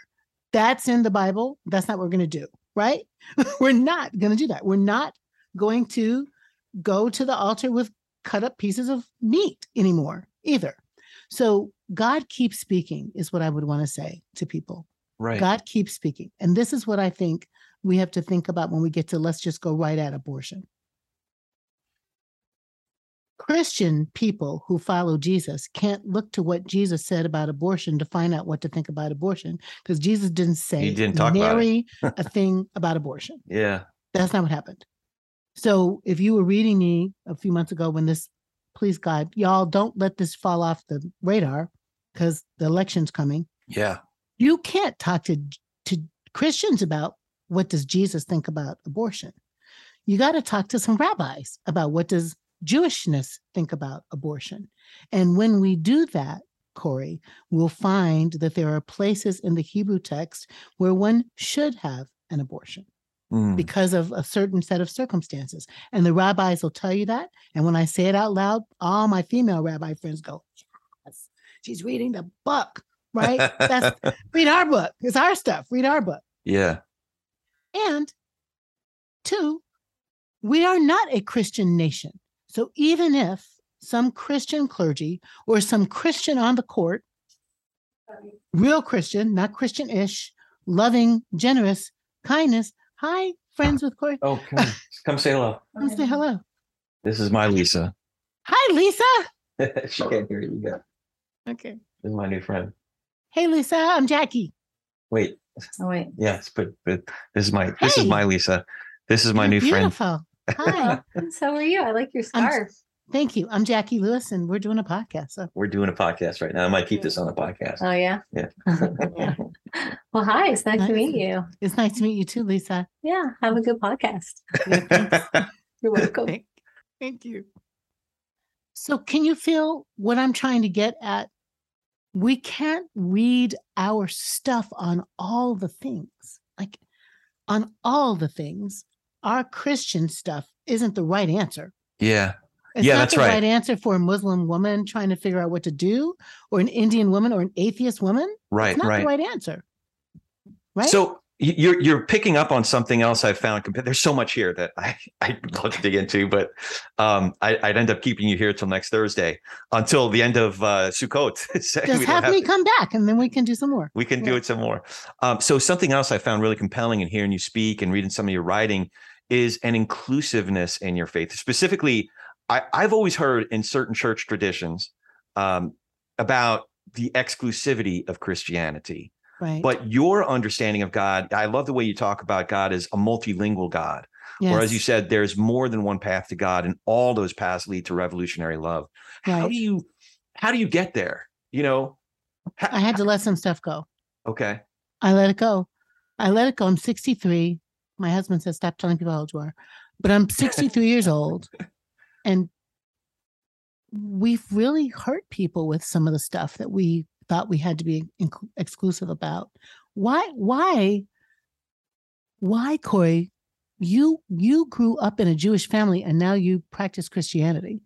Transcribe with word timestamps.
That's 0.52 0.88
in 0.88 1.04
the 1.04 1.12
Bible. 1.12 1.60
That's 1.68 1.88
not 1.88 2.00
what 2.00 2.06
we're 2.06 2.18
going 2.18 2.28
to 2.30 2.40
do, 2.40 2.48
right? 2.76 3.02
we're 3.60 3.72
not 3.72 4.18
going 4.18 4.32
to 4.32 4.38
do 4.38 4.48
that. 4.48 4.66
We're 4.66 4.78
not 4.78 5.14
going 5.56 5.86
to 5.88 6.26
go 6.82 7.10
to 7.10 7.26
the 7.26 7.36
altar 7.36 7.72
with 7.72 7.92
cut 8.24 8.44
up 8.44 8.58
pieces 8.58 8.90
of 8.90 9.06
meat 9.22 9.68
anymore 9.76 10.28
either. 10.44 10.76
So 11.30 11.72
God 11.94 12.30
keeps 12.30 12.60
speaking, 12.60 13.12
is 13.16 13.32
what 13.32 13.42
I 13.42 13.50
would 13.50 13.66
want 13.66 13.82
to 13.82 13.88
say 13.88 14.22
to 14.36 14.46
people. 14.46 14.88
Right. 15.20 15.40
God 15.40 15.66
keeps 15.66 15.94
speaking. 15.94 16.32
And 16.40 16.56
this 16.56 16.74
is 16.74 16.88
what 16.88 17.00
I 17.00 17.10
think 17.10 17.48
we 17.84 17.98
have 17.98 18.12
to 18.12 18.22
think 18.22 18.50
about 18.50 18.72
when 18.72 18.82
we 18.82 18.90
get 18.90 19.10
to 19.10 19.20
let's 19.20 19.40
just 19.40 19.62
go 19.62 19.74
right 19.74 19.98
at 19.98 20.14
abortion. 20.14 20.68
Christian 23.38 24.08
people 24.14 24.64
who 24.68 24.78
follow 24.78 25.18
Jesus 25.18 25.68
can't 25.74 26.06
look 26.06 26.32
to 26.34 26.44
what 26.44 26.68
Jesus 26.68 27.06
said 27.06 27.26
about 27.26 27.50
abortion 27.50 27.98
to 27.98 28.06
find 28.06 28.34
out 28.34 28.46
what 28.46 28.62
to 28.62 28.68
think 28.68 28.90
about 28.90 29.12
abortion 29.12 29.58
because 29.84 29.98
Jesus 29.98 30.30
didn't 30.30 30.56
say 30.56 30.82
He 30.82 30.94
didn't 30.94 31.16
talk 31.16 31.36
about 31.36 31.60
a 32.18 32.24
thing 32.24 32.68
about 32.76 32.98
abortion. 32.98 33.42
Yeah. 33.48 33.84
That's 34.14 34.34
not 34.34 34.44
what 34.44 34.52
happened. 34.52 34.86
So 35.56 36.02
if 36.06 36.20
you 36.20 36.36
were 36.36 36.44
reading 36.44 36.78
me 36.78 37.14
a 37.28 37.36
few 37.36 37.52
months 37.52 37.72
ago 37.72 37.90
when 37.90 38.06
this, 38.06 38.30
please 38.76 38.98
God, 38.98 39.34
y'all 39.36 39.66
don't 39.66 39.98
let 39.98 40.18
this 40.18 40.36
fall 40.36 40.62
off 40.62 40.86
the 40.88 41.02
radar 41.22 41.70
because 42.14 42.44
the 42.58 42.66
election's 42.66 43.10
coming. 43.10 43.48
Yeah. 43.68 44.00
You 44.38 44.58
can't 44.60 44.98
talk 45.00 45.24
to 45.24 45.38
to 45.86 45.98
Christians 46.34 46.82
about 46.82 47.16
what 47.50 47.70
does 47.70 47.86
Jesus 47.86 48.24
think 48.24 48.48
about 48.48 48.78
abortion. 48.86 49.34
You 50.06 50.18
got 50.18 50.32
to 50.32 50.42
talk 50.42 50.70
to 50.70 50.80
some 50.80 50.96
rabbis 50.96 51.60
about 51.68 51.92
what 51.92 52.08
does 52.08 52.36
Jewishness 52.66 53.40
think 53.54 53.72
about 53.72 54.04
abortion. 54.12 54.70
And 55.12 55.38
when 55.38 55.60
we 55.60 55.76
do 55.76 56.06
that, 56.08 56.42
Corey, 56.76 57.22
we'll 57.52 57.70
find 57.70 58.34
that 58.34 58.56
there 58.56 58.70
are 58.74 58.82
places 58.82 59.40
in 59.42 59.56
the 59.56 59.62
Hebrew 59.62 60.00
text 60.00 60.50
where 60.78 60.94
one 60.94 61.26
should 61.36 61.76
have 61.76 62.08
an 62.32 62.40
abortion 62.40 62.86
Mm. 63.32 63.56
because 63.56 63.94
of 63.94 64.12
a 64.12 64.24
certain 64.24 64.60
set 64.64 64.82
of 64.82 64.90
circumstances. 64.90 65.68
And 65.92 66.04
the 66.04 66.14
rabbis 66.14 66.64
will 66.64 66.72
tell 66.72 66.92
you 66.92 67.06
that. 67.06 67.30
And 67.54 67.64
when 67.64 67.76
I 67.76 67.86
say 67.86 68.06
it 68.08 68.16
out 68.16 68.34
loud, 68.34 68.64
all 68.82 69.08
my 69.08 69.22
female 69.22 69.62
rabbi 69.62 69.94
friends 69.94 70.20
go, 70.22 70.44
Yes, 71.06 71.30
she's 71.62 71.84
reading 71.84 72.12
the 72.14 72.28
book, 72.44 72.82
right? 73.14 73.38
That's 73.60 73.96
read 74.34 74.48
our 74.48 74.66
book. 74.66 74.94
It's 75.02 75.16
our 75.16 75.36
stuff. 75.36 75.68
Read 75.70 75.86
our 75.86 76.02
book. 76.02 76.22
yeah. 76.44 76.80
And 77.74 78.12
two, 79.24 79.62
we 80.42 80.66
are 80.66 80.80
not 80.80 81.08
a 81.14 81.22
Christian 81.22 81.76
nation. 81.78 82.20
So 82.48 82.72
even 82.76 83.14
if 83.16 83.48
some 83.82 84.12
Christian 84.12 84.68
clergy 84.68 85.22
or 85.48 85.62
some 85.62 85.86
Christian 85.86 86.38
on 86.38 86.56
the 86.56 86.64
court, 86.64 87.04
real 88.54 88.82
Christian, 88.82 89.34
not 89.34 89.54
Christian 89.54 89.90
ish, 89.90 90.34
loving, 90.66 91.24
generous, 91.36 91.92
kindness, 92.24 92.74
hi, 92.96 93.34
friends 93.56 93.84
with 93.84 93.98
Corey, 93.98 94.18
Oh, 94.22 94.42
come, 94.50 94.66
come 95.06 95.18
say 95.18 95.32
hello. 95.32 95.62
come 95.78 95.90
say 95.90 96.06
hello. 96.06 96.40
This 97.04 97.20
is 97.20 97.32
my 97.32 97.48
Lisa. 97.48 97.94
Hi, 98.44 98.74
Lisa. 98.74 99.88
she 99.90 100.04
can't 100.04 100.28
hear 100.28 100.42
you 100.42 100.60
yet. 100.64 100.82
Okay. 101.48 101.78
This 102.02 102.10
is 102.12 102.16
my 102.16 102.28
new 102.28 102.42
friend. 102.42 102.74
Hey, 103.32 103.48
Lisa, 103.48 103.76
I'm 103.78 104.08
Jacqui. 104.08 104.52
Wait. 105.12 105.38
Oh 105.82 105.88
wait. 105.88 106.08
Yes, 106.18 106.50
but 106.56 106.70
but 106.86 107.02
this 107.36 107.46
is 107.48 107.52
my 107.54 107.74
this 107.82 107.98
is 107.98 108.06
my 108.06 108.24
Lisa. 108.24 108.66
This 109.08 109.26
is 109.26 109.34
my 109.34 109.44
You're 109.46 109.62
new 109.62 109.70
friend. 109.70 109.84
beautiful. 109.86 110.22
Hi. 110.52 111.02
So 111.32 111.54
are 111.56 111.62
you? 111.62 111.82
I 111.82 111.92
like 111.92 112.14
your 112.14 112.24
I'm- 112.34 112.50
scarf. 112.50 112.72
Thank 113.12 113.36
you. 113.36 113.48
I'm 113.50 113.66
Jacqui 113.66 114.00
Lewis, 114.00 114.32
and 114.32 114.48
we're 114.48 114.60
doing 114.60 114.78
a 114.78 114.84
podcast. 114.84 115.32
So 115.32 115.48
We're 115.56 115.66
doing 115.66 115.90
a 115.90 115.94
podcast 115.94 116.44
right 116.44 116.54
now. 116.54 116.66
I 116.66 116.70
might 116.70 116.86
keep 116.88 117.02
this 117.02 117.18
on 117.18 117.26
the 117.26 117.34
podcast. 117.34 117.78
Oh 117.82 117.90
yeah. 117.92 118.20
Yeah. 118.32 118.50
Yeah. 119.18 119.36
well, 120.14 120.24
hi. 120.24 120.50
It's 120.52 120.64
nice, 120.64 120.78
Nice. 120.80 120.88
to 120.90 120.94
meet 120.94 121.16
you. 121.16 121.44
it's 121.60 121.76
nice 121.76 121.94
to 121.98 122.04
meet 122.04 122.14
you 122.20 122.24
too, 122.24 122.44
Lisa. 122.44 122.88
Yeah. 123.02 123.32
Have 123.42 123.58
a 123.58 123.62
good 123.62 123.80
podcast. 123.80 124.42
Yeah. 124.68 125.48
You're 125.82 125.92
welcome. 125.92 126.28
Thank, 126.28 126.46
thank 127.02 127.26
you. 127.26 127.46
So, 128.76 129.00
can 129.00 129.26
you 129.26 129.34
feel 129.34 129.88
what 129.98 130.20
I'm 130.20 130.32
trying 130.34 130.62
to 130.62 130.70
get 130.70 130.94
at? 131.02 131.30
We 132.14 132.38
can't 132.38 132.88
read 132.96 133.56
our 133.78 134.08
stuff 134.08 134.68
on 134.74 135.04
all 135.18 135.56
the 135.56 135.68
things, 135.68 136.10
like 136.60 136.78
on 137.48 137.74
all 137.84 138.16
the 138.16 138.28
things. 138.28 138.84
Our 139.24 139.44
Christian 139.44 140.10
stuff 140.10 140.48
isn't 140.66 140.96
the 140.96 141.04
right 141.04 141.30
answer. 141.30 141.74
yeah. 142.00 142.34
It's 142.76 142.86
Yeah, 142.86 142.94
not 142.94 143.00
that's 143.00 143.14
the 143.16 143.20
right. 143.22 143.30
right 143.30 143.44
answer 143.44 143.76
for 143.76 143.96
a 143.96 144.00
Muslim 144.00 144.48
woman 144.48 144.86
trying 144.86 145.10
to 145.10 145.16
figure 145.16 145.42
out 145.42 145.50
what 145.50 145.64
to 145.64 145.72
do, 145.72 146.14
or 146.52 146.60
an 146.60 146.68
Indian 146.68 147.10
woman, 147.10 147.34
or 147.34 147.42
an 147.42 147.52
atheist 147.58 148.00
woman. 148.00 148.34
Right. 148.52 148.70
It's 148.70 148.78
not 148.78 148.88
Right. 148.88 149.00
the 149.00 149.06
right 149.08 149.20
answer. 149.20 149.64
Right? 150.76 150.88
So 150.88 151.19
you're 151.40 151.80
you're 151.80 152.06
picking 152.06 152.36
up 152.36 152.52
on 152.52 152.66
something 152.66 153.02
else 153.02 153.24
I've 153.24 153.38
found. 153.38 153.64
There's 153.74 154.02
so 154.02 154.14
much 154.14 154.34
here 154.34 154.54
that 154.56 154.72
I 154.78 154.98
I'd 155.22 155.56
love 155.56 155.74
to 155.74 155.82
dig 155.82 155.96
into, 155.96 156.28
but 156.28 156.50
um, 156.98 157.34
I, 157.42 157.58
I'd 157.64 157.78
end 157.78 157.90
up 157.90 158.02
keeping 158.02 158.28
you 158.28 158.38
here 158.38 158.52
till 158.52 158.68
next 158.68 158.90
Thursday, 158.90 159.40
until 159.72 160.10
the 160.10 160.22
end 160.22 160.36
of 160.38 160.62
uh, 160.62 160.90
Sukkot. 160.90 161.38
So 161.62 161.82
just 161.82 162.04
have 162.04 162.24
have 162.26 162.34
me 162.34 162.42
to- 162.42 162.48
come 162.48 162.64
back, 162.64 162.94
and 162.94 163.08
then 163.08 163.18
we 163.18 163.30
can 163.30 163.46
do 163.46 163.56
some 163.56 163.70
more. 163.70 163.90
we 163.94 164.06
can 164.06 164.24
do 164.24 164.36
it 164.36 164.46
some 164.46 164.60
more. 164.60 164.84
Um, 165.22 165.40
so 165.40 165.58
something 165.60 165.92
else 165.92 166.12
I 166.12 166.18
found 166.18 166.42
really 166.42 166.56
compelling 166.56 167.02
in 167.02 167.08
hearing 167.08 167.32
you 167.32 167.40
speak 167.40 167.82
and 167.82 167.92
reading 167.92 168.10
some 168.10 168.28
of 168.28 168.34
your 168.34 168.44
writing 168.44 168.90
is 169.30 169.60
an 169.64 169.76
inclusiveness 169.76 170.78
in 170.78 170.96
your 170.96 171.08
faith. 171.08 171.32
Specifically, 171.32 172.10
I, 172.50 172.64
I've 172.74 172.94
always 172.94 173.16
heard 173.16 173.46
in 173.52 173.64
certain 173.64 173.94
church 173.94 174.28
traditions 174.28 174.92
um, 175.36 175.74
about 176.18 176.64
the 176.96 177.12
exclusivity 177.14 178.08
of 178.10 178.20
Christianity. 178.20 179.12
Right. 179.40 179.62
But 179.62 179.92
your 179.92 180.28
understanding 180.28 180.82
of 180.82 180.92
God, 180.92 181.34
I 181.34 181.46
love 181.46 181.66
the 181.66 181.74
way 181.74 181.86
you 181.86 181.96
talk 181.96 182.22
about 182.22 182.48
God 182.48 182.74
as 182.74 182.88
a 182.94 182.98
multilingual 182.98 183.70
God. 183.70 184.06
Or 184.42 184.62
as 184.62 184.72
you 184.72 184.80
said, 184.80 185.10
there's 185.10 185.36
more 185.36 185.68
than 185.68 185.84
one 185.84 186.00
path 186.00 186.30
to 186.30 186.36
God, 186.36 186.66
and 186.66 186.76
all 186.86 187.14
those 187.14 187.34
paths 187.34 187.68
lead 187.68 187.86
to 187.88 187.94
revolutionary 187.94 188.58
love. 188.58 188.88
How 189.24 189.48
do 189.48 189.56
you 189.56 189.86
how 190.36 190.52
do 190.52 190.58
you 190.58 190.68
get 190.68 190.94
there? 190.94 191.28
You 191.52 191.64
know? 191.64 191.98
How- 192.56 192.70
I 192.72 192.80
had 192.80 192.96
to 192.98 193.04
let 193.04 193.22
some 193.22 193.36
stuff 193.36 193.62
go. 193.62 193.86
okay. 194.26 194.62
I 195.02 195.14
let 195.14 195.30
it 195.30 195.38
go. 195.38 195.68
I 196.18 196.30
let 196.30 196.48
it 196.48 196.56
go. 196.56 196.68
I'm 196.68 196.78
63. 196.78 197.60
My 197.98 198.10
husband 198.10 198.44
says, 198.44 198.58
stop 198.58 198.78
telling 198.78 198.98
people 198.98 199.14
how 199.14 199.20
old 199.20 199.34
you 199.34 199.40
are. 199.40 199.54
But 200.00 200.12
I'm 200.12 200.30
63 200.30 200.86
years 200.86 201.08
old. 201.08 201.50
And 202.26 202.50
we've 203.92 204.44
really 204.52 204.88
hurt 204.88 205.24
people 205.30 205.68
with 205.68 205.84
some 205.84 206.08
of 206.08 206.14
the 206.14 206.20
stuff 206.20 206.58
that 206.58 206.72
we 206.72 207.06
thought 207.30 207.50
we 207.50 207.58
had 207.58 207.80
to 207.80 207.86
be 207.86 208.06
inc- 208.22 208.48
exclusive 208.58 209.10
about. 209.10 209.50
Why, 209.94 210.30
why, 210.36 211.04
why, 212.40 212.78
Corey? 212.78 213.32
You 213.82 214.22
you 214.28 214.66
grew 214.70 214.98
up 214.98 215.22
in 215.22 215.30
a 215.30 215.36
Jewish 215.36 215.70
family 215.70 216.04
and 216.04 216.20
now 216.20 216.34
you 216.34 216.64
practice 216.70 217.08
Christianity. 217.08 217.80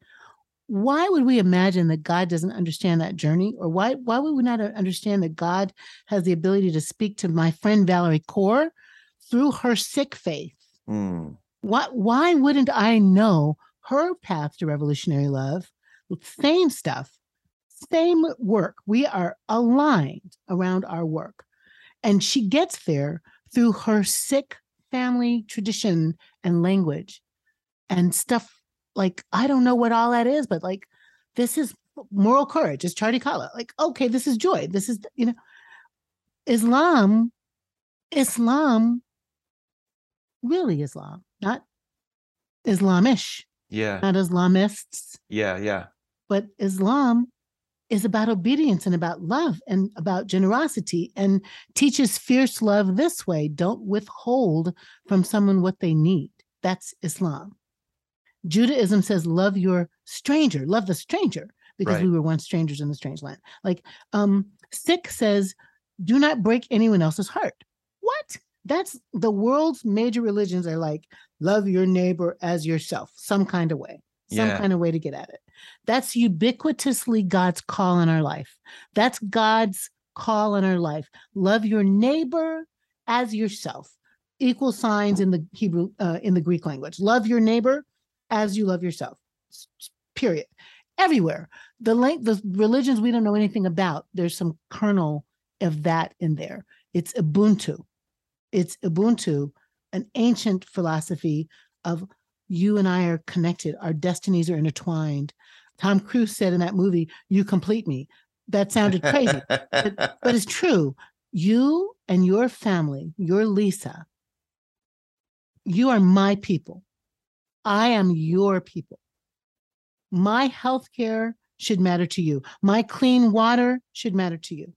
Why 0.66 1.08
would 1.08 1.24
we 1.24 1.38
imagine 1.38 1.88
that 1.90 2.02
God 2.02 2.30
doesn't 2.30 2.52
understand 2.52 3.00
that 3.02 3.16
journey? 3.16 3.54
Or 3.60 3.70
why 3.70 3.94
why 3.94 4.18
would 4.18 4.34
we 4.34 4.42
not 4.42 4.60
understand 4.60 5.22
that 5.22 5.36
God 5.36 5.72
has 6.08 6.24
the 6.24 6.32
ability 6.32 6.72
to 6.72 6.82
speak 6.82 7.18
to 7.18 7.28
my 7.28 7.52
friend 7.52 7.88
Valarie 7.88 8.26
Kaur 8.26 8.70
through 9.30 9.52
her 9.52 9.76
Sikh 9.76 10.16
faith. 10.16 10.56
Mm, 10.88 11.38
Why, 11.62 11.88
why 11.92 12.36
wouldn't 12.36 12.70
I 12.72 13.00
know 13.00 13.58
her 13.88 14.16
path 14.16 14.58
to 14.58 14.66
revolutionary 14.66 15.28
love? 15.28 15.70
Same 16.22 16.70
stuff, 16.70 17.12
same 17.92 18.26
work. 18.40 18.76
We 18.86 19.06
are 19.06 19.36
aligned 19.50 20.38
around 20.50 20.86
our 20.86 21.06
work. 21.06 21.46
And 22.04 22.24
she 22.24 22.48
gets 22.48 22.84
there 22.86 23.22
through 23.54 23.74
her 23.74 24.04
Sikh 24.04 24.56
family 24.92 25.46
tradition 25.48 26.18
and 26.44 26.62
language 26.62 27.22
and 27.90 28.14
stuff 28.14 28.54
like, 28.96 29.24
I 29.32 29.48
don't 29.48 29.64
know 29.64 29.76
what 29.76 29.92
all 29.92 30.12
that 30.12 30.28
is, 30.28 30.48
but 30.48 30.64
like, 30.64 30.86
this 31.36 31.58
is 31.58 31.74
moral 32.12 32.46
courage, 32.46 32.86
as 32.86 32.94
Charlie 32.94 33.20
Kala. 33.20 33.52
Like, 33.56 33.74
okay, 33.80 34.08
this 34.08 34.28
is 34.28 34.38
joy. 34.38 34.68
This 34.68 34.90
is, 34.90 35.00
you 35.16 35.28
know, 35.28 35.34
Islam, 36.46 37.32
Islam, 38.12 39.02
really 40.44 40.82
Islam, 40.82 41.24
not 41.42 41.64
Islamish, 42.68 43.46
yeah. 43.70 44.00
not 44.02 44.16
Islamists, 44.16 45.18
Yeah. 45.30 45.58
Yeah. 45.58 45.86
but 46.30 46.48
Islam 46.60 47.28
is 47.90 48.06
about 48.06 48.30
obedience 48.30 48.86
and 48.86 48.96
about 48.96 49.22
love 49.22 49.60
and 49.68 49.92
about 49.98 50.28
generosity 50.28 51.12
and 51.16 51.44
teaches 51.76 52.18
fierce 52.18 52.62
love 52.62 52.96
this 52.96 53.28
way 53.28 53.48
don't 53.48 53.82
withhold 53.82 54.74
from 55.08 55.24
someone 55.24 55.62
what 55.62 55.80
they 55.80 55.94
need. 55.94 56.32
That's 56.62 56.94
Islam. 57.02 57.56
Judaism 58.48 59.02
says, 59.02 59.26
love 59.26 59.58
your 59.58 59.90
stranger, 60.06 60.66
love 60.66 60.86
the 60.86 60.96
stranger, 60.96 61.50
because 61.78 61.96
Right. 61.96 62.04
we 62.04 62.10
were 62.12 62.22
once 62.22 62.44
strangers 62.44 62.82
in 62.82 62.90
the 62.90 62.96
strange 62.96 63.22
land. 63.22 63.38
Like 63.64 63.86
um, 64.12 64.48
Sikh 64.72 65.10
says, 65.10 65.56
do 66.04 66.20
not 66.20 66.44
break 66.44 66.68
anyone 66.72 67.02
else's 67.02 67.28
heart. 67.30 67.64
What? 68.02 68.38
That's 68.66 69.00
the 69.14 69.32
world's 69.32 69.86
major 69.86 70.22
religions 70.22 70.68
are 70.68 70.78
like, 70.78 71.04
love 71.40 71.68
your 71.68 71.86
neighbor 71.86 72.38
as 72.42 72.66
yourself, 72.66 73.12
some 73.16 73.46
kind 73.46 73.72
of 73.72 73.78
way, 73.78 74.02
some 74.36 74.48
Yeah. 74.48 74.58
kind 74.58 74.74
of 74.74 74.80
way 74.80 74.92
to 74.92 75.00
get 75.00 75.14
at 75.14 75.30
it. 75.30 75.40
That's 75.86 76.16
ubiquitously 76.16 77.28
God's 77.28 77.62
call 77.62 78.00
in 78.00 78.10
our 78.10 78.22
life. 78.22 78.58
That's 78.94 79.20
God's 79.20 79.90
call 80.16 80.56
in 80.56 80.64
our 80.64 80.80
life. 80.80 81.10
Love 81.36 81.66
your 81.66 81.84
neighbor 81.84 82.68
as 83.08 83.34
yourself. 83.34 83.96
Equal 84.40 84.72
signs 84.72 85.20
in 85.20 85.32
the 85.32 85.46
Hebrew, 85.52 85.92
uh, 86.00 86.20
in 86.22 86.34
the 86.34 86.42
Greek 86.42 86.66
language. 86.66 87.00
Love 87.00 87.28
your 87.28 87.40
neighbor 87.40 87.86
as 88.30 88.58
you 88.58 88.66
love 88.66 88.84
yourself. 88.84 89.18
Period. 90.16 90.46
Everywhere. 90.98 91.50
The 91.80 91.96
length, 91.96 92.26
the 92.26 92.42
religions 92.46 93.02
we 93.02 93.12
don't 93.12 93.24
know 93.24 93.36
anything 93.36 93.66
about, 93.66 94.06
there's 94.14 94.38
some 94.38 94.58
kernel 94.70 95.26
of 95.62 95.84
that 95.84 96.14
in 96.20 96.36
there. 96.36 96.66
It's 96.94 97.14
Ubuntu. 97.14 97.84
It's 98.52 98.78
Ubuntu, 98.78 99.52
an 99.92 100.10
ancient 100.16 100.66
philosophy 100.66 101.48
of 101.86 102.06
you 102.54 102.78
and 102.78 102.88
I 102.88 103.06
are 103.06 103.24
connected, 103.26 103.76
our 103.82 103.94
destinies 103.94 104.50
are 104.50 104.58
intertwined. 104.58 105.34
Tom 105.78 106.00
Cruise 106.00 106.38
said 106.38 106.54
in 106.54 106.60
that 106.60 106.76
movie, 106.76 107.10
You 107.28 107.44
complete 107.44 107.88
me. 107.88 108.08
That 108.50 108.72
sounded 108.72 109.02
crazy, 109.02 109.42
but, 109.50 109.68
but 109.72 110.36
it's 110.36 110.46
true. 110.46 110.96
You 111.32 111.96
and 112.08 112.26
your 112.26 112.50
family, 112.50 113.14
your 113.18 113.46
Lisa, 113.46 114.06
you 115.66 115.90
are 115.90 116.00
my 116.00 116.36
people. 116.36 116.84
I 117.66 117.88
am 117.90 118.12
your 118.12 118.62
people. 118.62 119.00
My 120.12 120.46
health 120.46 120.90
care 120.96 121.36
should 121.58 121.80
matter 121.80 122.06
to 122.06 122.22
you. 122.22 122.44
My 122.62 122.84
clean 122.84 123.32
water 123.32 123.80
should 123.94 124.14
matter 124.14 124.38
to 124.38 124.56
you. 124.56 124.74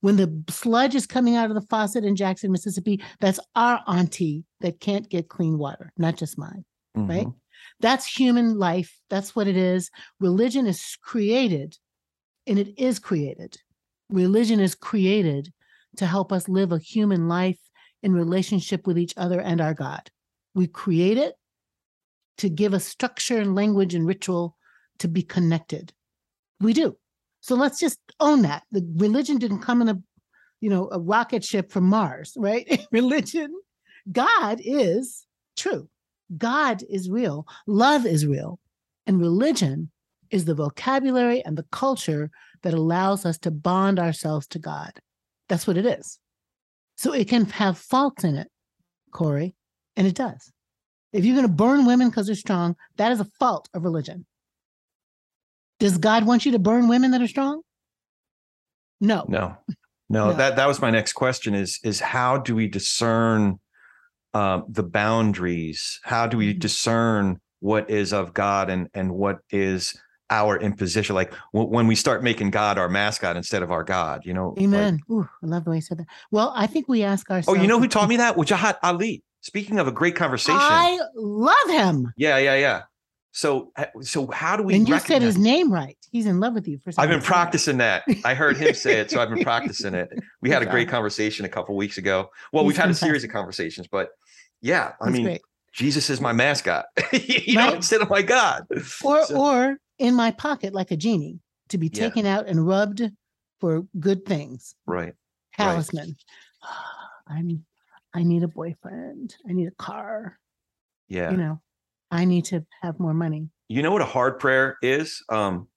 When 0.00 0.16
the 0.16 0.42
sludge 0.48 0.94
is 0.94 1.06
coming 1.06 1.36
out 1.36 1.50
of 1.50 1.54
the 1.54 1.66
faucet 1.68 2.04
in 2.04 2.16
Jackson, 2.16 2.52
Mississippi, 2.52 3.02
that's 3.20 3.40
our 3.54 3.80
auntie 3.86 4.44
that 4.60 4.80
can't 4.80 5.08
get 5.08 5.28
clean 5.28 5.58
water, 5.58 5.92
not 5.98 6.16
just 6.16 6.38
mine, 6.38 6.64
Mhm. 6.96 7.08
right? 7.08 7.26
That's 7.80 8.06
human 8.06 8.58
life. 8.58 9.00
That's 9.08 9.34
what 9.34 9.48
it 9.48 9.56
is. 9.56 9.90
Religion 10.20 10.66
is 10.66 10.96
created, 11.02 11.78
and 12.46 12.58
it 12.58 12.78
is 12.78 12.98
created. 12.98 13.58
Religion 14.08 14.60
is 14.60 14.74
created 14.74 15.52
to 15.96 16.06
help 16.06 16.32
us 16.32 16.48
live 16.48 16.72
a 16.72 16.78
human 16.78 17.28
life 17.28 17.58
in 18.02 18.12
relationship 18.12 18.86
with 18.86 18.98
each 18.98 19.14
other 19.16 19.40
and 19.40 19.60
our 19.60 19.74
God. 19.74 20.10
We 20.54 20.66
create 20.66 21.18
it 21.18 21.34
to 22.38 22.48
give 22.48 22.74
us 22.74 22.84
structure 22.84 23.38
and 23.38 23.54
language 23.54 23.94
and 23.94 24.06
ritual 24.06 24.56
to 24.98 25.08
be 25.08 25.22
connected. 25.22 25.92
We 26.60 26.72
do. 26.72 26.96
So 27.40 27.54
let's 27.54 27.78
just 27.78 27.98
own 28.20 28.42
that. 28.42 28.64
The 28.70 28.86
religion 28.96 29.38
didn't 29.38 29.60
come 29.60 29.82
in 29.82 29.88
a, 29.88 30.02
you 30.60 30.70
know, 30.70 30.88
a 30.92 30.98
rocket 30.98 31.44
ship 31.44 31.70
from 31.72 31.84
Mars, 31.84 32.34
right? 32.36 32.86
religion, 32.92 33.52
God 34.10 34.60
is 34.62 35.26
true. 35.56 35.88
God 36.36 36.82
is 36.88 37.10
real. 37.10 37.46
Love 37.66 38.06
is 38.06 38.26
real. 38.26 38.58
And 39.06 39.20
religion 39.20 39.90
is 40.30 40.44
the 40.44 40.54
vocabulary 40.54 41.44
and 41.44 41.56
the 41.56 41.66
culture 41.70 42.30
that 42.62 42.74
allows 42.74 43.26
us 43.26 43.38
to 43.38 43.50
bond 43.50 43.98
ourselves 43.98 44.46
to 44.48 44.58
God. 44.58 44.92
That's 45.48 45.66
what 45.66 45.76
it 45.76 45.86
is. 45.86 46.18
So 46.96 47.12
it 47.12 47.28
can 47.28 47.46
have 47.46 47.78
faults 47.78 48.24
in 48.24 48.36
it, 48.36 48.48
Corey, 49.12 49.54
and 49.96 50.06
it 50.06 50.14
does. 50.14 50.52
If 51.12 51.24
you're 51.24 51.36
going 51.36 51.46
to 51.46 51.52
burn 51.52 51.84
women 51.84 52.08
because 52.08 52.26
they're 52.26 52.34
strong, 52.36 52.76
that 52.96 53.12
is 53.12 53.20
a 53.20 53.28
fault 53.38 53.68
of 53.74 53.84
religion. 53.84 54.24
Does 55.78 55.98
God 55.98 56.24
want 56.26 56.46
you 56.46 56.52
to 56.52 56.58
burn 56.58 56.88
women 56.88 57.10
that 57.10 57.20
are 57.20 57.28
strong? 57.28 57.62
No. 59.00 59.26
No, 59.28 59.56
no, 60.08 60.28
No. 60.28 60.32
That 60.32 60.56
that 60.56 60.68
was 60.68 60.80
my 60.80 60.90
next 60.90 61.12
question. 61.14 61.54
Is 61.54 61.80
is 61.82 62.00
how 62.00 62.38
do 62.38 62.54
we 62.54 62.68
discern 62.68 63.58
um, 64.34 64.64
the 64.68 64.82
boundaries? 64.82 66.00
How 66.02 66.26
do 66.26 66.36
we 66.36 66.54
Mhm. 66.54 66.58
discern 66.60 67.40
what 67.60 67.88
is 67.90 68.12
of 68.12 68.34
God 68.34 68.70
and 68.70 68.88
and 68.94 69.12
what 69.12 69.38
is 69.50 69.94
our 70.30 70.58
imposition? 70.58 71.14
Like 71.14 71.32
w- 71.52 71.70
when 71.70 71.86
we 71.86 71.94
start 71.94 72.22
making 72.22 72.50
God 72.50 72.78
our 72.78 72.88
mascot 72.88 73.36
instead 73.36 73.62
of 73.62 73.70
our 73.70 73.84
God, 73.84 74.22
you 74.24 74.34
know? 74.34 74.50
like- 74.56 74.64
Amen. 74.64 75.00
Ooh, 75.10 75.28
I 75.42 75.46
love 75.46 75.64
the 75.64 75.70
way 75.70 75.76
you 75.76 75.82
said 75.82 75.98
that. 75.98 76.06
Well, 76.30 76.52
I 76.56 76.66
think 76.66 76.88
we 76.88 77.02
ask 77.02 77.30
ourselves 77.30 77.58
oh, 77.58 77.60
you 77.62 77.68
know 77.68 77.78
who 77.78 77.88
taught 77.88 78.08
me 78.08 78.16
that? 78.16 78.36
Wajahat 78.36 78.76
Ali. 78.82 79.22
Speaking 79.42 79.78
of 79.80 79.88
a 79.88 79.92
great 79.92 80.14
conversation. 80.14 80.58
I 80.60 80.98
love 81.16 81.68
him. 81.68 82.12
yeah, 82.16 82.38
yeah, 82.38 82.54
yeah. 82.54 82.82
So 83.34 83.72
uh, 83.76 83.86
so 84.02 84.30
how 84.30 84.56
do 84.58 84.62
we? 84.62 84.74
and 84.74 84.86
you 84.86 84.98
said 85.00 85.22
his 85.22 85.38
name 85.38 85.72
right. 85.72 85.96
He's 86.10 86.26
in 86.26 86.38
love 86.38 86.52
with 86.52 86.68
you 86.68 86.78
for 86.78 86.92
some 86.92 87.02
I've 87.02 87.08
been 87.08 87.22
practicing 87.22 87.78
that. 87.78 88.04
I 88.26 88.34
heard 88.34 88.58
him 88.58 88.74
say 88.74 89.00
it, 89.00 89.10
so 89.10 89.20
I've 89.22 89.30
been 89.30 89.42
practicing 89.52 89.94
it. 89.94 90.10
We 90.42 90.50
had 90.50 90.60
a 90.62 90.66
great 90.66 90.88
conversation 90.90 91.46
a 91.46 91.48
couple 91.48 91.74
weeks 91.74 91.96
ago. 91.96 92.28
Well, 92.52 92.62
He's 92.64 92.68
we've 92.68 92.76
had 92.76 92.90
a 92.90 92.94
series 92.94 93.24
of 93.24 93.30
conversations, 93.30 93.88
but 93.90 94.10
yeah, 94.62 94.92
I 95.00 95.06
He's 95.08 95.12
mean, 95.14 95.24
great. 95.24 95.42
Jesus 95.72 96.08
is 96.10 96.20
my 96.20 96.32
mascot, 96.32 96.86
you 97.12 97.54
know, 97.56 97.66
Right. 97.66 97.74
instead 97.76 98.00
of 98.00 98.08
my 98.10 98.22
God. 98.22 98.66
Or 99.04 99.24
So- 99.26 99.36
or 99.36 99.76
in 99.98 100.14
my 100.14 100.30
pocket 100.30 100.72
like 100.72 100.90
a 100.90 100.96
genie 100.96 101.40
to 101.68 101.78
be 101.78 101.86
Yeah. 101.92 102.00
taken 102.08 102.26
out 102.26 102.46
and 102.48 102.66
rubbed 102.66 103.02
for 103.60 103.82
good 104.00 104.24
things. 104.26 104.74
right. 104.86 105.14
Talisman. 105.56 106.16
I'm 107.28 107.64
I 108.14 108.22
need 108.24 108.42
a 108.42 108.48
boyfriend. 108.48 109.34
I 109.48 109.52
need 109.52 109.68
a 109.68 109.74
car. 109.82 110.38
Yeah. 111.08 111.30
You 111.30 111.36
know, 111.38 111.60
I 112.10 112.24
need 112.26 112.44
to 112.46 112.64
have 112.82 112.98
more 113.00 113.14
money. 113.14 113.48
You 113.68 113.82
know 113.82 113.90
what 113.92 114.02
a 114.02 114.06
hard 114.06 114.38
prayer 114.38 114.76
is? 114.82 115.22
Um, 115.30 115.68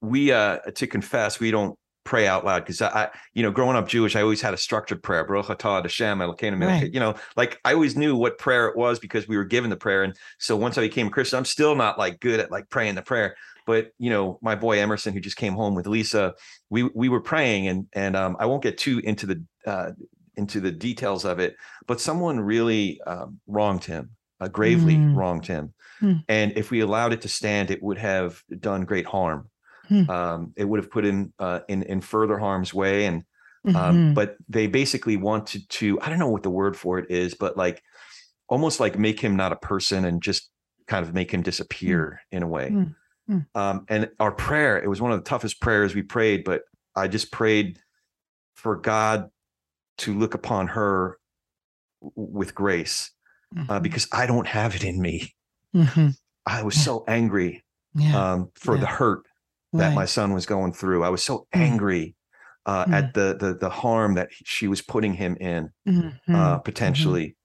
we 0.00 0.32
uh 0.32 0.58
to 0.76 0.86
confess, 0.86 1.40
we 1.40 1.50
don't 1.50 1.78
pray 2.10 2.26
out 2.26 2.44
loud 2.44 2.64
because 2.64 2.82
I, 2.82 2.88
I, 2.88 3.08
you 3.34 3.42
know, 3.44 3.52
growing 3.52 3.76
up 3.76 3.86
Jewish, 3.88 4.16
I 4.16 4.22
always 4.22 4.40
had 4.42 4.52
a 4.52 4.56
structured 4.56 5.00
prayer. 5.00 5.24
Baruch 5.24 5.46
atah 5.46 5.82
Hashem 5.82 6.18
Elokeinu 6.18 6.60
Right. 6.66 6.92
You 6.92 6.98
know, 6.98 7.14
like 7.36 7.60
I 7.64 7.72
always 7.72 7.96
knew 7.96 8.16
what 8.16 8.36
prayer 8.36 8.66
it 8.66 8.76
was 8.76 8.98
because 8.98 9.28
we 9.28 9.36
were 9.36 9.44
given 9.44 9.70
the 9.70 9.76
prayer. 9.76 10.02
And 10.02 10.16
so 10.38 10.56
once 10.56 10.76
I 10.76 10.80
became 10.80 11.06
a 11.06 11.10
Christian, 11.10 11.38
I'm 11.38 11.44
still 11.44 11.76
not 11.76 11.98
like 11.98 12.18
good 12.18 12.40
at 12.40 12.50
like 12.50 12.68
praying 12.68 12.96
the 12.96 13.02
prayer. 13.02 13.36
But 13.64 13.92
you 13.98 14.10
know, 14.10 14.40
my 14.42 14.56
boy 14.56 14.80
Emerson, 14.80 15.14
who 15.14 15.20
just 15.20 15.36
came 15.36 15.52
home 15.54 15.76
with 15.76 15.86
Lisa, 15.86 16.34
we 16.68 16.82
we 16.94 17.08
were 17.08 17.20
praying, 17.20 17.68
and 17.68 17.86
and 17.92 18.16
um, 18.16 18.36
I 18.40 18.46
won't 18.46 18.62
get 18.64 18.76
too 18.76 19.00
into 19.04 19.26
the 19.26 19.44
uh, 19.64 19.90
into 20.34 20.58
the 20.60 20.72
details 20.72 21.24
of 21.24 21.38
it, 21.38 21.54
but 21.86 22.00
someone 22.00 22.40
really 22.40 23.00
um, 23.06 23.38
wronged 23.46 23.84
him, 23.84 24.10
uh, 24.40 24.48
gravely 24.48 24.96
Mm. 24.96 25.14
wronged 25.14 25.46
him, 25.46 25.74
Hmm. 26.00 26.14
and 26.28 26.52
if 26.56 26.70
we 26.72 26.80
allowed 26.80 27.12
it 27.12 27.20
to 27.22 27.28
stand, 27.28 27.70
it 27.70 27.82
would 27.82 27.98
have 27.98 28.42
done 28.58 28.84
great 28.84 29.06
harm. 29.06 29.49
Hmm. 29.90 30.08
Um, 30.10 30.52
it 30.56 30.64
would 30.64 30.78
have 30.80 30.90
put 30.90 31.04
in 31.04 31.32
uh, 31.38 31.60
in 31.68 31.82
in 31.82 32.00
further 32.00 32.38
harm's 32.38 32.72
way, 32.72 33.04
and 33.06 33.24
um, 33.66 33.74
Mhm. 33.74 34.14
but 34.14 34.36
they 34.48 34.66
basically 34.68 35.16
wanted 35.18 35.68
to 35.68 36.00
I 36.00 36.08
don't 36.08 36.18
know 36.20 36.28
what 36.30 36.44
the 36.44 36.50
word 36.50 36.76
for 36.76 36.98
it 36.98 37.10
is, 37.10 37.34
but 37.34 37.56
like 37.58 37.82
almost 38.48 38.78
like 38.80 38.98
make 38.98 39.20
him 39.20 39.36
not 39.36 39.52
a 39.52 39.56
person 39.56 40.04
and 40.04 40.22
just 40.22 40.48
kind 40.86 41.04
of 41.04 41.12
make 41.12 41.30
him 41.32 41.42
disappear 41.42 42.20
in 42.32 42.42
a 42.42 42.48
way. 42.48 42.70
Mm, 42.70 42.94
mm. 43.28 43.46
Um, 43.54 43.84
and 43.88 44.10
our 44.18 44.32
prayer, 44.32 44.80
it 44.82 44.88
was 44.88 45.00
one 45.00 45.12
of 45.12 45.18
the 45.18 45.28
toughest 45.28 45.60
prayers 45.60 45.94
we 45.94 46.02
prayed, 46.02 46.44
but 46.44 46.62
I 46.96 47.06
just 47.08 47.30
prayed 47.32 47.78
for 48.54 48.76
God 48.76 49.28
to 49.98 50.16
look 50.18 50.34
upon 50.34 50.68
her 50.68 51.18
with 52.00 52.54
grace 52.54 53.10
uh, 53.56 53.78
Mhm. 53.78 53.82
because 53.82 54.08
I 54.12 54.26
don't 54.26 54.46
have 54.46 54.74
it 54.74 54.84
in 54.84 55.00
me. 55.02 55.34
Mhm. 55.74 56.16
I 56.46 56.62
was 56.62 56.76
Yeah. 56.76 56.82
so 56.82 57.04
angry 57.06 57.64
yeah. 57.94 58.32
um, 58.32 58.50
for 58.54 58.78
the 58.78 58.86
hurt 58.86 59.26
that 59.72 59.94
my 59.94 60.04
son 60.04 60.32
was 60.32 60.46
going 60.46 60.72
through. 60.72 61.04
I 61.04 61.08
was 61.08 61.22
so 61.22 61.46
Mm. 61.54 61.60
angry 61.60 62.14
uh, 62.66 62.84
Mm. 62.84 62.92
at 62.92 63.14
the, 63.14 63.36
the 63.40 63.54
the 63.54 63.70
harm 63.70 64.14
that 64.14 64.28
she 64.32 64.68
was 64.68 64.82
putting 64.82 65.14
him 65.14 65.36
in 65.40 65.70
Mhm. 65.88 66.14
uh, 66.28 66.58
potentially. 66.58 67.36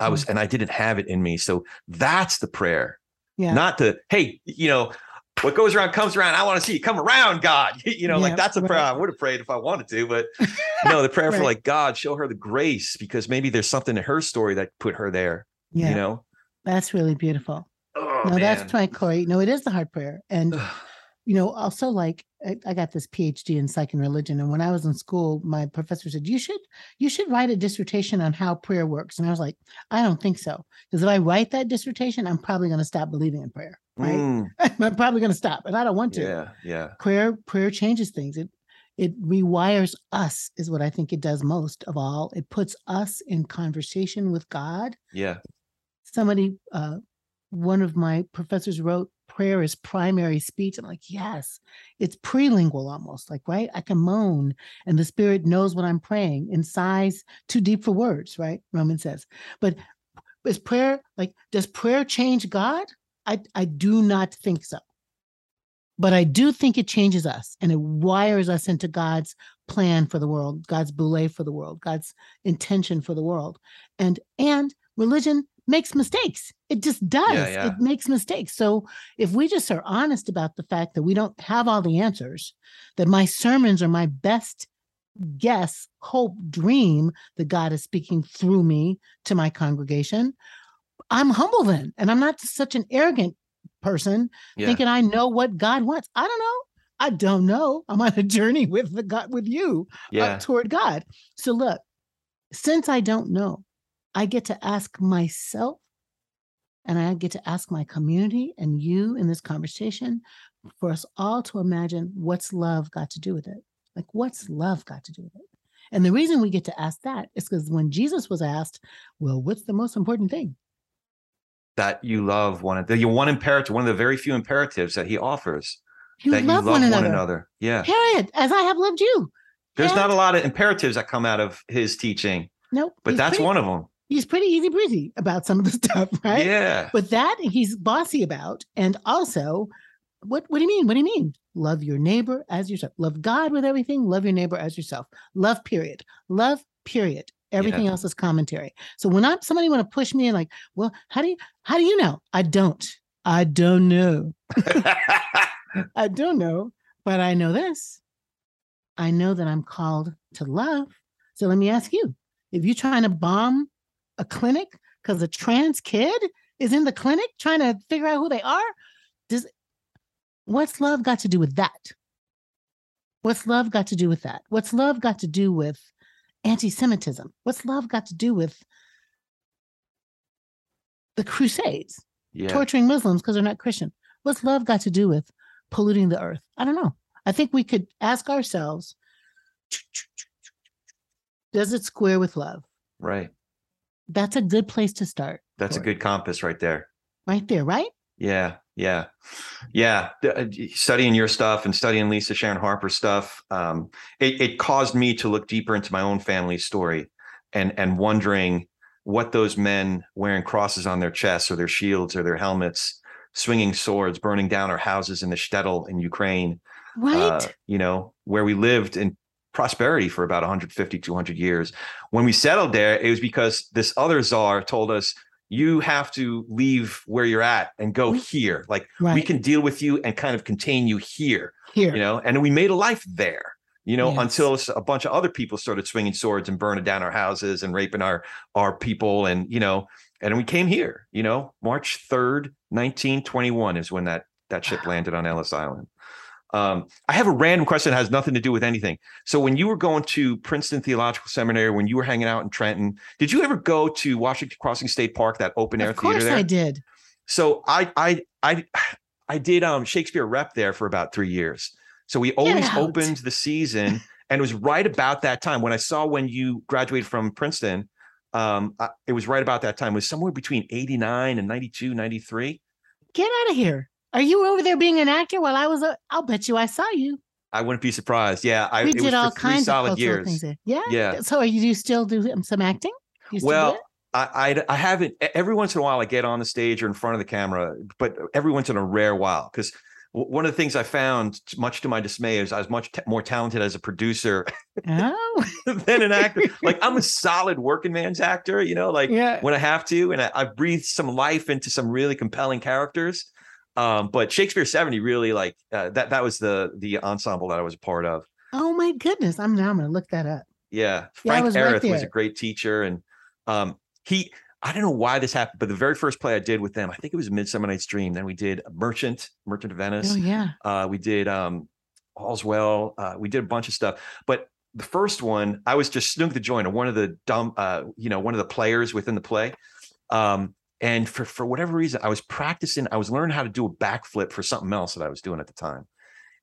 I 0.00 0.06
Mhm. 0.06 0.10
was, 0.10 0.24
and 0.26 0.38
I 0.38 0.46
didn't 0.46 0.70
have 0.70 0.98
it 0.98 1.08
in 1.08 1.20
me. 1.22 1.36
So 1.36 1.64
that's 1.88 2.38
the 2.38 2.46
prayer, 2.46 2.98
yeah. 3.36 3.52
not 3.54 3.76
the 3.78 3.98
hey, 4.08 4.40
you 4.44 4.68
know, 4.68 4.92
what 5.42 5.54
goes 5.54 5.74
around 5.74 5.92
comes 5.92 6.16
around. 6.16 6.34
I 6.36 6.44
want 6.44 6.58
to 6.60 6.66
see 6.66 6.72
you 6.74 6.80
come 6.80 6.98
around, 6.98 7.42
God. 7.42 7.74
You 7.84 8.06
know, 8.08 8.16
Yeah, 8.18 8.22
like 8.22 8.36
that's 8.36 8.56
a 8.56 8.62
prayer. 8.62 8.78
I 8.78 8.92
would 8.92 9.08
have 9.10 9.18
prayed 9.18 9.40
if 9.40 9.50
I 9.50 9.56
wanted 9.56 9.88
to, 9.88 10.06
but 10.06 10.26
no, 10.86 11.02
the 11.02 11.08
prayer 11.10 11.32
for 11.32 11.42
like 11.42 11.62
God, 11.64 11.96
show 11.98 12.14
her 12.16 12.26
the 12.28 12.34
grace 12.34 12.96
because 12.96 13.28
maybe 13.28 13.50
there's 13.50 13.68
something 13.68 13.96
in 13.96 14.02
her 14.04 14.20
story 14.20 14.54
that 14.54 14.70
put 14.78 14.94
her 14.94 15.10
there. 15.10 15.44
yeah. 15.72 15.88
You 15.90 15.94
know, 15.96 16.24
That's 16.64 16.94
really 16.94 17.16
beautiful. 17.16 17.68
oh 17.96 18.22
no, 18.24 18.30
man. 18.30 18.40
that's 18.40 18.72
right, 18.72 18.92
Corey. 18.92 19.26
No, 19.26 19.40
it 19.40 19.48
is 19.48 19.62
the 19.62 19.70
hard 19.72 19.90
prayer. 19.92 20.20
And 20.30 20.54
you 21.26 21.34
know, 21.34 21.50
also 21.50 21.88
like 21.88 22.24
I, 22.46 22.56
I 22.64 22.72
got 22.72 22.92
this 22.92 23.08
PhD 23.08 23.56
in 23.56 23.66
psych 23.66 23.92
and 23.92 24.00
religion, 24.00 24.38
and 24.40 24.50
when 24.50 24.60
I 24.60 24.70
was 24.70 24.86
in 24.86 24.94
school, 24.94 25.42
my 25.44 25.66
professor 25.66 26.08
said 26.08 26.26
you 26.26 26.38
should 26.38 26.60
you 26.98 27.10
should 27.10 27.30
write 27.30 27.50
a 27.50 27.56
dissertation 27.56 28.20
on 28.20 28.32
how 28.32 28.54
prayer 28.54 28.86
works, 28.86 29.18
and 29.18 29.26
I 29.26 29.30
was 29.30 29.40
like, 29.40 29.56
I 29.90 30.02
don't 30.02 30.22
think 30.22 30.38
so, 30.38 30.64
because 30.88 31.02
if 31.02 31.08
I 31.08 31.18
write 31.18 31.50
that 31.50 31.68
dissertation, 31.68 32.26
I'm 32.26 32.38
probably 32.38 32.68
going 32.68 32.78
to 32.78 32.84
stop 32.84 33.10
believing 33.10 33.42
in 33.42 33.50
prayer. 33.50 33.78
Right? 33.96 34.14
Mm, 34.14 34.46
I'm 34.58 34.94
probably 34.94 35.20
going 35.20 35.32
to 35.32 35.36
stop, 35.36 35.66
and 35.66 35.76
I 35.76 35.82
don't 35.82 35.96
want 35.96 36.14
to. 36.14 36.22
yeah, 36.22 36.48
yeah, 36.64 36.88
Prayer 37.00 37.36
prayer 37.46 37.70
changes 37.70 38.10
things. 38.10 38.36
It 38.36 38.48
it 38.96 39.20
rewires 39.20 39.94
us, 40.12 40.50
is 40.56 40.70
what 40.70 40.80
I 40.80 40.90
think 40.90 41.12
it 41.12 41.20
does 41.20 41.42
most 41.42 41.82
of 41.84 41.96
all. 41.96 42.32
It 42.36 42.48
puts 42.50 42.76
us 42.86 43.20
in 43.26 43.44
conversation 43.44 44.30
with 44.30 44.48
God 44.48 44.96
yeah. 45.12 45.38
somebody 46.04 46.56
uh 46.72 46.98
one 47.50 47.82
of 47.82 47.96
my 47.96 48.24
professors 48.32 48.80
wrote 48.80 49.10
prayer 49.28 49.62
is 49.62 49.74
primary 49.74 50.38
speech 50.38 50.78
i'm 50.78 50.84
like 50.84 51.08
yes. 51.08 51.60
It's 51.98 52.16
prelingual 52.16 52.90
almost 52.90 53.30
like 53.30 53.42
right? 53.46 53.70
I 53.74 53.80
can 53.80 53.98
moan 53.98 54.54
and 54.86 54.98
the 54.98 55.04
spirit 55.04 55.46
knows 55.46 55.74
what 55.74 55.84
i'm 55.84 56.00
praying 56.00 56.48
in 56.50 56.62
sighs 56.62 57.24
too 57.48 57.60
deep 57.60 57.84
for 57.84 57.92
words 57.92 58.38
right? 58.38 58.60
Roman 58.72 58.98
says. 58.98 59.26
But 59.60 59.76
is 60.44 60.58
prayer 60.58 61.00
like 61.16 61.34
does 61.52 61.66
prayer 61.66 62.04
change 62.04 62.48
god? 62.50 62.86
I 63.26 63.40
i 63.54 63.64
do 63.64 64.02
not 64.02 64.34
think 64.34 64.64
so. 64.64 64.78
But 65.98 66.12
I 66.12 66.24
do 66.24 66.52
think 66.52 66.76
it 66.76 66.86
changes 66.86 67.24
us 67.26 67.56
and 67.60 67.72
it 67.72 67.80
wires 67.80 68.48
us 68.48 68.68
into 68.68 68.86
God's 68.86 69.34
plan 69.66 70.06
for 70.06 70.18
the 70.18 70.28
world, 70.28 70.66
God's 70.66 70.92
boule 70.92 71.28
for 71.28 71.42
the 71.42 71.52
world, 71.52 71.80
God's 71.80 72.14
intention 72.44 73.00
for 73.00 73.14
the 73.14 73.22
world. 73.22 73.58
And 73.98 74.20
and 74.38 74.74
religion 74.96 75.46
makes 75.66 75.94
mistakes. 75.94 76.52
It 76.68 76.82
just 76.82 77.06
does. 77.08 77.32
Yeah, 77.32 77.48
yeah. 77.48 77.66
It 77.68 77.78
makes 77.78 78.08
mistakes. 78.08 78.56
So 78.56 78.86
if 79.18 79.32
we 79.32 79.48
just 79.48 79.70
are 79.70 79.82
honest 79.84 80.28
about 80.28 80.56
the 80.56 80.62
fact 80.64 80.94
that 80.94 81.02
we 81.02 81.14
don't 81.14 81.38
have 81.40 81.68
all 81.68 81.82
the 81.82 81.98
answers, 82.00 82.54
that 82.96 83.08
my 83.08 83.24
sermons 83.24 83.82
are 83.82 83.88
my 83.88 84.06
best 84.06 84.68
guess, 85.38 85.88
hope, 85.98 86.34
dream 86.50 87.10
that 87.36 87.48
God 87.48 87.72
is 87.72 87.82
speaking 87.82 88.22
through 88.22 88.62
me 88.62 88.98
to 89.24 89.34
my 89.34 89.50
congregation, 89.50 90.34
I'm 91.10 91.30
humble 91.30 91.64
then. 91.64 91.92
And 91.96 92.10
I'm 92.10 92.20
not 92.20 92.40
such 92.40 92.74
an 92.74 92.84
arrogant 92.90 93.36
person 93.82 94.30
Yeah. 94.56 94.66
thinking 94.66 94.88
I 94.88 95.00
know 95.00 95.28
what 95.28 95.56
God 95.56 95.84
wants. 95.84 96.08
I 96.14 96.26
don't 96.26 96.38
know. 96.38 96.62
I 96.98 97.10
don't 97.10 97.46
know. 97.46 97.84
I'm 97.88 98.00
on 98.00 98.12
a 98.16 98.22
journey 98.22 98.66
with 98.66 98.94
the 98.94 99.02
God 99.02 99.32
with 99.32 99.46
you 99.46 99.86
yeah. 100.10 100.24
up 100.24 100.40
toward 100.40 100.70
God. 100.70 101.04
So 101.36 101.52
look, 101.52 101.80
since 102.52 102.88
I 102.88 103.00
don't 103.00 103.30
know, 103.30 103.64
I 104.16 104.24
get 104.24 104.46
to 104.46 104.64
ask 104.66 104.98
myself 104.98 105.78
and 106.86 106.98
I 106.98 107.12
get 107.12 107.32
to 107.32 107.48
ask 107.48 107.70
my 107.70 107.84
community 107.84 108.54
and 108.56 108.80
you 108.80 109.14
in 109.16 109.28
this 109.28 109.42
conversation 109.42 110.22
for 110.80 110.90
us 110.90 111.04
all 111.18 111.42
to 111.42 111.58
imagine 111.58 112.12
what's 112.14 112.54
love 112.54 112.90
got 112.90 113.10
to 113.10 113.20
do 113.20 113.34
with 113.34 113.46
it? 113.46 113.62
Like, 113.94 114.06
what's 114.12 114.48
love 114.48 114.86
got 114.86 115.04
to 115.04 115.12
do 115.12 115.22
with 115.22 115.36
it? 115.36 115.42
And 115.92 116.02
the 116.02 116.12
reason 116.12 116.40
we 116.40 116.48
get 116.48 116.64
to 116.64 116.80
ask 116.80 117.02
that 117.02 117.28
is 117.34 117.44
because 117.44 117.70
when 117.70 117.90
Jesus 117.90 118.30
was 118.30 118.40
asked, 118.40 118.82
well, 119.20 119.40
what's 119.40 119.64
the 119.64 119.74
most 119.74 119.96
important 119.96 120.30
thing? 120.30 120.56
that 121.76 122.02
you 122.02 122.24
love 122.24 122.62
one 122.62 122.78
of 122.78 122.86
the 122.86 122.96
your 122.96 123.12
one 123.12 123.28
imperative, 123.28 123.74
one 123.74 123.82
of 123.82 123.86
the 123.86 123.92
very 123.92 124.16
few 124.16 124.34
imperatives 124.34 124.94
that 124.94 125.06
he 125.06 125.18
offers. 125.18 125.82
You 126.22 126.30
that 126.30 126.44
love, 126.44 126.64
you 126.64 126.70
love 126.70 126.80
one, 126.80 127.04
another. 127.04 127.48
Yeah. 127.60 127.82
Period. 127.82 128.30
As 128.32 128.50
I 128.50 128.62
have 128.62 128.78
loved 128.78 128.98
you. 128.98 129.30
There's 129.76 129.94
not 129.94 130.08
a 130.08 130.14
lot 130.14 130.34
of 130.34 130.42
imperatives 130.42 130.94
that 130.94 131.06
come 131.06 131.26
out 131.26 131.38
of 131.38 131.62
his 131.68 131.98
teaching, 131.98 132.48
Nope. 132.72 132.94
but 133.04 133.18
that's 133.18 133.36
pretty- 133.36 133.44
one 133.44 133.58
of 133.58 133.66
them. 133.66 133.84
He's 134.08 134.24
pretty 134.24 134.46
easy 134.46 134.68
breezy 134.68 135.12
about 135.16 135.46
some 135.46 135.58
of 135.58 135.64
the 135.64 135.70
stuff, 135.86 136.08
right? 136.24 136.46
Yeah. 136.46 136.90
But 136.92 137.10
that 137.10 137.36
he's 137.40 137.76
bossy 137.76 138.22
about. 138.22 138.64
And 138.76 138.96
also, 139.04 139.68
what 140.22 140.44
what 140.48 140.58
do 140.58 140.62
you 140.62 140.68
mean? 140.68 140.86
What 140.86 140.94
do 140.94 141.00
you 141.00 141.04
mean? 141.04 141.34
Love 141.54 141.82
your 141.82 141.98
neighbor 141.98 142.44
as 142.48 142.70
yourself. 142.70 142.92
Love 142.98 143.22
God 143.22 143.52
with 143.52 143.64
everything. 143.64 144.04
Love 144.04 144.24
your 144.24 144.32
neighbor 144.32 144.56
as 144.56 144.76
yourself. 144.76 145.06
Love, 145.34 145.64
period. 145.64 146.02
Love, 146.28 146.62
period. 146.84 147.30
Everything 147.52 147.86
else 147.86 148.04
is 148.04 148.12
commentary. 148.12 148.74
So 148.98 149.08
when 149.08 149.24
I'm 149.24 149.40
somebody 149.40 149.68
want 149.68 149.80
to 149.80 149.94
push 149.94 150.12
me 150.12 150.26
and 150.26 150.34
like, 150.34 150.50
well, 150.74 150.92
how 151.08 151.22
do 151.22 151.28
you 151.28 151.36
how 151.62 151.76
do 151.76 151.84
you 151.84 151.96
know? 151.96 152.20
I 152.32 152.42
don't. 152.42 152.84
I 153.24 153.44
don't 153.44 153.88
know. 153.88 154.34
I 155.96 156.08
don't 156.08 156.38
know, 156.38 156.72
but 157.04 157.20
I 157.20 157.34
know 157.34 157.52
this. 157.52 158.00
I 158.98 159.10
know 159.10 159.34
that 159.34 159.46
I'm 159.46 159.62
called 159.62 160.14
to 160.34 160.44
love. 160.44 160.88
So 161.34 161.46
let 161.46 161.58
me 161.58 161.70
ask 161.70 161.92
you 161.92 162.14
if 162.52 162.64
you're 162.64 162.74
trying 162.74 163.02
to 163.02 163.08
bomb 163.08 163.68
a 164.18 164.24
clinic 164.24 164.78
because 165.02 165.20
a 165.22 165.28
trans 165.28 165.80
kid 165.80 166.20
is 166.58 166.72
in 166.72 166.84
the 166.84 166.92
clinic 166.92 167.30
trying 167.38 167.60
to 167.60 167.78
figure 167.88 168.06
out 168.06 168.18
who 168.18 168.28
they 168.28 168.42
are, 168.42 168.64
does 169.28 169.46
what's 170.44 170.80
love 170.80 171.02
got 171.02 171.20
to 171.20 171.28
do 171.28 171.38
with 171.38 171.56
that? 171.56 171.92
What's 173.22 173.46
love 173.46 173.70
got 173.70 173.88
to 173.88 173.96
do 173.96 174.08
with 174.08 174.22
that? 174.22 174.42
What's 174.48 174.72
love 174.72 175.00
got 175.00 175.18
to 175.20 175.26
do 175.26 175.52
with 175.52 175.80
anti 176.44 176.70
Semitism? 176.70 177.32
What's 177.42 177.64
love 177.64 177.88
got 177.88 178.06
to 178.06 178.14
do 178.14 178.34
with 178.34 178.62
the 181.16 181.24
Crusades? 181.24 182.06
yeah. 182.36 182.48
torturing 182.48 182.86
Muslims 182.86 183.22
because 183.22 183.34
they're 183.34 183.42
not 183.42 183.58
Christian. 183.58 183.92
What's 184.22 184.44
love 184.44 184.64
got 184.64 184.82
to 184.82 184.90
do 184.90 185.08
with 185.08 185.30
polluting 185.70 186.10
the 186.10 186.20
earth? 186.20 186.40
I 186.56 186.64
don't 186.64 186.74
know. 186.74 186.94
I 187.24 187.32
think 187.32 187.52
we 187.52 187.64
could 187.64 187.86
ask 188.00 188.28
ourselves 188.28 188.94
does 191.52 191.72
it 191.72 191.84
square 191.84 192.20
with 192.20 192.36
love? 192.36 192.62
Right. 193.00 193.30
That's 194.08 194.36
a 194.36 194.42
good 194.42 194.68
place 194.68 194.92
to 194.94 195.06
start. 195.06 195.40
That's 195.58 195.76
a 195.76 195.80
good 195.80 196.00
compass 196.00 196.42
right 196.42 196.58
there. 196.58 196.88
Right 197.26 197.46
there, 197.48 197.64
right? 197.64 197.88
Yeah, 198.18 198.56
yeah, 198.76 199.06
yeah. 199.72 200.10
Uh, 200.24 200.46
Studying 200.74 201.14
your 201.14 201.28
stuff 201.28 201.64
and 201.64 201.74
studying 201.74 202.08
Lisa 202.08 202.34
Sharon 202.34 202.58
Harper's 202.58 202.94
stuff, 202.96 203.42
um, 203.50 203.90
it, 204.20 204.40
it 204.40 204.58
caused 204.58 204.94
me 204.94 205.14
to 205.14 205.28
look 205.28 205.48
deeper 205.48 205.74
into 205.74 205.92
my 205.92 206.00
own 206.00 206.18
family 206.20 206.56
story, 206.58 207.10
and 207.52 207.78
and 207.78 207.98
wondering 207.98 208.68
what 209.04 209.32
those 209.32 209.56
men 209.56 210.04
wearing 210.14 210.42
crosses 210.42 210.86
on 210.86 211.00
their 211.00 211.10
chests 211.10 211.50
or 211.50 211.56
their 211.56 211.68
shields 211.68 212.16
or 212.16 212.22
their 212.22 212.36
helmets, 212.36 213.00
swinging 213.34 213.72
swords, 213.74 214.18
burning 214.18 214.48
down 214.48 214.70
our 214.70 214.78
houses 214.78 215.22
in 215.22 215.30
the 215.30 215.36
shtetl 215.36 215.88
in 215.88 215.98
Ukraine, 215.98 216.60
Right? 216.96 217.14
uh, 217.16 217.40
you 217.66 217.78
know, 217.78 218.14
where 218.24 218.44
we 218.44 218.54
lived 218.54 218.96
in 218.96 219.16
prosperity 219.56 220.08
for 220.08 220.22
about 220.22 220.42
150, 220.42 220.98
200 220.98 221.38
years. 221.38 221.72
When 222.10 222.26
we 222.26 222.32
settled 222.32 222.72
there, 222.72 222.98
it 222.98 223.08
was 223.08 223.20
because 223.20 223.68
this 223.72 223.92
other 223.96 224.22
czar 224.22 224.62
told 224.62 224.90
us, 224.90 225.14
you 225.48 225.80
have 225.80 226.10
to 226.10 226.44
leave 226.48 227.02
where 227.06 227.24
you're 227.24 227.42
at 227.42 227.70
and 227.78 227.94
go 227.94 228.10
mm-hmm. 228.10 228.18
here. 228.18 228.64
Like 228.68 228.86
right. 229.00 229.14
we 229.14 229.22
can 229.22 229.40
deal 229.40 229.60
with 229.62 229.80
you 229.80 229.98
and 230.02 230.14
kind 230.16 230.34
of 230.34 230.44
contain 230.44 230.86
you 230.88 230.98
here, 230.98 231.54
Here. 231.72 231.94
you 231.94 232.00
know, 232.00 232.18
and 232.18 232.42
we 232.42 232.50
made 232.50 232.70
a 232.70 232.74
life 232.74 233.02
there. 233.08 233.54
You 233.84 233.96
know, 233.96 234.10
Yes. 234.10 234.18
until 234.18 234.58
a 234.76 234.80
bunch 234.80 235.04
of 235.04 235.12
other 235.12 235.28
people 235.28 235.56
started 235.56 235.86
swinging 235.86 236.12
swords 236.12 236.48
and 236.48 236.58
burning 236.58 236.82
down 236.82 237.04
our 237.04 237.12
houses 237.12 237.62
and 237.62 237.72
raping 237.72 238.02
our 238.02 238.24
our 238.56 238.76
people, 238.76 239.26
and 239.26 239.46
you 239.48 239.60
know, 239.60 239.86
and 240.20 240.36
we 240.36 240.42
came 240.42 240.66
here. 240.66 241.06
You 241.12 241.22
know, 241.22 241.54
March 241.62 242.04
third, 242.10 242.52
nineteen 242.72 243.22
twenty 243.22 243.52
one 243.52 243.76
is 243.76 243.92
when 243.92 244.04
that 244.04 244.24
that 244.50 244.64
ship 244.64 244.84
landed 244.86 245.14
on 245.14 245.24
Ellis 245.24 245.52
Island. 245.52 245.86
Um, 246.56 246.86
I 247.06 247.12
have 247.12 247.26
a 247.26 247.30
random 247.30 247.66
question 247.66 247.90
that 247.90 247.98
has 247.98 248.10
nothing 248.10 248.32
to 248.34 248.40
do 248.40 248.50
with 248.50 248.64
anything. 248.64 248.96
So 249.26 249.38
when 249.38 249.56
you 249.58 249.68
were 249.68 249.76
going 249.76 250.04
to 250.04 250.38
Princeton 250.38 250.80
Theological 250.80 251.28
Seminary, 251.28 251.70
when 251.70 251.86
you 251.86 251.96
were 251.96 252.02
hanging 252.02 252.26
out 252.26 252.42
in 252.42 252.48
Trenton, 252.48 252.96
did 253.18 253.30
you 253.30 253.42
ever 253.42 253.56
go 253.56 253.88
to 253.88 254.16
Washington 254.16 254.56
Crossing 254.60 254.88
State 254.88 255.14
Park, 255.14 255.36
that 255.38 255.52
open 255.56 255.80
air 255.82 255.88
theater? 255.88 256.08
of 256.08 256.14
course 256.14 256.24
there? 256.24 256.36
I 256.36 256.42
did. 256.42 256.78
So 257.26 257.62
I 257.66 257.92
I 257.96 258.22
I 258.42 258.64
I 259.28 259.38
did 259.38 259.64
um 259.64 259.84
Shakespeare 259.84 260.24
rep 260.24 260.54
there 260.54 260.72
for 260.72 260.86
about 260.86 261.12
three 261.12 261.28
years. 261.28 261.76
So 262.06 262.20
we 262.20 262.32
always 262.32 262.68
opened 262.76 263.18
the 263.18 263.30
season, 263.32 264.00
and 264.30 264.38
it 264.38 264.40
was 264.40 264.54
right 264.54 264.86
about 264.86 265.22
that 265.22 265.42
time 265.42 265.60
when 265.60 265.72
I 265.74 265.76
saw 265.76 266.06
when 266.06 266.28
you 266.28 266.62
graduated 266.68 267.06
from 267.06 267.32
Princeton. 267.32 267.88
Um, 268.32 268.74
I- 268.78 268.90
it 269.06 269.12
was 269.12 269.26
right 269.28 269.42
about 269.42 269.62
that 269.62 269.76
time. 269.76 269.92
It 269.92 269.96
was 269.96 270.08
somewhere 270.08 270.32
between 270.32 270.66
89 270.70 271.38
and 271.38 271.48
92, 271.48 271.94
93. 271.94 272.60
Get 273.12 273.30
out 273.42 273.50
of 273.50 273.56
here. 273.56 273.90
Are 274.12 274.22
you 274.22 274.46
over 274.46 274.62
there 274.62 274.76
being 274.76 274.98
an 274.98 275.08
actor 275.08 275.40
while 275.40 275.56
I 275.56 275.66
was? 275.66 275.82
A, 275.82 275.96
I'll 276.10 276.22
bet 276.22 276.48
you 276.48 276.56
I 276.56 276.66
saw 276.66 276.88
you. 276.90 277.18
I 277.52 277.62
wouldn't 277.62 277.82
be 277.82 277.92
surprised. 277.92 278.44
Yeah, 278.44 278.68
I 278.70 278.84
we 278.84 278.90
it 278.90 278.98
did 278.98 279.14
all 279.14 279.30
kinds 279.30 279.62
of 279.62 279.64
solid 279.66 279.98
years. 279.98 280.40
things. 280.40 280.56
Yeah. 280.64 280.82
Yeah. 280.90 281.20
So 281.20 281.38
are 281.38 281.44
you, 281.44 281.60
do 281.60 281.68
you 281.68 281.74
still 281.74 282.04
do 282.04 282.30
um, 282.30 282.42
some 282.42 282.60
acting? 282.60 282.92
You 283.30 283.40
Well. 283.42 283.78
I, 284.14 284.54
I 284.56 284.64
I 284.70 284.76
haven't 284.76 285.14
every 285.34 285.54
once 285.54 285.74
in 285.74 285.80
a 285.80 285.82
while 285.82 286.00
I 286.00 286.06
get 286.06 286.24
on 286.24 286.38
the 286.38 286.46
stage 286.46 286.82
or 286.82 286.86
in 286.86 286.94
front 286.94 287.16
of 287.16 287.18
the 287.18 287.26
camera, 287.26 287.76
but 287.98 288.16
every 288.32 288.50
once 288.50 288.70
in 288.70 288.78
a 288.78 288.84
rare 288.84 289.14
while 289.14 289.50
because 289.52 289.72
one 290.16 290.46
of 290.46 290.52
the 290.52 290.56
things 290.56 290.74
I 290.74 290.82
found, 290.82 291.42
much 291.58 291.82
to 291.82 291.88
my 291.88 292.00
dismay, 292.00 292.38
is 292.38 292.50
I 292.50 292.58
was 292.58 292.70
much 292.70 292.90
t- 292.90 293.02
more 293.06 293.20
talented 293.20 293.60
as 293.60 293.74
a 293.74 293.78
producer 293.78 294.46
oh, 294.88 295.44
than 295.66 296.00
an 296.00 296.10
actor. 296.10 296.44
like 296.62 296.78
I'm 296.80 296.96
a 296.96 297.02
solid 297.02 297.58
working 297.58 297.92
man's 297.92 298.18
actor, 298.18 298.62
you 298.62 298.74
know, 298.74 298.90
like 298.90 299.10
yeah. 299.10 299.40
when 299.42 299.52
I 299.52 299.58
have 299.58 299.84
to, 299.86 300.12
and 300.12 300.22
I, 300.22 300.30
I 300.34 300.44
breathed 300.44 300.86
some 300.86 301.08
life 301.08 301.50
into 301.50 301.68
some 301.68 301.88
really 301.88 302.14
compelling 302.14 302.60
characters. 302.60 303.26
Um, 303.76 304.08
but 304.08 304.32
Shakespeare 304.32 304.64
70 304.64 305.00
really 305.00 305.32
like 305.32 305.56
uh, 305.72 305.90
that 305.90 306.10
that 306.10 306.22
was 306.22 306.38
the 306.38 306.72
the 306.76 306.98
ensemble 306.98 307.48
that 307.48 307.58
I 307.58 307.62
was 307.62 307.74
a 307.74 307.78
part 307.78 308.04
of. 308.04 308.24
Oh 308.52 308.72
my 308.72 308.92
goodness. 308.92 309.38
I'm 309.38 309.54
now 309.54 309.70
I'm 309.70 309.76
gonna 309.76 309.88
look 309.88 310.08
that 310.08 310.26
up. 310.26 310.44
Yeah, 310.70 310.82
Yeah, 310.82 311.06
Frank 311.14 311.44
was 311.44 311.56
right 311.56 311.82
was 311.82 312.02
a 312.02 312.08
great 312.08 312.36
teacher, 312.36 312.82
and 312.82 313.02
um, 313.46 313.76
he. 314.04 314.32
I 314.62 314.72
don't 314.72 314.82
know 314.82 314.90
why 314.90 315.20
this 315.20 315.32
happened, 315.32 315.60
but 315.60 315.68
the 315.68 315.76
very 315.76 315.94
first 315.94 316.18
play 316.18 316.34
I 316.34 316.38
did 316.40 316.60
with 316.60 316.72
them, 316.72 316.90
I 316.90 316.96
think 316.96 317.12
it 317.12 317.16
was 317.16 317.30
Midsummer 317.30 317.68
Night's 317.68 317.86
Dream. 317.86 318.14
Then 318.14 318.24
we 318.24 318.34
did 318.34 318.62
Merchant, 318.72 319.28
Merchant 319.44 319.70
of 319.70 319.78
Venice. 319.78 320.12
Oh 320.12 320.16
yeah. 320.16 320.48
Uh, 320.64 320.88
we 320.90 320.98
did 320.98 321.28
um, 321.28 321.68
All's 322.16 322.44
Well. 322.44 322.94
Uh, 322.98 323.14
we 323.16 323.28
did 323.28 323.44
a 323.44 323.46
bunch 323.46 323.68
of 323.68 323.74
stuff, 323.74 324.00
but 324.26 324.48
the 324.74 324.82
first 324.84 325.22
one, 325.22 325.62
I 325.66 325.74
was 325.74 325.88
just 325.88 326.12
Snug 326.12 326.32
the 326.32 326.40
Joiner, 326.40 326.70
one 326.70 326.86
of 326.86 326.94
the 326.94 327.16
dumb, 327.26 327.54
uh, 327.56 327.84
you 327.96 328.10
know, 328.10 328.20
one 328.20 328.34
of 328.34 328.38
the 328.38 328.44
players 328.44 328.92
within 328.92 329.14
the 329.14 329.20
play. 329.22 329.54
Um, 330.10 330.54
and 330.80 331.08
for 331.08 331.24
for 331.24 331.46
whatever 331.46 331.76
reason, 331.76 332.00
I 332.02 332.08
was 332.08 332.20
practicing. 332.20 332.86
I 332.90 332.96
was 332.96 333.10
learning 333.10 333.34
how 333.34 333.42
to 333.42 333.48
do 333.48 333.66
a 333.66 333.70
backflip 333.70 334.32
for 334.32 334.42
something 334.42 334.72
else 334.72 334.94
that 334.94 335.04
I 335.04 335.08
was 335.08 335.22
doing 335.22 335.40
at 335.40 335.46
the 335.46 335.52
time. 335.52 335.86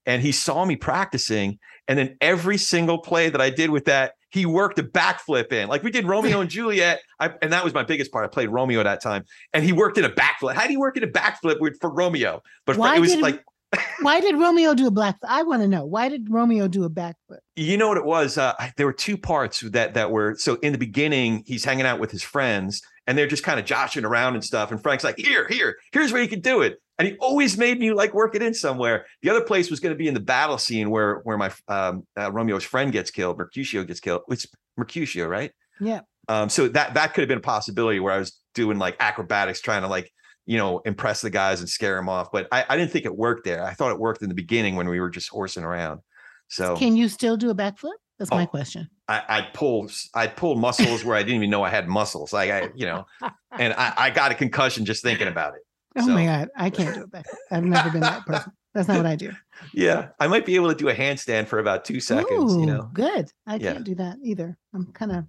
And 0.06 0.22
he 0.22 0.32
saw 0.32 0.66
me 0.66 0.76
practicing, 0.76 1.60
and 1.88 1.98
then 1.98 2.18
every 2.20 2.58
single 2.58 2.98
play 2.98 3.30
that 3.30 3.40
I 3.40 3.50
did 3.50 3.70
with 3.70 3.86
that, 3.86 4.14
he 4.32 4.46
worked 4.46 4.78
a 4.80 4.84
backflip 4.84 5.54
in. 5.54 5.70
Like 5.70 5.84
we 5.84 5.92
did 5.92 6.06
Romeo 6.06 6.42
and 6.42 6.50
Juliet, 6.50 7.02
I, 7.20 7.32
and 7.42 7.54
that 7.54 7.64
was 7.64 7.74
my 7.74 7.84
biggest 7.84 8.12
part. 8.12 8.26
I 8.26 8.28
played 8.28 8.50
Romeo 8.50 8.80
at 8.82 8.84
that 8.84 9.02
time, 9.02 9.24
and 9.54 9.64
he 9.64 9.72
worked 9.72 9.98
in 9.98 10.04
a 10.04 10.10
backflip. 10.10 10.56
How 10.56 10.68
do 10.68 10.74
you 10.74 10.80
work 10.80 10.98
in 10.98 11.04
a 11.04 11.08
backflip 11.08 11.62
with, 11.62 11.80
for 11.80 11.90
Romeo? 11.90 12.42
But 12.66 12.76
for- 12.76 12.94
it 12.94 13.00
was 13.00 13.16
like 13.18 13.44
Why 14.02 14.20
did 14.20 14.36
Romeo 14.36 14.74
do 14.74 14.88
a 14.88 14.92
black? 14.92 15.18
I 15.28 15.44
want 15.44 15.62
to 15.62 15.68
know. 15.68 15.86
Why 15.86 16.10
did 16.10 16.30
Romeo 16.30 16.68
do 16.68 16.84
a 16.84 16.90
backflip? 16.90 17.40
you 17.56 17.78
know 17.78 17.88
what 17.88 17.98
it 17.98 18.06
was 18.06 18.38
uh, 18.38 18.54
there 18.78 18.86
were 18.86 18.94
two 18.94 19.18
parts 19.18 19.60
that 19.62 19.94
that 19.94 20.12
were 20.12 20.36
so 20.38 20.56
in 20.56 20.72
the 20.72 20.78
beginning 20.78 21.44
he's 21.46 21.64
hanging 21.64 21.86
out 21.86 22.00
with 22.00 22.10
his 22.10 22.24
friends 22.24 22.82
and 23.08 23.18
they're 23.18 23.28
just 23.28 23.44
kind 23.44 23.60
of 23.60 23.66
joshing 23.66 24.06
around 24.06 24.34
and 24.34 24.44
stuff 24.44 24.72
and 24.72 24.82
frank's 24.82 25.04
like 25.04 25.18
here 25.18 25.48
here 25.48 25.78
here's 25.92 26.12
where 26.12 26.22
you 26.22 26.28
can 26.28 26.40
do 26.42 26.62
it 26.62 26.80
and 27.00 27.08
he 27.08 27.16
always 27.18 27.58
made 27.58 27.80
me 27.80 27.92
like 27.92 28.14
work 28.14 28.36
it 28.36 28.42
in 28.42 28.54
somewhere. 28.54 29.06
The 29.22 29.30
other 29.30 29.42
place 29.42 29.70
was 29.70 29.80
going 29.80 29.94
to 29.94 29.98
be 29.98 30.08
in 30.08 30.14
the 30.14 30.20
battle 30.20 30.58
scene 30.58 30.90
where 30.90 31.16
where 31.24 31.38
my 31.38 31.52
um, 31.68 32.06
uh, 32.18 32.32
Romeo's 32.32 32.64
friend 32.64 32.92
gets 32.92 33.12
killed, 33.12 33.38
Mercutio 33.38 33.84
gets 33.84 34.00
killed. 34.00 34.22
It's 34.30 34.46
Mercutio, 34.78 35.28
right? 35.28 35.52
Yeah. 35.80 36.02
Um, 36.30 36.50
so 36.50 36.68
that 36.70 36.94
that 36.94 37.14
could 37.14 37.22
have 37.22 37.28
been 37.28 37.40
a 37.40 37.42
possibility 37.42 38.00
where 38.00 38.14
I 38.14 38.20
was 38.20 38.40
doing 38.54 38.78
like 38.78 38.96
acrobatics, 39.00 39.60
trying 39.60 39.82
to 39.82 39.88
like 39.88 40.12
you 40.46 40.58
know 40.58 40.80
impress 40.80 41.22
the 41.22 41.30
guys 41.30 41.60
and 41.60 41.70
scare 41.70 41.96
them 41.96 42.10
off. 42.10 42.32
But 42.32 42.48
I, 42.52 42.66
I 42.70 42.78
didn't 42.78 42.92
think 42.92 43.06
it 43.06 43.16
worked 43.16 43.44
there. 43.44 43.64
I 43.64 43.74
thought 43.74 43.92
it 43.92 44.00
worked 44.00 44.22
in 44.22 44.30
the 44.30 44.36
beginning 44.36 44.76
when 44.76 44.88
we 44.88 45.00
were 45.00 45.10
just 45.10 45.30
horsing 45.30 45.64
around. 45.64 46.02
So 46.50 46.78
Can 46.78 46.96
you 46.96 47.10
still 47.10 47.38
do 47.38 47.50
a 47.50 47.56
backflip? 47.56 47.94
That's 48.20 48.32
my 48.32 48.44
Oh. 48.44 48.48
question. 48.48 48.90
I, 49.08 49.22
I'd 49.28 49.54
pull 49.54 49.90
I'd 50.14 50.38
pull 50.38 50.56
muscles 50.56 51.04
where 51.04 51.16
I 51.16 51.24
didn't 51.24 51.36
even 51.38 51.50
know 51.50 51.64
I 51.64 51.70
had 51.70 51.88
muscles. 51.88 52.32
Like 52.32 52.52
I, 52.52 52.70
you 52.76 52.86
know, 52.86 53.06
and 53.52 53.74
I, 53.74 53.94
I 53.98 54.10
got 54.12 54.32
a 54.32 54.36
concussion 54.36 54.86
just 54.86 55.04
thinking 55.04 55.28
about 55.28 55.56
it. 55.56 55.62
Oh 55.96 56.08
my 56.08 56.26
God. 56.26 56.50
I 56.58 56.70
can't 56.72 56.96
do 56.96 57.02
it 57.04 57.12
back. 57.12 57.26
I've 57.52 57.64
never 57.64 57.92
been 57.92 58.02
that 58.02 58.26
person. 58.26 58.52
That's 58.74 58.88
not 58.88 58.98
what 58.98 59.06
I 59.06 59.16
do. 59.16 59.32
Yeah, 59.76 60.10
I 60.20 60.26
might 60.26 60.44
be 60.44 60.56
able 60.56 60.70
to 60.70 60.76
do 60.76 60.90
a 60.90 60.94
handstand 60.96 61.46
for 61.48 61.60
about 61.60 61.86
two 61.86 62.00
seconds. 62.00 62.56
Ooh, 62.56 62.62
you 62.62 62.66
know, 62.66 62.90
Good. 62.94 63.30
I 63.46 63.58
Yeah. 63.58 63.74
can't 63.74 63.84
do 63.84 63.94
that 63.96 64.18
either. 64.24 64.58
I'm 64.74 64.88
kind 64.94 65.12
of, 65.12 65.26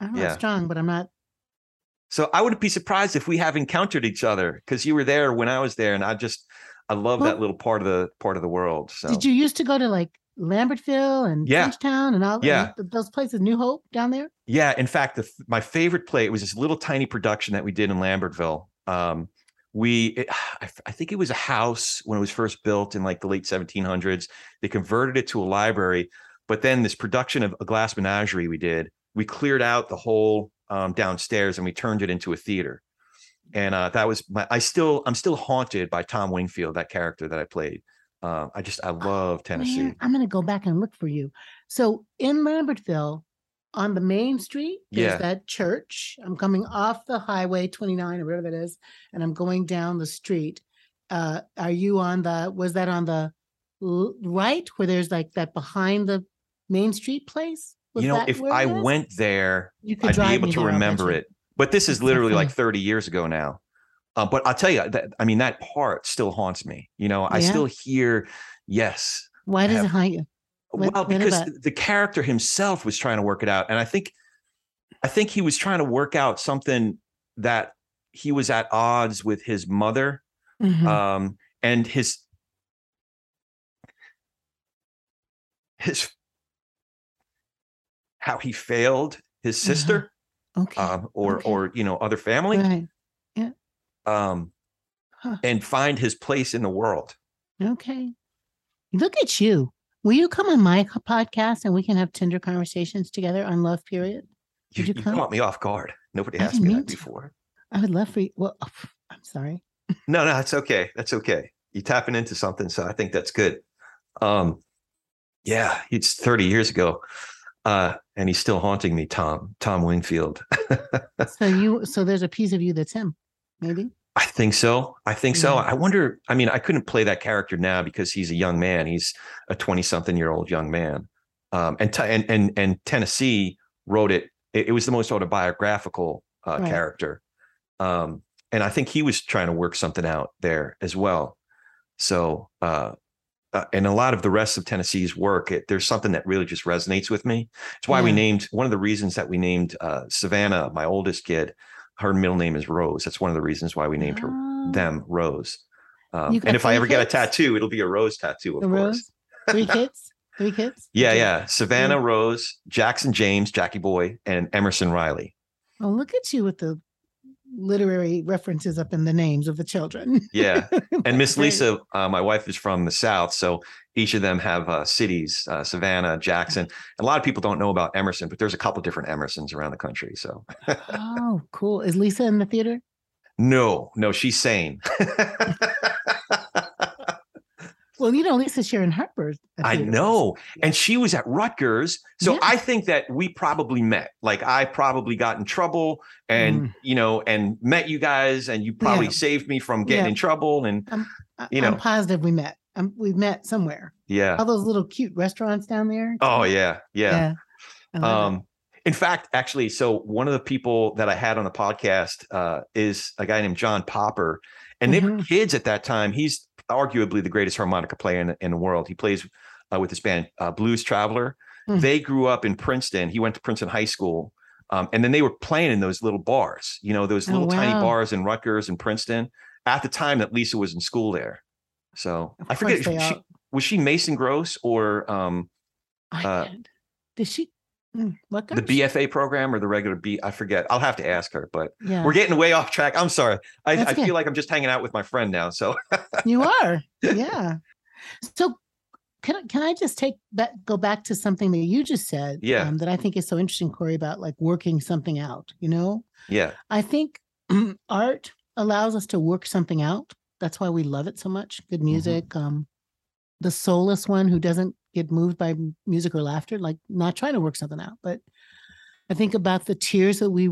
I'm 0.00 0.12
not 0.12 0.20
Yeah. 0.20 0.32
strong, 0.36 0.66
but 0.68 0.76
I'm 0.76 0.84
not. 0.84 1.08
so 2.10 2.28
I 2.34 2.42
wouldn't 2.42 2.60
be 2.60 2.68
surprised 2.68 3.16
if 3.16 3.26
we 3.26 3.38
have 3.38 3.56
encountered 3.56 4.04
each 4.04 4.22
other 4.24 4.60
because 4.66 4.84
you 4.84 4.94
were 4.94 5.04
there 5.04 5.32
when 5.32 5.48
I 5.48 5.58
was 5.60 5.74
there, 5.76 5.94
and 5.94 6.04
I 6.04 6.14
just 6.14 6.44
I 6.90 6.94
love 6.94 7.20
Well- 7.20 7.30
that 7.30 7.40
little 7.40 7.56
part 7.56 7.80
of 7.80 7.86
the 7.88 8.08
part 8.20 8.36
of 8.36 8.42
the 8.42 8.48
world. 8.48 8.90
So 8.90 9.08
Did 9.08 9.24
you 9.24 9.32
used 9.32 9.56
to 9.56 9.64
go 9.64 9.78
to 9.78 9.88
like 9.88 10.10
Lambertville 10.38 11.30
and 11.30 11.48
Yeah. 11.48 11.68
Frenchtown 11.68 12.14
and 12.14 12.24
all 12.24 12.40
Yeah. 12.42 12.72
and 12.76 12.90
those 12.90 13.10
places, 13.10 13.40
New 13.40 13.56
Hope 13.56 13.84
down 13.92 14.10
there? 14.10 14.28
Yeah, 14.46 14.74
in 14.76 14.86
fact, 14.86 15.16
the, 15.16 15.28
my 15.46 15.60
favorite 15.60 16.06
play 16.06 16.24
it 16.24 16.32
was 16.32 16.40
this 16.40 16.54
little 16.56 16.76
tiny 16.76 17.06
production 17.06 17.54
that 17.54 17.64
we 17.64 17.72
did 17.72 17.90
in 17.90 17.98
Lambertville. 17.98 18.66
Um, 18.86 19.28
we, 19.72 20.06
it, 20.08 20.28
I, 20.60 20.68
I 20.86 20.92
think 20.92 21.12
it 21.12 21.18
was 21.18 21.30
a 21.30 21.34
house 21.34 22.02
when 22.04 22.18
it 22.18 22.20
was 22.20 22.30
first 22.30 22.62
built 22.62 22.94
in 22.94 23.02
like 23.02 23.20
the 23.20 23.28
late 23.28 23.44
1700s. 23.44 24.28
They 24.62 24.68
converted 24.68 25.16
it 25.16 25.26
to 25.28 25.42
a 25.42 25.44
library, 25.44 26.10
but 26.48 26.62
then 26.62 26.82
this 26.82 26.94
production 26.94 27.42
of 27.42 27.54
a 27.60 27.64
glass 27.64 27.96
menagerie 27.96 28.48
we 28.48 28.58
did, 28.58 28.90
we 29.14 29.24
cleared 29.24 29.62
out 29.62 29.88
the 29.88 29.96
whole 29.96 30.50
um, 30.68 30.92
downstairs 30.92 31.58
and 31.58 31.64
we 31.64 31.72
turned 31.72 32.02
it 32.02 32.10
into 32.10 32.32
a 32.32 32.36
theater. 32.36 32.82
And 33.54 33.74
uh, 33.74 33.90
that 33.90 34.08
was 34.08 34.28
my. 34.28 34.44
I 34.50 34.58
still, 34.58 35.04
I'm 35.06 35.14
still 35.14 35.36
haunted 35.36 35.88
by 35.88 36.02
Tom 36.02 36.32
Wingfield, 36.32 36.74
that 36.74 36.90
character 36.90 37.28
that 37.28 37.38
I 37.38 37.44
played. 37.44 37.82
Um, 38.26 38.50
I 38.54 38.62
just, 38.62 38.80
I 38.82 38.90
love 38.90 39.44
Tennessee. 39.44 39.84
Where? 39.84 39.96
I'm 40.00 40.12
going 40.12 40.24
to 40.24 40.28
go 40.30 40.42
back 40.42 40.66
and 40.66 40.80
look 40.80 40.96
for 40.96 41.06
you. 41.06 41.30
So 41.68 42.04
in 42.18 42.38
Lambertville, 42.38 43.22
on 43.74 43.94
the 43.94 44.00
main 44.00 44.38
street, 44.38 44.80
there's 44.90 45.12
Yeah. 45.12 45.18
that 45.18 45.46
church. 45.46 46.16
I'm 46.24 46.36
coming 46.36 46.64
off 46.66 47.04
the 47.06 47.18
highway 47.18 47.68
29 47.68 48.20
or 48.20 48.24
whatever 48.24 48.50
that 48.50 48.54
is, 48.54 48.78
and 49.12 49.22
I'm 49.22 49.34
going 49.34 49.66
down 49.66 49.98
the 49.98 50.06
street. 50.06 50.60
Uh, 51.10 51.42
are 51.56 51.70
you 51.70 52.00
on 52.00 52.22
the? 52.22 52.52
Was 52.54 52.72
that 52.72 52.88
on 52.88 53.04
the 53.04 53.32
right 53.80 54.68
where 54.76 54.86
there's 54.88 55.10
like 55.10 55.32
that 55.32 55.54
behind 55.54 56.08
the 56.08 56.24
main 56.68 56.92
street 56.92 57.26
place? 57.26 57.76
Was 57.94 58.04
you 58.04 58.08
know, 58.10 58.24
if 58.26 58.42
I 58.42 58.66
went 58.66 59.08
there, 59.16 59.72
I'd 60.02 60.16
be 60.16 60.22
able 60.22 60.48
to 60.52 60.60
there, 60.60 60.60
I'll 60.60 60.66
bet 60.66 60.74
remember 60.74 61.10
it. 61.12 61.26
But 61.56 61.70
this 61.70 61.88
is 61.88 62.02
literally 62.02 62.34
like 62.34 62.50
30 62.50 62.80
years 62.80 63.06
ago 63.08 63.26
now. 63.26 63.60
Uh, 64.16 64.24
but 64.26 64.46
I'll 64.46 64.54
tell 64.54 64.70
you, 64.70 64.88
that, 64.88 65.12
I 65.18 65.24
mean, 65.26 65.38
that 65.38 65.60
part 65.60 66.06
still 66.06 66.30
haunts 66.30 66.64
me. 66.64 66.88
You 66.96 67.08
know, 67.08 67.28
I 67.30 67.40
still 67.40 67.66
hear, 67.66 68.26
yes. 68.66 69.28
Why 69.44 69.66
does 69.66 69.76
have- 69.76 69.84
it 69.84 69.88
haunt 69.88 70.12
you? 70.12 70.26
What- 70.70 70.92
well, 70.94 71.04
what 71.04 71.08
because 71.08 71.42
about- 71.42 71.62
the 71.62 71.70
character 71.70 72.22
himself 72.22 72.84
was 72.84 72.96
trying 72.98 73.18
to 73.18 73.22
work 73.22 73.42
it 73.42 73.48
out. 73.48 73.66
And 73.68 73.78
I 73.78 73.84
think, 73.84 74.12
I 75.02 75.08
think 75.08 75.30
he 75.30 75.42
was 75.42 75.56
trying 75.58 75.78
to 75.78 75.84
work 75.84 76.14
out 76.14 76.40
something 76.40 76.98
that 77.36 77.72
he 78.12 78.32
was 78.32 78.48
at 78.48 78.66
odds 78.72 79.22
with 79.24 79.42
his 79.44 79.66
mother 79.68 80.22
Mhm. 80.62 80.86
um, 80.86 81.38
and 81.62 81.86
his, 81.86 82.18
his, 85.78 86.10
how 88.18 88.38
he 88.38 88.52
failed 88.52 89.18
his 89.42 89.62
Uh-huh. 89.62 89.74
sister 89.74 90.12
okay. 90.56 90.80
um, 90.80 91.08
or 91.12 91.36
okay. 91.38 91.48
or 91.50 91.70
you 91.74 91.84
know 91.84 91.96
other 91.98 92.16
family 92.16 92.58
right. 92.58 92.88
Um 94.06 94.52
Huh. 95.18 95.36
and 95.42 95.64
find 95.64 95.98
his 95.98 96.14
place 96.14 96.52
in 96.54 96.62
the 96.62 96.68
world 96.68 97.16
Okay. 97.62 98.12
Look 98.92 99.14
at 99.22 99.40
you. 99.40 99.72
Will 100.04 100.12
you 100.12 100.28
come 100.28 100.46
on 100.48 100.60
my 100.60 100.84
podcast 101.08 101.64
and 101.64 101.72
we 101.74 101.82
can 101.82 101.96
have 101.96 102.12
tender 102.12 102.38
conversations 102.38 103.10
together 103.10 103.42
on 103.44 103.62
love 103.62 103.84
period? 103.86 104.26
you, 104.74 104.82
Would 104.84 104.88
you 104.88 104.94
you 104.96 105.02
caught 105.02 105.30
me 105.30 105.40
off 105.40 105.58
guard 105.58 105.92
nobody 106.14 106.38
asked 106.38 106.60
me 106.60 106.74
that 106.74 106.86
to. 106.88 106.96
before 106.96 107.32
I 107.72 107.80
would 107.80 107.90
love 107.90 108.08
for 108.10 108.20
you. 108.20 108.30
Well, 108.36 108.56
I'm 109.10 109.24
sorry. 109.24 109.62
no 110.06 110.24
no 110.24 110.26
that's 110.26 110.52
okay 110.54 110.90
that's 110.96 111.12
okay 111.14 111.50
You're 111.72 111.82
tapping 111.82 112.14
into 112.14 112.34
something 112.34 112.68
so 112.68 112.84
i 112.84 112.92
think 112.92 113.12
that's 113.12 113.30
good 113.30 113.60
um 114.20 114.60
yeah 115.44 115.80
it's 115.90 116.14
30 116.14 116.44
years 116.44 116.70
ago 116.70 117.00
uh 117.64 117.94
and 118.16 118.28
he's 118.28 118.38
still 118.38 118.58
haunting 118.60 118.94
me 118.94 119.06
tom 119.06 119.54
tom 119.60 119.82
wingfield 119.82 120.42
So 121.38 121.46
you 121.46 121.84
so 121.86 122.02
there's 122.04 122.22
a 122.22 122.28
piece 122.28 122.52
of 122.52 122.60
you 122.62 122.72
that's 122.72 122.92
him, 122.92 123.14
maybe? 123.60 123.90
I 124.14 124.24
think 124.24 124.54
so. 124.54 124.96
I 125.04 125.12
think 125.12 125.36
so. 125.36 125.56
I 125.56 125.74
wonder. 125.74 126.18
I 126.28 126.34
mean, 126.34 126.48
I 126.48 126.58
couldn't 126.58 126.86
play 126.86 127.04
that 127.04 127.20
character 127.20 127.56
now 127.58 127.82
because 127.82 128.12
he's 128.12 128.30
a 128.30 128.34
young 128.34 128.58
man. 128.58 128.86
He's 128.86 129.12
a 129.48 129.54
twenty-something-year-old 129.54 130.50
young 130.50 130.70
man. 130.70 131.08
Um, 131.52 131.76
and, 131.78 131.92
t- 131.92 132.02
and 132.02 132.24
and 132.30 132.52
and 132.56 132.84
Tennessee 132.86 133.58
wrote 133.84 134.10
it. 134.10 134.30
It, 134.54 134.68
it 134.68 134.72
was 134.72 134.86
the 134.86 134.92
most 134.92 135.12
autobiographical 135.12 136.22
uh, 136.46 136.58
Right. 136.60 136.70
character. 136.70 137.20
Um, 137.78 138.22
and 138.52 138.62
I 138.62 138.70
think 138.70 138.88
he 138.88 139.02
was 139.02 139.20
trying 139.22 139.48
to 139.48 139.52
work 139.52 139.74
something 139.74 140.06
out 140.06 140.30
there 140.40 140.78
as 140.80 140.96
well. 140.96 141.36
So, 141.98 142.48
uh, 142.62 142.92
uh, 143.52 143.64
and 143.72 143.86
a 143.86 143.92
lot 143.92 144.14
of 144.14 144.22
the 144.22 144.30
rest 144.30 144.56
of 144.56 144.64
Tennessee's 144.64 145.16
work, 145.16 145.52
it, 145.52 145.64
there's 145.68 145.86
something 145.86 146.12
that 146.12 146.26
really 146.26 146.44
just 146.46 146.64
resonates 146.64 147.10
with 147.10 147.26
me. 147.26 147.48
It's 147.78 147.88
why 147.88 148.00
we 148.02 148.12
named 148.12 148.48
one 148.50 148.64
of 148.66 148.70
the 148.70 148.78
reasons 148.78 149.14
that 149.16 149.28
we 149.28 149.36
named 149.36 149.76
uh, 149.80 150.04
Savannah, 150.08 150.70
my 150.72 150.84
oldest 150.84 151.24
kid. 151.24 151.52
Her 151.98 152.12
middle 152.14 152.36
name 152.36 152.56
is 152.56 152.68
Rose. 152.68 153.04
That's 153.04 153.20
one 153.20 153.30
of 153.30 153.34
the 153.34 153.42
reasons 153.42 153.74
why 153.74 153.88
we 153.88 153.96
named 153.96 154.18
her 154.20 154.28
Oh, 154.30 154.70
them 154.72 155.04
Rose. 155.06 155.58
Um, 156.12 156.40
and 156.44 156.54
if 156.56 156.64
I 156.64 156.74
ever 156.76 156.86
get 156.86 157.00
a 157.02 157.04
tattoo, 157.04 157.56
it'll 157.56 157.68
be 157.68 157.80
a 157.80 157.86
rose 157.86 158.16
tattoo, 158.16 158.56
of 158.56 158.62
The 158.62 158.68
course. 158.68 158.80
rose. 158.80 159.10
Three 159.50 159.66
kids? 159.78 160.12
Three 160.38 160.52
kids? 160.52 160.88
Yeah, 160.92 161.12
yeah. 161.14 161.44
Savannah 161.46 161.98
Rose, 162.00 162.58
Jackson 162.68 163.12
James, 163.12 163.50
Jackie 163.50 163.78
Boy, 163.78 164.18
and 164.26 164.48
Emerson 164.52 164.90
Riley. 164.92 165.34
Oh, 165.80 165.88
look 165.88 166.14
at 166.14 166.32
you 166.32 166.44
with 166.44 166.58
the 166.58 166.80
literary 167.58 168.22
references 168.26 168.78
up 168.78 168.92
in 168.92 169.04
the 169.04 169.12
names 169.12 169.48
of 169.48 169.56
the 169.56 169.64
children. 169.64 170.20
Yeah. 170.32 170.68
And 171.04 171.18
Miss 171.18 171.36
Lisa, 171.38 171.78
uh, 171.94 172.08
my 172.08 172.20
wife 172.20 172.48
is 172.48 172.56
from 172.56 172.84
the 172.84 172.90
South. 172.90 173.32
So 173.32 173.60
each 173.94 174.14
of 174.14 174.22
them 174.22 174.38
have 174.40 174.68
uh, 174.68 174.84
cities, 174.84 175.46
uh, 175.48 175.62
Savannah, 175.62 176.18
Jackson. 176.18 176.62
And 176.62 176.70
a 176.98 177.04
lot 177.04 177.18
of 177.18 177.24
people 177.24 177.40
don't 177.40 177.58
know 177.58 177.70
about 177.70 177.94
Emerson, 177.94 178.28
but 178.28 178.38
there's 178.40 178.54
a 178.54 178.58
couple 178.58 178.82
different 178.82 179.08
Emersons 179.08 179.54
around 179.54 179.70
the 179.70 179.76
country. 179.76 180.14
So 180.16 180.44
Oh, 180.92 181.42
cool. 181.52 181.80
Is 181.82 181.94
Lisa 181.96 182.24
in 182.24 182.38
the 182.38 182.46
theater? 182.46 182.80
no, 183.38 183.90
no, 183.96 184.10
she's 184.12 184.38
sane. 184.40 184.80
Well, 187.98 188.14
you 188.14 188.22
know, 188.22 188.36
Lisa 188.36 188.62
Sharon 188.62 188.90
Harper. 188.90 189.32
I 189.62 189.76
know. 189.76 190.36
And 190.62 190.74
she 190.74 190.96
was 190.96 191.14
at 191.14 191.26
Rutgers. 191.26 191.98
So 192.20 192.34
Yeah. 192.34 192.38
I 192.42 192.56
think 192.56 192.84
that 192.86 193.04
we 193.10 193.28
probably 193.28 193.80
met. 193.82 194.10
Like 194.22 194.42
I 194.42 194.64
probably 194.66 195.16
got 195.16 195.38
in 195.38 195.44
trouble 195.44 196.02
and, 196.28 196.62
Mm. 196.62 196.74
you 196.82 196.94
know, 196.94 197.22
and 197.26 197.56
met 197.62 197.88
you 197.88 197.98
guys 197.98 198.48
and 198.48 198.62
you 198.64 198.74
probably 198.74 199.06
Yeah. 199.06 199.10
saved 199.12 199.48
me 199.48 199.58
from 199.58 199.84
getting 199.84 200.04
Yeah. 200.04 200.08
in 200.10 200.14
trouble. 200.14 200.64
And 200.66 200.88
I, 201.38 201.48
you 201.50 201.62
I'm 201.64 201.72
know. 201.72 201.76
positive 201.76 202.22
we 202.22 202.32
met. 202.32 202.56
Um, 202.76 202.92
we 202.96 203.12
met 203.14 203.46
somewhere. 203.46 203.92
yeah. 204.06 204.36
All 204.36 204.44
those 204.44 204.64
little 204.64 204.84
cute 204.84 205.12
restaurants 205.16 205.66
down 205.66 205.88
there. 205.88 206.16
Oh, 206.20 206.42
yeah. 206.42 206.78
Yeah. 206.92 207.32
I. 207.94 207.98
Um, 207.98 208.42
in 208.84 208.92
fact, 208.92 209.28
actually, 209.32 209.68
so 209.70 209.98
one 210.00 210.26
of 210.28 210.32
the 210.34 210.38
people 210.40 210.94
that 210.96 211.08
I 211.08 211.14
had 211.14 211.38
on 211.38 211.44
the 211.44 211.50
podcast 211.50 212.24
uh, 212.30 212.60
is 212.74 213.12
a 213.18 213.24
guy 213.26 213.40
named 213.40 213.56
John 213.56 213.82
Popper, 213.82 214.40
and 214.80 214.92
they 214.92 215.00
were 215.00 215.10
Mhm. 215.12 215.26
kids 215.26 215.54
at 215.54 215.64
that 215.64 215.82
time. 215.82 216.12
He's 216.12 216.46
arguably 216.70 217.22
the 217.22 217.28
greatest 217.28 217.56
harmonica 217.56 217.96
player 217.96 218.20
in, 218.20 218.36
in 218.40 218.50
the 218.50 218.56
world. 218.56 218.88
He 218.88 218.94
plays 218.94 219.26
uh, 219.72 219.80
with 219.80 219.90
this 219.90 220.00
band, 220.00 220.28
uh, 220.38 220.50
Blues 220.50 220.82
Traveler. 220.82 221.36
Mhm. 221.68 221.80
They 221.80 221.98
grew 222.00 222.26
up 222.26 222.44
in 222.44 222.54
Princeton. 222.54 223.08
He 223.08 223.18
went 223.18 223.34
to 223.34 223.40
Princeton 223.40 223.68
High 223.68 223.86
School, 223.86 224.32
um, 224.70 224.88
and 224.92 225.02
then 225.02 225.10
they 225.12 225.22
were 225.22 225.36
playing 225.38 225.72
in 225.72 225.80
those 225.80 226.02
little 226.02 226.20
bars. 226.20 226.78
You 226.82 226.92
know, 226.92 227.06
those 227.06 227.28
Oh, 227.28 227.32
little 227.32 227.48
tiny 227.48 227.72
bars 227.72 228.12
in 228.12 228.22
Rutgers 228.24 228.68
and 228.68 228.78
Princeton. 228.78 229.30
At 229.66 229.82
the 229.82 229.88
time 229.88 230.18
that 230.20 230.32
Lisa 230.32 230.58
was 230.58 230.74
in 230.74 230.80
school 230.80 231.10
there, 231.10 231.42
so 231.96 232.36
Of 232.38 232.46
I 232.48 232.54
forget 232.54 232.84
course 232.84 232.86
if 232.86 232.92
they 233.00 233.08
she, 233.08 233.20
was 233.50 233.64
she 233.64 233.78
Mason 233.78 234.14
Gross 234.14 234.56
or 234.62 235.10
um, 235.10 235.50
I 236.12 236.24
uh. 236.24 236.48
Did 237.16 237.26
she? 237.26 237.50
Mm, 237.96 238.16
What 238.28 238.48
the 238.48 238.62
BFA 238.62 239.10
program 239.10 239.54
or 239.54 239.58
the 239.58 239.66
regular 239.68 239.96
B. 239.96 240.18
I 240.22 240.30
forget. 240.30 240.66
I'll 240.70 240.78
have 240.80 240.96
to 240.96 241.08
ask 241.08 241.32
her, 241.32 241.48
but 241.52 241.72
Yeah, 241.80 242.04
we're 242.04 242.12
getting 242.12 242.36
way 242.36 242.52
off 242.52 242.70
track. 242.70 242.96
I'm 242.96 243.08
sorry. 243.08 243.38
I, 243.64 243.72
I 243.84 243.94
feel 243.94 244.14
like 244.14 244.26
I'm 244.26 244.34
just 244.34 244.50
hanging 244.50 244.68
out 244.68 244.82
with 244.82 244.92
my 244.92 245.02
friend 245.02 245.30
now. 245.30 245.50
So 245.50 245.76
you 246.24 246.42
are. 246.42 246.82
Yeah. 247.02 247.54
So 248.36 248.54
can 249.22 249.36
I, 249.36 249.42
can 249.48 249.62
I 249.62 249.74
just 249.74 249.98
take 249.98 250.14
back 250.32 250.50
go 250.64 250.76
back 250.76 251.02
to 251.04 251.14
something 251.14 251.50
that 251.50 251.58
you 251.58 251.82
just 251.82 252.06
said? 252.08 252.40
Yeah. 252.42 252.68
Um, 252.68 252.78
that 252.78 252.88
I 252.88 252.96
think 252.96 253.16
is 253.16 253.26
so 253.26 253.38
interesting, 253.38 253.70
Corey, 253.70 253.94
about 253.94 254.20
like 254.20 254.34
working 254.38 254.80
something 254.80 255.18
out. 255.18 255.52
You 255.60 255.68
know, 255.68 256.04
yeah, 256.28 256.52
I 256.70 256.82
think 256.82 257.20
art 257.88 258.32
allows 258.56 258.94
us 258.94 259.06
to 259.08 259.18
work 259.18 259.44
something 259.46 259.82
out 259.82 260.12
That's 260.40 260.60
why 260.60 260.68
we 260.70 260.82
love 260.82 261.06
it 261.08 261.18
so 261.18 261.28
much. 261.28 261.60
Good 261.70 261.80
Mhm. 261.80 261.84
music. 261.84 262.36
Um, 262.36 262.66
the 263.40 263.50
soulless 263.50 264.08
one 264.08 264.28
who 264.28 264.38
doesn't 264.38 264.74
get 264.96 265.10
moved 265.10 265.36
by 265.36 265.54
music 265.86 266.14
or 266.14 266.22
laughter, 266.22 266.58
like 266.58 266.78
not 266.88 267.14
trying 267.14 267.34
to 267.34 267.40
work 267.40 267.54
something 267.54 267.80
out. 267.80 267.98
But 268.02 268.20
I 269.10 269.14
think 269.14 269.34
about 269.34 269.66
the 269.66 269.74
tears 269.74 270.20
that 270.20 270.30
we 270.30 270.48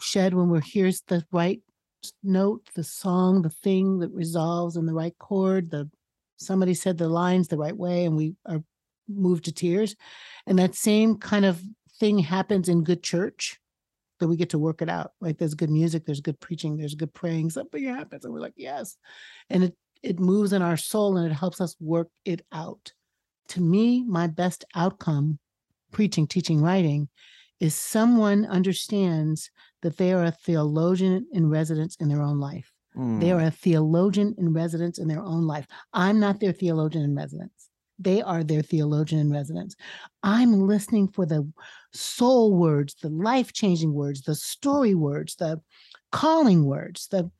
shed 0.00 0.32
when 0.32 0.48
we're 0.48 0.62
here's 0.62 1.02
the 1.02 1.22
right 1.30 1.60
note, 2.22 2.66
the 2.74 2.84
song, 2.84 3.42
the 3.42 3.50
thing 3.50 3.98
that 3.98 4.10
resolves 4.12 4.76
in 4.76 4.86
the 4.86 4.94
right 4.94 5.16
chord, 5.18 5.70
the 5.70 5.90
somebody 6.38 6.72
said 6.72 6.96
the 6.96 7.08
lines 7.08 7.48
the 7.48 7.58
right 7.58 7.76
way, 7.76 8.06
and 8.06 8.16
we 8.16 8.34
are 8.46 8.64
moved 9.08 9.44
to 9.44 9.52
tears. 9.52 9.94
And 10.46 10.58
that 10.58 10.74
same 10.74 11.18
kind 11.18 11.44
of 11.44 11.62
thing 12.00 12.18
happens 12.18 12.70
in 12.70 12.84
good 12.84 13.02
church 13.02 13.60
that 14.20 14.28
we 14.28 14.36
get 14.36 14.48
to 14.50 14.58
work 14.58 14.80
it 14.80 14.88
out. 14.88 15.12
Like 15.20 15.36
there's 15.36 15.54
good 15.54 15.70
music, 15.70 16.06
there's 16.06 16.22
good 16.22 16.40
preaching, 16.40 16.78
there's 16.78 16.94
good 16.94 17.12
praying, 17.12 17.50
something 17.50 17.84
happens, 17.84 18.24
and 18.24 18.32
we're 18.32 18.40
like, 18.40 18.54
yes. 18.56 18.96
And 19.50 19.64
it 19.64 19.76
it 20.02 20.18
moves 20.18 20.54
in 20.54 20.62
our 20.62 20.78
soul 20.78 21.18
and 21.18 21.30
it 21.30 21.34
helps 21.34 21.60
us 21.60 21.76
work 21.78 22.08
it 22.24 22.40
out. 22.52 22.92
To 23.48 23.60
me, 23.60 24.04
my 24.04 24.26
best 24.26 24.64
outcome, 24.74 25.38
preaching, 25.92 26.26
teaching, 26.26 26.60
writing, 26.62 27.08
is 27.60 27.74
someone 27.74 28.44
understands 28.46 29.50
that 29.82 29.96
they 29.96 30.12
are 30.12 30.24
a 30.24 30.32
theologian 30.32 31.26
in 31.32 31.48
residence 31.48 31.96
in 31.96 32.08
their 32.08 32.22
own 32.22 32.38
life. 32.40 32.72
They 33.16 33.30
Mm, 33.30 33.32
are 33.32 33.40
a 33.40 33.50
theologian 33.50 34.34
in 34.38 34.52
residence 34.52 34.98
in 34.98 35.08
their 35.08 35.22
own 35.22 35.46
life. 35.46 35.66
I'm 35.92 36.18
not 36.18 36.40
their 36.40 36.52
theologian 36.52 37.04
in 37.04 37.14
residence. 37.14 37.70
They 37.98 38.22
are 38.22 38.42
their 38.42 38.62
theologian 38.62 39.20
in 39.20 39.30
residence. 39.30 39.76
I'm 40.22 40.66
listening 40.66 41.08
for 41.08 41.26
the 41.26 41.50
soul 41.92 42.56
words, 42.56 42.94
the 43.02 43.10
life 43.10 43.52
changing 43.52 43.92
words, 43.92 44.22
the 44.22 44.34
story 44.34 44.94
words, 44.94 45.36
the 45.36 45.60
calling 46.10 46.64
words, 46.64 47.08
the 47.08 47.30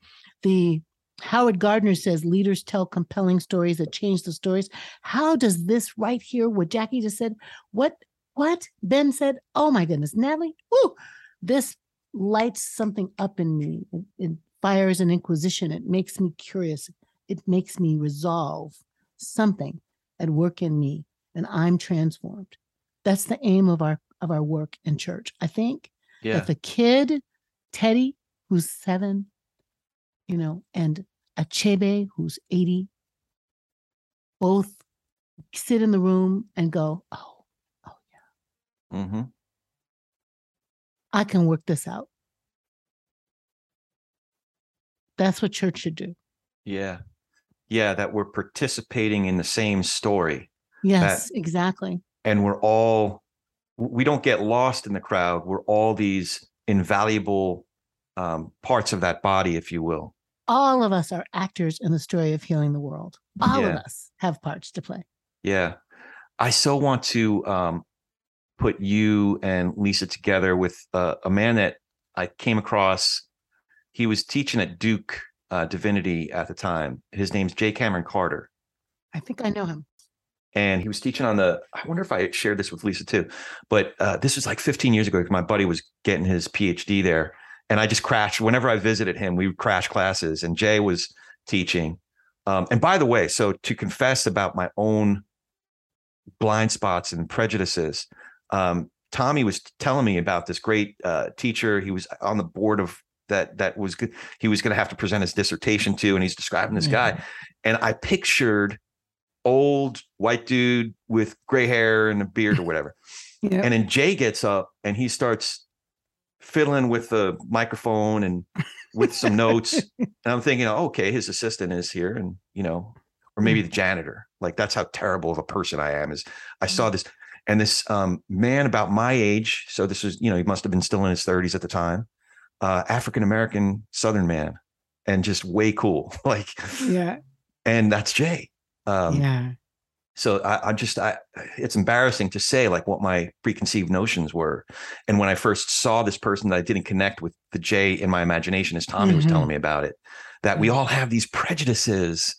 the 0.43 0.83
Howard 1.23 1.59
Gardner 1.59 1.95
says 1.95 2.25
leaders 2.25 2.63
tell 2.63 2.85
compelling 2.85 3.41
stories 3.41 3.79
that 3.79 3.93
change 3.93 4.25
the 4.25 4.33
stories. 4.33 4.69
How 5.03 5.37
does 5.37 5.67
this 5.67 5.97
right 5.97 6.21
here, 6.21 6.49
what 6.49 6.69
Jackie 6.69 7.01
just 7.01 7.17
said, 7.17 7.37
what 7.71 7.97
what 8.35 8.67
Ben 8.83 9.13
said? 9.13 9.37
Oh 9.55 9.71
my 9.71 9.85
goodness, 9.85 10.15
Natalie, 10.17 10.57
woo, 10.71 10.95
this 11.43 11.77
lights 12.15 12.63
something 12.63 13.11
up 13.19 13.39
in 13.41 13.59
me. 13.59 13.87
It, 13.93 14.05
it 14.19 14.31
fires 14.61 15.01
an 15.01 15.11
inquisition. 15.11 15.71
It 15.71 15.85
makes 15.85 16.19
me 16.19 16.33
curious. 16.39 16.91
It 17.29 17.43
makes 17.47 17.79
me 17.79 17.97
resolve 17.97 18.75
something 19.17 19.81
at 20.19 20.31
work 20.31 20.63
in 20.63 20.79
me, 20.79 21.05
and 21.35 21.47
I'm 21.49 21.79
transformed. 21.79 22.57
That's 23.05 23.25
the 23.25 23.39
aim 23.43 23.69
of 23.69 23.83
our 23.83 24.01
of 24.21 24.31
our 24.31 24.43
work 24.43 24.77
in 24.85 24.97
church. 24.99 25.35
I 25.41 25.47
think 25.47 25.91
yeah. 26.23 26.35
that 26.35 26.47
the 26.47 26.55
kid, 26.55 27.23
Teddy, 27.73 28.17
who's 28.49 28.71
seven, 28.71 29.27
you 30.27 30.37
know, 30.37 30.63
and 30.73 31.05
Achebe, 31.39 32.09
who's 32.17 32.39
80, 32.51 32.89
both 34.41 34.71
sit 35.55 35.83
in 35.83 35.91
the 35.91 35.99
room 35.99 36.47
and 36.57 36.71
go, 36.71 37.05
Oh, 37.13 37.45
oh 37.87 37.93
yeah, 38.93 39.05
hmm 39.05 39.23
I 41.13 41.25
can 41.25 41.45
work 41.47 41.61
this 41.67 41.87
out. 41.87 42.09
That's 45.19 45.43
what 45.43 45.53
church 45.53 45.79
should 45.79 45.95
do. 45.95 46.15
Yeah. 46.65 46.99
Yeah. 47.69 47.95
That 47.95 48.13
we're 48.13 48.25
participating 48.25 49.27
in 49.27 49.37
the 49.37 49.45
same 49.45 49.83
story 49.83 50.51
Yes, 50.83 51.31
exactly. 51.35 52.01
and 52.25 52.45
we're 52.45 52.61
all, 52.61 53.23
we 53.77 54.05
don't 54.05 54.23
get 54.23 54.41
lost 54.41 54.87
in 54.87 54.95
the 54.95 55.01
crowd. 55.01 55.45
We're 55.45 55.63
all 55.63 55.95
these 55.95 56.49
invaluable 56.67 57.67
um, 58.17 58.53
parts 58.63 58.93
of 58.93 59.03
that 59.03 59.23
body, 59.23 59.57
if 59.57 59.71
you 59.71 59.83
will. 59.83 60.15
All 60.53 60.83
of 60.83 60.93
us 60.93 61.13
are 61.13 61.25
actors 61.33 61.79
in 61.81 61.93
the 61.93 61.99
story 61.99 62.35
of 62.35 62.43
healing 62.43 62.75
the 62.75 62.81
world. 62.81 63.17
All 63.41 63.65
of 63.65 63.75
us 63.77 64.11
have 64.19 64.43
parts 64.43 64.71
to 64.73 64.83
play. 64.83 65.03
Yeah. 65.43 65.77
I 66.39 66.51
so 66.51 66.77
want 66.77 67.03
to 67.05 67.47
um, 67.47 67.83
put 68.59 68.79
you 68.79 69.41
and 69.43 69.73
Lisa 69.79 70.07
together 70.07 70.55
with 70.55 70.77
uh, 70.93 71.15
a 71.25 71.31
man 71.31 71.57
that 71.57 71.77
I 72.17 72.27
came 72.27 72.59
across. 72.59 73.23
He 73.93 74.07
was 74.07 74.25
teaching 74.25 74.61
at 74.61 74.79
Duke 74.79 75.23
uh, 75.51 75.65
Divinity 75.65 76.31
at 76.31 76.49
the 76.49 76.55
time. 76.55 77.03
His 77.13 77.33
name's 77.33 77.55
J. 77.55 77.73
Kameron 77.73 78.05
Carter. 78.05 78.51
I 79.15 79.21
think 79.21 79.43
I 79.43 79.49
know 79.49 79.65
him. 79.65 79.87
and 80.55 80.83
he 80.83 80.89
was 80.89 81.01
teaching 81.01 81.25
on 81.25 81.37
the 81.39 81.63
i 81.73 81.81
wonder 81.87 82.03
if 82.03 82.13
i 82.13 82.31
shared 82.31 82.59
this 82.59 82.71
with 82.71 82.85
lisa 82.85 83.07
too 83.07 83.27
but 83.71 83.95
uh, 84.01 84.19
this 84.19 84.37
was 84.37 84.47
like 84.47 84.61
15 84.61 84.93
years 84.93 85.09
ago 85.09 85.19
because 85.19 85.31
my 85.31 85.41
buddy 85.41 85.65
was 85.65 85.83
getting 86.05 86.27
his 86.27 86.47
phd 86.49 87.03
there 87.03 87.33
and 87.73 87.81
i 87.81 87.87
just 87.87 88.03
crashed. 88.03 88.41
Whenever 88.41 88.69
i 88.69 88.77
visited 88.77 89.17
him 89.17 89.35
we 89.35 89.47
would 89.47 89.57
crash 89.57 89.89
classes 89.89 90.43
and 90.43 90.57
jay 90.57 90.79
was 90.79 91.13
teaching. 91.47 91.99
Um, 92.47 92.67
and 92.71 92.81
by 92.81 92.99
the 92.99 93.07
way 93.07 93.29
so 93.29 93.53
to 93.53 93.75
confess 93.75 94.27
about 94.27 94.55
my 94.55 94.69
own 94.77 95.25
blind 96.39 96.71
spots 96.71 97.13
and 97.13 97.29
prejudices 97.29 98.07
um, 98.51 98.91
tommy 99.11 99.43
was 99.43 99.61
telling 99.79 100.05
me 100.05 100.19
about 100.19 100.47
this 100.47 100.59
great 100.59 100.97
uh, 101.05 101.31
teacher. 101.37 101.81
He 101.81 101.91
was 101.91 102.07
on 102.21 102.37
the 102.37 102.45
board 102.45 102.79
of 102.81 102.99
that 103.29 103.59
that 103.59 103.79
was 103.79 103.95
good 103.95 104.13
he 104.39 104.49
was 104.49 104.61
going 104.61 104.71
to 104.71 104.77
have 104.77 104.91
to 104.91 104.97
present 104.97 105.23
his 105.23 105.33
dissertation 105.33 105.97
to 105.97 106.15
and 106.15 106.23
he's 106.23 106.37
describing 106.37 106.75
this 106.75 106.87
guy. 106.87 107.23
And 107.65 107.79
i 107.81 107.93
pictured 107.93 108.79
old 109.45 110.03
white 110.19 110.47
dude 110.47 110.95
with 111.09 111.37
gray 111.47 111.67
hair 111.67 112.11
and 112.11 112.23
a 112.23 112.25
beard 112.25 112.59
or 112.59 112.65
whatever. 112.65 112.95
Yeah. 113.45 113.63
and 113.65 113.73
then 113.75 113.89
Jay 113.89 114.15
gets 114.15 114.45
up 114.45 114.71
and 114.85 114.97
he 114.97 115.09
starts 115.09 115.67
fiddling 116.43 116.89
with 116.89 117.09
the 117.09 117.37
microphone 117.49 118.23
and 118.25 118.45
with 118.95 119.15
some 119.15 119.37
notes. 119.37 119.83
And 120.25 120.33
I'm 120.33 120.41
thinking, 120.41 120.69
oh, 120.69 120.85
okay, 120.85 121.11
his 121.11 121.29
assistant 121.29 121.73
is 121.73 121.91
here, 121.91 122.13
and 122.13 122.37
you 122.55 122.63
know, 122.63 122.95
or 123.37 123.43
maybe 123.43 123.61
the 123.61 123.69
janitor. 123.69 124.29
Like 124.41 124.57
that's 124.57 124.73
how 124.73 124.87
terrible 124.93 125.33
of 125.33 125.39
a 125.39 125.43
person 125.43 125.81
I 125.81 125.93
am. 125.93 126.13
Is 126.13 126.25
I 126.61 126.67
saw 126.67 126.91
this 126.91 127.03
and 127.47 127.61
this 127.61 127.89
um, 127.91 128.23
man 128.29 128.67
about 128.67 128.93
my 128.93 129.13
age. 129.13 129.67
So 129.69 129.87
this 129.87 130.05
is, 130.05 130.21
you 130.21 130.31
know, 130.31 130.37
he 130.37 130.43
must 130.43 130.65
have 130.65 130.71
been 130.71 130.83
still 130.83 131.05
in 131.05 131.11
his 131.11 131.25
30s 131.25 131.55
at 131.55 131.61
the 131.61 131.69
time. 131.69 132.07
Uh, 132.61 132.85
African 132.89 133.25
American 133.25 133.85
Southern 133.91 134.27
man, 134.29 134.55
and 135.07 135.25
just 135.25 135.45
way 135.45 135.73
cool. 135.73 136.15
like, 136.25 136.49
yeah. 136.85 137.19
and 137.65 137.91
that's 137.91 138.13
Jay. 138.13 138.51
Um, 138.87 139.21
yeah. 139.21 139.51
So 140.15 140.41
I, 140.43 140.69
I 140.69 140.73
just 140.73 140.99
I 140.99 141.19
it's 141.57 141.77
embarrassing 141.77 142.31
to 142.31 142.41
say 142.41 142.69
like 142.69 142.87
what 142.87 143.01
my 143.01 143.31
preconceived 143.43 143.91
notions 143.91 144.35
were. 144.35 144.65
And 145.09 145.19
when 145.19 145.29
I 145.29 145.35
first 145.35 145.71
saw 145.71 146.03
this 146.03 146.19
person 146.19 146.51
that 146.51 146.57
I 146.57 146.63
didn't 146.63 146.85
connect 146.85 147.23
with 147.23 147.35
the 147.53 147.59
J 147.59 147.95
in 147.95 148.11
my 148.11 148.23
imagination 148.23 148.77
as 148.77 148.87
Tommy 148.87 149.15
was 149.15 149.25
Mhm. 149.25 149.29
telling 149.31 149.49
me 149.49 149.55
about 149.55 149.85
it, 149.85 149.95
that 150.43 150.59
we 150.59 150.69
all 150.69 150.85
have 150.87 151.09
these 151.11 151.27
prejudices, 151.27 152.37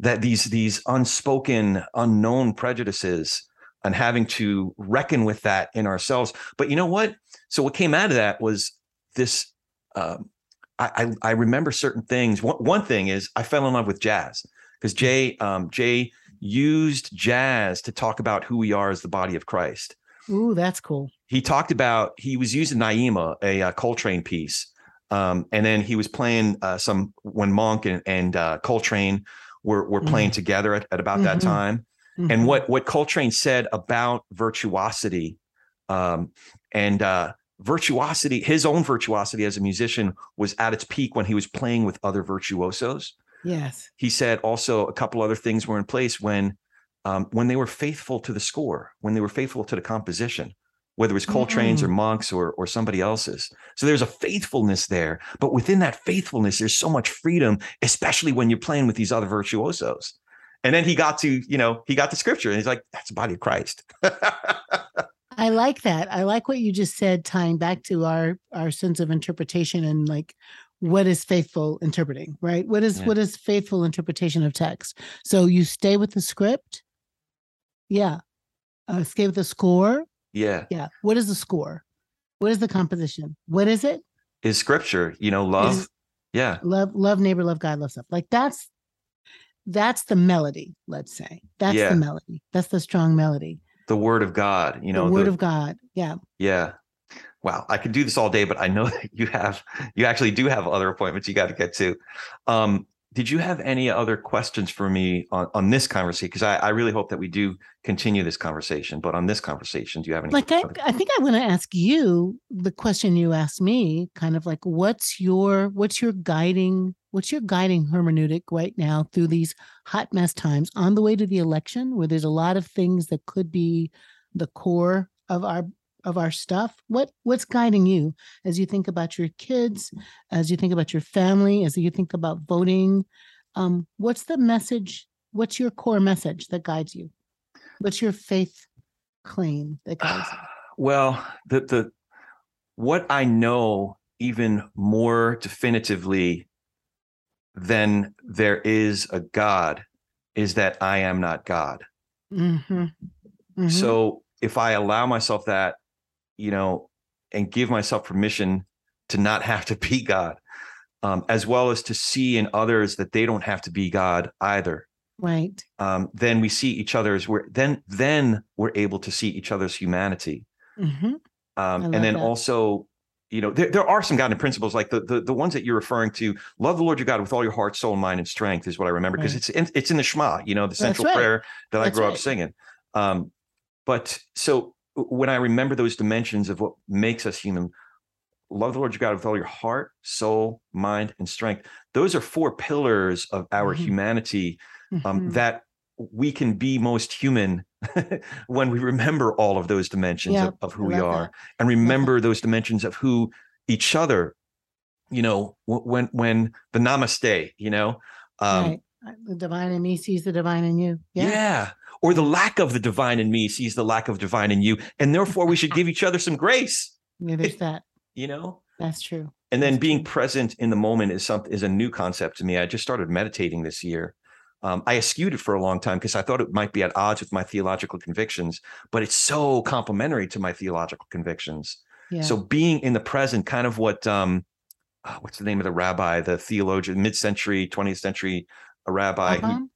that 0.00 0.20
these 0.20 0.44
these 0.44 0.82
unspoken, 0.86 1.82
unknown 1.94 2.52
prejudices, 2.52 3.42
and 3.84 3.94
having 3.94 4.26
to 4.26 4.74
reckon 4.76 5.24
with 5.24 5.40
that 5.42 5.70
in 5.74 5.86
ourselves. 5.86 6.32
But 6.58 6.68
you 6.70 6.76
know 6.76 6.86
what? 6.86 7.14
So 7.48 7.62
what 7.62 7.74
came 7.74 7.94
out 7.94 8.10
of 8.10 8.16
that 8.16 8.40
was 8.40 8.72
this 9.14 9.52
um, 9.94 10.28
I, 10.78 10.90
I 11.22 11.28
I 11.28 11.30
remember 11.30 11.70
certain 11.72 12.02
things. 12.02 12.42
One, 12.42 12.56
one 12.56 12.82
thing 12.84 13.08
is 13.08 13.30
I 13.36 13.42
fell 13.42 13.66
in 13.66 13.72
love 13.72 13.86
with 13.86 14.00
jazz 14.00 14.44
because 14.78 14.92
Jay 14.92 15.36
um, 15.38 15.70
Jay 15.70 16.12
used 16.40 17.10
jazz 17.14 17.82
to 17.82 17.92
talk 17.92 18.20
about 18.20 18.44
who 18.44 18.56
we 18.56 18.72
are 18.72 18.90
as 18.90 19.02
the 19.02 19.08
body 19.08 19.36
of 19.36 19.46
Christ. 19.46 19.96
Ooh, 20.28 20.54
that's 20.54 20.80
cool. 20.80 21.08
He 21.26 21.40
talked 21.40 21.70
about 21.70 22.12
he 22.18 22.36
was 22.36 22.54
using 22.54 22.78
Naima, 22.78 23.36
a, 23.42 23.62
uh 23.62 23.72
Coltrane 23.72 24.22
piece, 24.22 24.66
um, 25.10 25.46
and 25.52 25.64
then 25.64 25.82
he 25.82 25.94
was 25.96 26.08
playing 26.08 26.56
uh, 26.62 26.78
some 26.78 27.12
when 27.22 27.52
Monk 27.52 27.86
and, 27.86 28.02
and 28.06 28.34
uh, 28.36 28.58
Coltrane 28.62 29.24
were 29.62 29.88
were 29.88 30.00
playing 30.00 30.30
together 30.32 30.74
at, 30.74 30.86
at 30.90 31.00
about 31.00 31.22
that 31.22 31.38
Mhm. 31.38 31.42
time 31.42 31.86
Mhm. 32.18 32.32
and 32.32 32.46
what 32.46 32.68
what 32.68 32.86
Coltrane 32.86 33.30
said 33.30 33.66
about 33.72 34.24
virtuosity, 34.32 35.38
um, 35.88 36.32
and 36.72 37.02
uh, 37.02 37.32
virtuosity, 37.60 38.40
his 38.40 38.66
own 38.66 38.82
virtuosity 38.82 39.44
as 39.44 39.56
a 39.56 39.60
musician 39.60 40.14
was 40.36 40.54
at 40.58 40.72
its 40.72 40.84
peak 40.84 41.14
when 41.14 41.26
he 41.26 41.34
was 41.34 41.46
playing 41.46 41.84
with 41.84 41.98
other 42.02 42.22
virtuosos. 42.22 43.14
Yes. 43.46 43.88
He 43.96 44.10
said 44.10 44.40
also 44.40 44.86
a 44.86 44.92
couple 44.92 45.22
other 45.22 45.36
things 45.36 45.66
were 45.66 45.78
in 45.78 45.84
place 45.84 46.20
when 46.20 46.56
um, 47.04 47.28
when 47.30 47.46
they 47.46 47.54
were 47.54 47.68
faithful 47.68 48.18
to 48.20 48.32
the 48.32 48.40
score, 48.40 48.90
when 49.00 49.14
they 49.14 49.20
were 49.20 49.28
faithful 49.28 49.62
to 49.64 49.76
the 49.76 49.80
composition, 49.80 50.52
whether 50.96 51.12
it 51.12 51.14
was 51.14 51.26
Coltrane's 51.26 51.80
or 51.80 51.88
Monk's 51.88 52.32
or 52.32 52.52
or 52.54 52.66
somebody 52.66 53.00
else's. 53.00 53.48
So 53.76 53.86
there's 53.86 54.02
a 54.02 54.06
faithfulness 54.06 54.88
there, 54.88 55.20
but 55.38 55.52
within 55.52 55.78
that 55.78 56.04
faithfulness, 56.04 56.58
there's 56.58 56.76
so 56.76 56.90
much 56.90 57.10
freedom, 57.10 57.58
especially 57.82 58.32
when 58.32 58.50
you're 58.50 58.58
playing 58.58 58.88
with 58.88 58.96
these 58.96 59.12
other 59.12 59.26
virtuosos. 59.26 60.14
And 60.64 60.74
then 60.74 60.84
he 60.84 60.96
got 60.96 61.18
to, 61.18 61.42
you 61.46 61.58
know, 61.58 61.84
he 61.86 61.94
got 61.94 62.10
to 62.10 62.16
scripture 62.16 62.50
and 62.50 62.56
he's 62.56 62.66
like, 62.66 62.82
that's 62.92 63.08
the 63.08 63.14
body 63.14 63.34
of 63.34 63.40
Christ. 63.40 63.84
I 65.38 65.50
like 65.50 65.82
that. 65.82 66.10
I 66.10 66.22
like 66.22 66.48
what 66.48 66.58
you 66.58 66.72
just 66.72 66.96
said, 66.96 67.24
tying 67.24 67.58
back 67.58 67.84
to 67.84 68.04
our 68.04 68.38
our 68.52 68.72
sense 68.72 68.98
of 68.98 69.12
interpretation 69.12 69.84
and 69.84 70.08
like 70.08 70.34
what 70.80 71.06
is 71.06 71.24
faithful 71.24 71.78
interpreting, 71.80 72.36
right? 72.40 72.66
What 72.68 72.82
is 72.82 73.00
Yeah. 73.00 73.06
what 73.06 73.18
is 73.18 73.36
faithful 73.36 73.84
interpretation 73.84 74.42
of 74.42 74.52
text? 74.52 74.98
So 75.24 75.46
you 75.46 75.64
stay 75.64 75.96
with 75.96 76.12
the 76.12 76.20
script. 76.20 76.82
Yeah. 77.88 78.18
Uh, 78.88 79.02
stay 79.04 79.26
with 79.26 79.34
the 79.36 79.44
score. 79.44 80.04
yeah. 80.32 80.66
Yeah. 80.70 80.88
What 81.02 81.16
is 81.16 81.28
the 81.28 81.34
score? 81.34 81.84
What 82.40 82.50
is 82.50 82.58
the 82.58 82.68
composition? 82.68 83.36
What 83.48 83.68
is 83.68 83.84
it? 83.84 84.02
Is 84.42 84.58
scripture, 84.58 85.14
you 85.18 85.30
know, 85.30 85.44
love. 85.46 85.72
Is- 85.78 85.88
yeah. 86.34 86.58
Love, 86.62 86.94
love 86.94 87.18
neighbor, 87.18 87.42
love 87.42 87.58
God, 87.58 87.78
love 87.78 87.90
stuff. 87.92 88.04
Like 88.10 88.26
that's 88.30 88.68
that's 89.68 90.04
the 90.04 90.14
melody, 90.14 90.76
let's 90.86 91.16
say. 91.16 91.40
That's 91.58 91.76
Yeah. 91.76 91.88
the 91.90 91.96
melody. 91.96 92.42
That's 92.52 92.68
the 92.68 92.78
strong 92.78 93.16
melody. 93.16 93.58
The 93.88 93.96
word 93.96 94.22
of 94.22 94.32
God, 94.32 94.80
you 94.84 94.92
know, 94.92 95.06
the 95.06 95.12
word 95.12 95.26
the- 95.26 95.30
of 95.30 95.38
God. 95.38 95.76
Yeah. 95.94 96.16
Yeah. 96.38 96.74
Wow. 97.46 97.64
I 97.68 97.78
could 97.78 97.92
do 97.92 98.02
this 98.02 98.18
all 98.18 98.28
day, 98.28 98.42
but 98.42 98.60
I 98.60 98.66
know 98.66 98.86
that 98.88 99.08
you 99.12 99.28
have, 99.28 99.62
you 99.94 100.04
actually 100.04 100.32
do 100.32 100.46
have 100.46 100.66
other 100.66 100.88
appointments 100.88 101.28
you 101.28 101.34
got 101.34 101.46
to 101.46 101.54
get 101.54 101.72
to. 101.74 101.94
Um, 102.48 102.88
did 103.14 103.30
you 103.30 103.38
have 103.38 103.60
any 103.60 103.88
other 103.88 104.16
questions 104.16 104.68
for 104.68 104.90
me 104.90 105.28
on, 105.30 105.46
on 105.54 105.70
this 105.70 105.86
conversation? 105.86 106.26
Because 106.26 106.42
I, 106.42 106.56
I 106.56 106.68
really 106.70 106.90
hope 106.90 107.08
that 107.10 107.18
we 107.18 107.28
do 107.28 107.56
continue 107.84 108.24
this 108.24 108.36
conversation. 108.36 108.98
But 108.98 109.14
on 109.14 109.26
this 109.26 109.38
conversation, 109.38 110.02
do 110.02 110.08
you 110.08 110.14
have 110.14 110.24
any? 110.24 110.32
Like 110.32 110.50
I, 110.50 110.64
I 110.84 110.90
think 110.90 111.08
I 111.16 111.22
want 111.22 111.36
to 111.36 111.40
ask 111.40 111.72
you 111.72 112.38
the 112.50 112.72
question 112.72 113.16
you 113.16 113.32
asked 113.32 113.60
me, 113.60 114.10
kind 114.16 114.36
of 114.36 114.44
like 114.44 114.66
what's 114.66 115.20
your 115.20 115.68
what's 115.68 116.02
your 116.02 116.12
guiding 116.12 116.96
what's 117.12 117.30
your 117.30 117.40
guiding 117.42 117.86
hermeneutic 117.86 118.42
right 118.50 118.74
now 118.76 119.06
through 119.12 119.28
these 119.28 119.54
hot 119.86 120.12
mess 120.12 120.34
times 120.34 120.68
on 120.74 120.96
the 120.96 121.00
way 121.00 121.14
to 121.14 121.26
the 121.26 121.38
election 121.38 121.96
where 121.96 122.08
there's 122.08 122.24
a 122.24 122.28
lot 122.28 122.56
of 122.56 122.66
things 122.66 123.06
that 123.06 123.24
could 123.24 123.50
be 123.52 123.90
the 124.34 124.48
core 124.48 125.08
of 125.30 125.42
our 125.42 125.64
of 126.06 126.16
our 126.16 126.30
stuff 126.30 126.74
what 126.88 127.10
what's 127.24 127.44
guiding 127.44 127.84
you 127.84 128.14
as 128.44 128.58
you 128.58 128.64
think 128.64 128.88
about 128.88 129.18
your 129.18 129.28
kids 129.36 129.92
as 130.30 130.50
you 130.50 130.56
think 130.56 130.72
about 130.72 130.92
your 130.94 131.02
family 131.02 131.64
as 131.64 131.76
you 131.76 131.90
think 131.90 132.14
about 132.14 132.38
voting 132.46 133.04
um 133.56 133.86
what's 133.98 134.24
the 134.24 134.38
message 134.38 135.06
what's 135.32 135.60
your 135.60 135.70
core 135.70 136.00
message 136.00 136.46
that 136.48 136.62
guides 136.62 136.94
you 136.94 137.10
what's 137.80 138.00
your 138.00 138.12
faith 138.12 138.66
claim 139.24 139.78
that 139.84 139.98
guides 139.98 140.28
you 140.32 140.38
Well, 140.78 141.26
the 141.46 141.60
the 141.60 141.90
what 142.74 143.06
I 143.08 143.24
know 143.24 143.96
even 144.18 144.68
more 144.74 145.36
definitively 145.40 146.48
than 147.54 148.14
there 148.22 148.58
is 148.60 149.08
a 149.10 149.20
God 149.20 149.84
is 150.34 150.54
that 150.54 150.76
I 150.82 150.98
am 150.98 151.20
not 151.20 151.46
God. 151.46 151.82
Mhm. 152.30 152.92
Mhm. 153.56 153.70
So 153.70 154.22
if 154.42 154.58
I 154.58 154.72
allow 154.72 155.06
myself 155.06 155.46
that, 155.46 155.76
you 156.36 156.50
know, 156.50 156.88
and 157.32 157.50
give 157.50 157.70
myself 157.70 158.04
permission 158.04 158.64
to 159.08 159.18
not 159.18 159.42
have 159.42 159.64
to 159.66 159.76
be 159.88 160.02
God, 160.02 160.36
um, 161.02 161.24
as 161.28 161.46
well 161.46 161.70
as 161.70 161.82
to 161.84 161.94
see 161.94 162.36
in 162.38 162.48
others 162.52 162.96
that 162.96 163.12
they 163.12 163.26
don't 163.26 163.42
have 163.44 163.62
to 163.62 163.70
be 163.70 163.90
God 163.90 164.30
either, 164.40 164.86
right. 165.18 165.62
um, 165.78 166.08
then 166.14 166.40
we 166.40 166.48
see 166.48 166.70
each 166.70 166.94
other's. 166.94 167.28
We're 167.28 167.48
then 167.50 167.82
then 167.88 168.42
we're 168.56 168.72
able 168.74 168.98
to 169.00 169.10
see 169.10 169.28
each 169.28 169.52
other's 169.52 169.74
humanity, 169.74 170.44
Mhm. 170.78 171.14
um, 171.56 171.84
and 171.84 171.94
then 171.94 172.14
that. 172.14 172.20
also. 172.22 172.86
You 173.28 173.40
know, 173.40 173.50
there, 173.50 173.68
there 173.68 173.84
are 173.86 174.02
some 174.04 174.16
guiding 174.16 174.38
principles 174.38 174.72
like 174.72 174.88
the, 174.88 175.00
the 175.00 175.20
the 175.20 175.34
ones 175.34 175.52
that 175.54 175.64
you're 175.64 175.74
referring 175.74 176.12
to. 176.12 176.36
Love 176.60 176.76
the 176.76 176.84
Lord 176.84 177.00
your 177.00 177.06
God 177.06 177.20
with 177.20 177.32
all 177.32 177.42
your 177.42 177.50
heart, 177.52 177.74
soul, 177.74 177.96
mind, 177.96 178.20
and 178.20 178.28
strength 178.28 178.68
is 178.68 178.78
what 178.78 178.86
I 178.86 178.90
remember 178.90 179.18
because 179.18 179.32
Right. 179.34 179.48
it's 179.48 179.48
in, 179.48 179.68
it's 179.74 179.90
in 179.90 179.96
the 179.96 180.04
Shema. 180.04 180.42
You 180.46 180.54
know, 180.54 180.68
the 180.68 180.76
central 180.76 181.06
right. 181.06 181.14
prayer 181.16 181.42
that 181.72 181.80
I 181.80 181.86
That's 181.86 181.98
grew 181.98 182.06
up 182.06 182.18
singing. 182.18 182.54
Um, 182.94 183.32
but 183.84 184.20
so 184.36 184.75
when 184.96 185.28
I 185.28 185.36
remember 185.36 185.74
those 185.74 185.96
dimensions 185.96 186.48
of 186.48 186.60
what 186.60 186.72
makes 186.88 187.26
us 187.26 187.38
human, 187.38 187.70
love 188.50 188.72
the 188.74 188.78
Lord 188.78 188.92
your 188.94 188.98
God 189.00 189.14
with 189.14 189.26
all 189.26 189.36
your 189.36 189.44
heart, 189.44 189.92
soul, 190.02 190.60
mind, 190.72 191.14
and 191.18 191.28
strength. 191.28 191.66
Those 191.94 192.14
are 192.14 192.20
four 192.20 192.54
pillars 192.56 193.26
of 193.32 193.46
our 193.52 193.74
Mhm. 193.74 193.78
humanity 193.78 194.58
um, 195.04 195.20
Mhm. 195.20 195.32
that 195.34 195.62
we 195.98 196.30
can 196.32 196.54
be 196.54 196.78
most 196.78 197.12
human 197.12 197.64
when 198.48 198.70
we 198.70 198.78
remember 198.78 199.34
all 199.34 199.58
of 199.58 199.68
those 199.68 199.88
dimensions 199.88 200.34
Yeah, 200.34 200.48
of, 200.48 200.54
of 200.62 200.72
who 200.74 200.84
we 200.84 200.98
are 201.00 201.24
that. 201.24 201.30
and 201.58 201.68
remember 201.68 202.20
those 202.20 202.40
dimensions 202.40 202.84
of 202.84 202.94
who 202.96 203.30
each 203.68 203.94
other 203.96 204.34
you 205.10 205.22
know 205.22 205.56
when 205.66 206.06
when 206.12 206.52
the 206.72 206.78
namaste 206.78 207.52
you 207.58 207.70
know 207.70 207.98
um 208.40 208.64
right. 208.64 208.80
The 209.24 209.36
divine 209.36 209.70
in 209.72 209.82
me 209.82 209.96
sees 209.96 210.24
the 210.24 210.32
divine 210.32 210.64
in 210.64 210.78
you. 210.78 210.98
yeah. 211.14 211.28
Yeah. 211.28 211.70
Or 212.02 212.14
the 212.14 212.22
lack 212.22 212.58
of 212.58 212.72
the 212.72 212.80
divine 212.80 213.18
in 213.18 213.30
me 213.30 213.48
sees 213.48 213.74
the 213.74 213.84
lack 213.84 214.08
of 214.08 214.18
divine 214.18 214.50
in 214.50 214.62
you 214.62 214.76
and 214.98 215.14
therefore 215.14 215.46
we 215.46 215.56
should 215.56 215.72
give 215.72 215.88
each 215.88 216.02
other 216.02 216.18
some 216.18 216.36
grace 216.36 216.96
Yeah, 217.20 217.36
there's 217.36 217.56
that. 217.56 217.82
you 218.14 218.26
know 218.28 218.62
That's 218.78 219.00
true. 219.02 219.32
and 219.52 219.62
then 219.62 219.74
That's 219.74 219.80
being 219.80 219.98
true. 220.04 220.12
present 220.12 220.54
in 220.58 220.70
the 220.70 220.76
moment 220.76 221.12
is 221.12 221.24
something 221.24 221.52
is 221.52 221.62
a 221.62 221.68
new 221.68 221.90
concept 221.90 222.38
to 222.38 222.44
me 222.44 222.58
i 222.58 222.66
just 222.66 222.82
started 222.82 223.08
meditating 223.10 223.62
this 223.62 223.82
year 223.84 224.14
um, 224.62 224.82
i 224.86 224.96
eschewed 224.96 225.34
it 225.34 225.40
for 225.40 225.54
a 225.54 225.62
long 225.62 225.80
time 225.80 225.98
because 225.98 226.14
i 226.14 226.22
thought 226.22 226.40
it 226.40 226.52
might 226.52 226.72
be 226.72 226.82
at 226.82 226.96
odds 226.96 227.20
with 227.20 227.32
my 227.32 227.42
theological 227.42 227.98
convictions 227.98 228.60
but 228.92 229.02
it's 229.02 229.14
so 229.14 229.62
complementary 229.62 230.26
to 230.28 230.38
my 230.38 230.52
theological 230.52 231.06
convictions 231.10 231.78
Yeah. 232.10 232.22
so 232.22 232.36
being 232.36 232.80
in 232.80 232.92
the 232.92 233.00
present 233.00 233.46
kind 233.46 233.66
of 233.66 233.78
what 233.78 234.06
um 234.06 234.44
ah, 235.04 235.18
what's 235.22 235.38
the 235.38 235.44
name 235.44 235.60
of 235.60 235.64
the 235.64 235.72
rabbi 235.72 236.20
the 236.20 236.36
theologian 236.38 237.00
mid-century 237.02 237.68
20th 237.68 237.98
century 237.98 238.46
a 238.86 238.92
rabbi 238.92 239.36
who, 239.38 239.46
Rambam? 239.46 239.68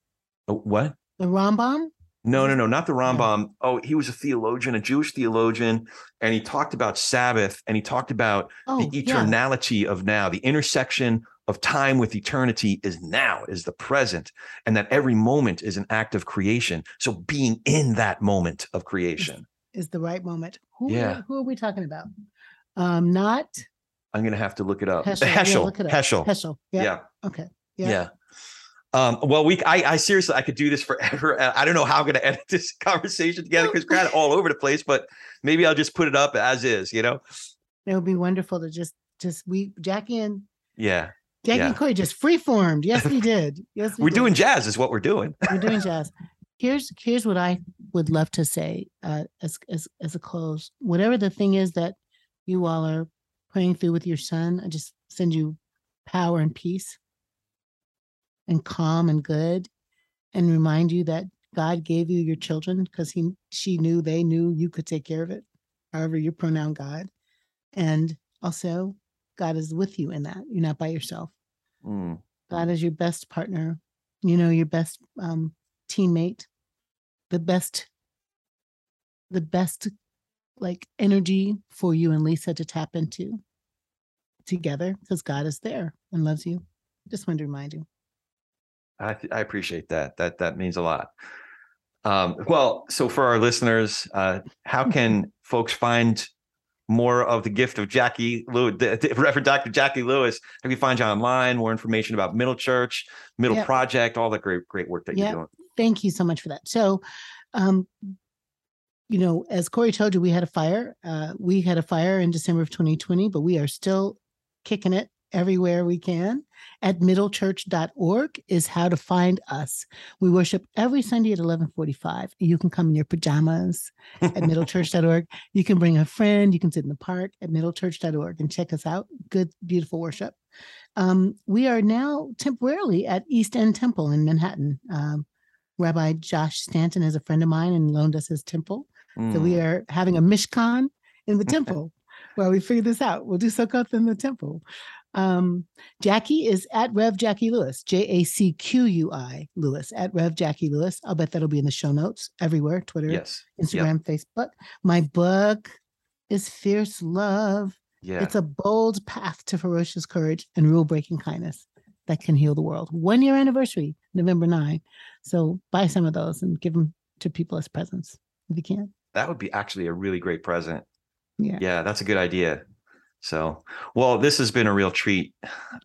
oh, 0.49 0.55
what 0.73 0.95
The 1.19 1.27
Rambam? 1.27 1.89
No, 2.25 2.47
no, 2.47 2.55
no, 2.55 2.67
not 2.67 2.87
the. 2.87 2.93
Rambam. 2.93 3.51
Oh, 3.61 3.81
he 3.83 3.95
was 3.95 4.09
a 4.09 4.13
theologian, 4.13 4.75
a 4.75 4.81
Jewish 4.81 5.13
theologian, 5.13 5.87
and 6.21 6.35
he 6.35 6.41
talked 6.41 6.75
about 6.75 6.99
Sabbath 6.99 7.63
and 7.67 7.77
he 7.77 7.83
talked 7.83 8.11
about 8.11 8.51
Oh, 8.67 8.79
the 8.85 8.99
yeah. 8.99 9.03
eternality 9.15 9.85
of 9.87 10.05
now, 10.05 10.29
the 10.29 10.39
intersection 10.39 11.23
of 11.49 11.61
time 11.61 11.99
with 11.99 12.15
eternity 12.15 12.79
is 12.85 13.01
now, 13.01 13.45
is 13.49 13.65
the 13.65 13.73
present, 13.73 14.31
and 14.67 14.77
that 14.77 14.87
every 14.93 15.15
moment 15.15 15.63
is 15.63 15.77
an 15.77 15.87
act 15.91 16.15
of 16.15 16.25
creation. 16.27 16.85
So 17.01 17.13
being 17.13 17.61
in 17.65 17.95
that 17.95 18.21
moment 18.23 18.67
of 18.73 18.85
creation, 18.85 19.47
Is 19.73 19.89
the 19.89 20.01
right 20.01 20.23
moment. 20.25 20.59
Who, 20.79 20.93
Yeah. 20.93 21.19
are, 21.19 21.25
who 21.27 21.39
are 21.39 21.43
we 21.43 21.57
talking 21.57 21.85
about? 21.85 22.07
Um, 22.77 23.13
not 23.13 23.47
I'm 24.13 24.23
going 24.23 24.33
to 24.33 24.39
have 24.39 24.57
to 24.57 24.65
look 24.65 24.83
it 24.83 24.89
up. 24.89 25.05
Heschel. 25.07 25.21
Yeah, 25.27 25.35
Heschel. 25.43 25.65
look 25.65 25.81
it 25.81 25.87
up. 25.87 25.93
Heschel. 25.93 26.27
Heschel. 26.27 26.57
Yeah. 26.73 26.83
Yeah. 26.83 26.99
Okay. 27.25 27.47
Yeah. 27.77 27.89
Yeah. 27.89 28.09
Um, 28.93 29.19
well, 29.23 29.45
we, 29.45 29.63
I, 29.63 29.93
I 29.93 29.97
seriously, 29.97 30.35
I 30.35 30.43
could 30.43 30.57
do 30.57 30.69
this 30.69 30.83
forever. 30.83 31.41
I 31.57 31.65
don't 31.65 31.75
know 31.75 31.85
how 31.85 31.99
I'm 31.99 32.05
going 32.05 32.15
to 32.15 32.27
edit 32.27 32.43
this 32.49 32.73
conversation 32.81 33.45
together 33.45 33.69
because 33.69 33.87
we're 33.89 33.97
kind 33.97 34.09
of 34.09 34.15
all 34.15 34.33
over 34.33 34.49
the 34.49 34.55
place, 34.55 34.83
but 34.83 35.07
maybe 35.43 35.65
I'll 35.65 35.75
just 35.75 35.95
put 35.95 36.09
it 36.09 36.17
up 36.17 36.35
as 36.35 36.65
is, 36.65 36.93
you 36.93 37.03
know? 37.03 37.21
It 37.87 37.95
would 37.95 38.05
be 38.05 38.17
wonderful 38.17 38.61
to 38.61 38.69
just, 38.71 38.95
just 39.21 39.47
we, 39.47 39.71
Jacqui 39.81 40.21
and 40.25 40.43
Yeah. 40.77 41.11
Jacqui 41.47 41.57
Yeah. 41.57 41.67
and 41.69 41.77
Corey 41.77 41.95
just 41.95 42.15
free 42.15 42.37
formed. 42.37 42.85
Yes, 42.85 43.05
we 43.05 43.21
did. 43.21 43.65
Yes, 43.75 43.97
we 43.97 44.05
We're 44.05 44.11
did. 44.11 44.17
doing 44.17 44.35
jazz, 44.35 44.67
is 44.67 44.77
what 44.77 44.91
we're 44.91 45.01
doing. 45.01 45.35
we're 45.51 45.59
doing 45.59 45.81
jazz. 45.81 46.11
Here's 46.59 46.91
here's 47.01 47.25
what 47.25 47.39
I 47.39 47.61
would 47.95 48.11
love 48.11 48.31
to 48.33 48.45
say 48.45 48.89
uh, 49.03 49.25
as 49.41 49.57
as 49.71 49.89
as 50.03 50.15
a 50.15 50.19
close. 50.19 50.71
Whatever 50.81 51.17
the 51.17 51.31
thing 51.31 51.55
is 51.55 51.73
that 51.73 51.95
you 52.45 52.67
all 52.67 52.85
are 52.85 53.09
praying 53.51 53.77
through 53.77 53.93
with 53.93 54.07
your 54.07 54.19
son, 54.19 54.61
I 54.63 54.69
just 54.69 54.93
send 55.09 55.35
you 55.35 55.57
power 56.05 56.41
and 56.41 56.55
peace 56.55 56.99
and 58.51 58.65
calm 58.65 59.09
and 59.09 59.25
good, 59.25 59.69
and 60.35 60.51
remind 60.51 60.93
you 60.93 61.05
that 61.05 61.25
God 61.55 61.85
gave 61.85 62.11
you 62.11 62.21
your 62.21 62.37
children 62.37 62.85
because 62.85 63.13
he 63.13 63.31
she 63.51 63.79
knew 63.79 64.03
they 64.03 64.25
knew 64.25 64.53
you 64.53 64.71
could 64.71 64.87
take 64.87 65.07
care 65.07 65.23
of 65.23 65.31
it. 65.31 65.45
However, 65.95 66.19
you 66.19 66.33
pronoun 66.33 66.75
God, 66.75 67.09
and 67.73 68.17
also 68.43 68.97
God 69.39 69.57
is 69.57 69.75
with 69.75 69.99
you 69.99 70.13
in 70.13 70.25
that. 70.25 70.39
You're 70.51 70.63
not 70.63 70.79
by 70.79 70.89
yourself. 70.89 71.31
Mm, 71.87 72.21
God 72.51 72.69
is 72.69 72.83
your 72.83 72.93
best 72.93 73.31
partner, 73.31 73.79
you 74.23 74.37
know, 74.37 74.51
your 74.51 74.67
best 74.67 75.01
um, 75.21 75.55
teammate, 75.91 76.47
the 77.31 77.39
best, 77.39 77.89
the 79.31 79.41
best 79.41 79.89
like 80.59 80.87
energy 80.99 81.57
for 81.71 81.95
you 81.95 82.13
and 82.13 82.23
Lisa 82.23 82.55
to 82.55 82.65
tap 82.65 82.91
into 82.95 83.41
together 84.47 84.95
because 85.01 85.23
God 85.23 85.47
is 85.47 85.61
there 85.61 85.95
and 86.13 86.25
loves 86.25 86.47
you. 86.47 86.63
Just 87.09 87.27
wanted 87.27 87.39
to 87.39 87.47
remind 87.47 87.75
you. 87.75 87.87
I, 89.01 89.17
I 89.33 89.41
appreciate 89.41 89.89
that. 89.89 90.17
That 90.19 90.39
that 90.39 90.57
means 90.59 90.77
a 90.77 90.83
lot. 90.83 91.09
Um, 92.05 92.37
well, 92.47 92.85
so 92.89 93.09
for 93.09 93.25
our 93.25 93.39
listeners, 93.39 94.07
uh, 94.15 94.41
how 94.65 94.85
can 94.91 95.33
folks 95.43 95.73
find 95.73 96.27
more 96.89 97.23
of 97.25 97.45
the 97.45 97.51
gift 97.51 97.79
of 97.79 97.89
Jacqui 97.89 98.43
Lewis, 98.49 98.75
the, 98.79 98.97
the 98.97 99.15
Reverend 99.17 99.45
Dr. 99.45 99.71
Jacqui 99.71 100.05
Lewis? 100.05 100.41
How 100.43 100.63
can 100.63 100.71
we 100.71 100.77
find 100.77 100.99
you 100.99 101.05
online? 101.05 101.57
More 101.57 101.73
information 101.73 102.15
about 102.15 102.35
Middle 102.35 102.55
Church, 102.57 103.07
Middle 103.39 103.57
Yep. 103.57 103.67
Project, 103.67 104.19
all 104.19 104.31
the 104.31 104.39
great 104.39 104.67
great 104.69 104.89
work 104.89 105.07
that 105.07 105.17
Yep. 105.17 105.27
you're 105.27 105.35
doing. 105.35 105.49
Thank 105.77 106.05
you 106.05 106.11
so 106.11 106.25
much 106.25 106.41
for 106.43 106.49
that. 106.51 106.67
So, 106.67 107.01
um, 107.55 107.87
you 109.09 109.19
know, 109.19 109.45
as 109.51 109.69
Corey 109.69 109.93
told 109.93 110.15
you, 110.15 110.21
we 110.21 110.31
had 110.31 110.43
a 110.43 110.47
fire. 110.47 110.95
Uh, 111.03 111.33
we 111.39 111.63
had 111.63 111.79
a 111.79 111.83
fire 111.83 112.21
in 112.21 112.31
December 112.31 112.63
of 112.63 112.71
2020, 112.71 113.29
but 113.29 113.41
we 113.41 113.59
are 113.59 113.67
still 113.67 114.19
kicking 114.65 114.93
it 114.93 115.09
everywhere 115.33 115.85
we 115.85 115.99
can. 115.99 116.45
At 116.83 117.01
middlechurch.org 117.01 118.43
is 118.49 118.67
how 118.67 118.89
to 118.89 118.97
find 118.97 119.41
us. 119.49 119.87
We 120.21 120.31
worship 120.31 120.65
every 120.77 121.03
Sunday 121.03 121.31
at 121.33 121.39
1145. 121.39 122.35
You 122.39 122.59
can 122.59 122.71
come 122.71 122.89
in 122.89 122.95
your 122.95 123.05
pajamas 123.05 123.93
at 124.21 124.35
middlechurch.org. 124.35 125.27
You 125.53 125.65
can 125.65 125.79
bring 125.79 125.99
a 125.99 126.05
friend. 126.05 126.53
You 126.55 126.61
can 126.61 126.73
sit 126.73 126.85
in 126.85 126.89
the 126.89 126.97
park 126.97 127.33
at 127.43 127.51
middlechurch.org 127.51 128.41
and 128.41 128.51
check 128.51 128.73
us 128.73 128.87
out. 128.87 129.07
Good, 129.31 129.51
beautiful 129.65 130.01
worship. 130.01 130.35
Um, 130.97 131.37
we 131.47 131.67
are 131.69 131.83
now 131.83 132.31
temporarily 132.39 133.07
at 133.07 133.25
East 133.29 133.57
End 133.57 133.77
Temple 133.77 134.11
in 134.11 134.25
Manhattan. 134.25 134.81
Um, 134.93 135.27
Rabbi 135.79 136.15
Josh 136.15 136.61
Stanton 136.61 137.03
is 137.03 137.15
a 137.15 137.21
friend 137.21 137.43
of 137.43 137.49
mine 137.49 137.73
and 137.73 137.91
loaned 137.93 138.17
us 138.17 138.29
his 138.29 138.43
temple. 138.43 138.87
So 139.33 139.41
we 139.41 139.55
Mm, 139.55 139.63
are 139.63 139.85
having 139.89 140.17
a 140.17 140.23
Mishkan 140.23 140.89
in 141.27 141.39
the 141.39 141.45
temple 141.57 141.93
while 142.37 142.51
we 142.51 142.61
figure 142.61 142.83
this 142.83 143.01
out. 143.03 143.27
We'll 143.27 143.39
do 143.39 143.47
Sukkot 143.49 143.93
in 143.93 144.07
the 144.07 144.15
temple. 144.15 144.63
Um, 145.15 145.67
Jacqui 146.03 146.47
is 146.47 146.67
at 146.73 146.93
Rev 146.95 147.17
Jacqui 147.17 147.51
Lewis, 147.51 147.83
J 147.83 148.03
A 148.07 148.25
C 148.25 148.53
Q 148.53 148.85
U 148.85 149.13
I 149.13 149.49
Lewis, 149.57 149.93
at 149.97 150.15
Rev 150.15 150.35
Jacqui 150.35 150.71
Lewis. 150.71 151.01
I'll 151.05 151.15
bet 151.15 151.33
that'll 151.33 151.49
be 151.49 151.59
in 151.59 151.65
the 151.65 151.71
show 151.71 151.93
notes 151.93 152.31
everywhere 152.41 152.81
Twitter, 152.83 153.11
Yes. 153.11 153.43
Instagram, 153.61 154.05
Facebook. 154.05 154.49
My 154.85 155.01
book 155.01 155.71
is 156.29 156.49
Fierce 156.49 157.03
Love. 157.03 157.77
Yeah. 158.03 158.23
It's 158.23 158.35
a 158.37 158.43
bold 158.43 159.05
path 159.07 159.45
to 159.47 159.59
ferocious 159.59 160.07
courage 160.07 160.47
and 160.57 160.71
rule 160.71 160.85
breaking 160.85 161.19
kindness 161.19 161.67
that 162.07 162.21
can 162.21 162.35
heal 162.37 162.55
the 162.55 162.63
world. 162.63 162.89
One 162.93 163.21
year 163.21 163.37
anniversary, 163.37 163.95
November 164.15 164.47
9. 164.47 164.81
So 165.23 165.61
buy 165.71 165.87
some 165.87 166.07
of 166.07 166.13
those 166.15 166.43
and 166.43 166.59
give 166.61 166.73
them 166.73 166.95
to 167.19 167.29
people 167.31 167.59
as 167.59 167.69
presents 167.69 168.17
if 168.49 168.57
you 168.57 168.63
can. 168.63 168.95
that 169.15 169.29
would 169.29 169.39
be 169.39 169.53
actually 169.53 169.87
a 169.87 169.93
really 169.93 170.19
great 170.19 170.43
present. 170.43 170.85
Yeah. 171.39 171.59
Yeah, 171.61 171.83
that's 171.83 172.01
a 172.01 172.05
good 172.05 172.17
idea. 172.17 172.63
So, 173.21 173.63
well, 173.95 174.17
this 174.19 174.39
has 174.39 174.51
been 174.51 174.67
a 174.67 174.73
real 174.73 174.91
treat. 174.91 175.35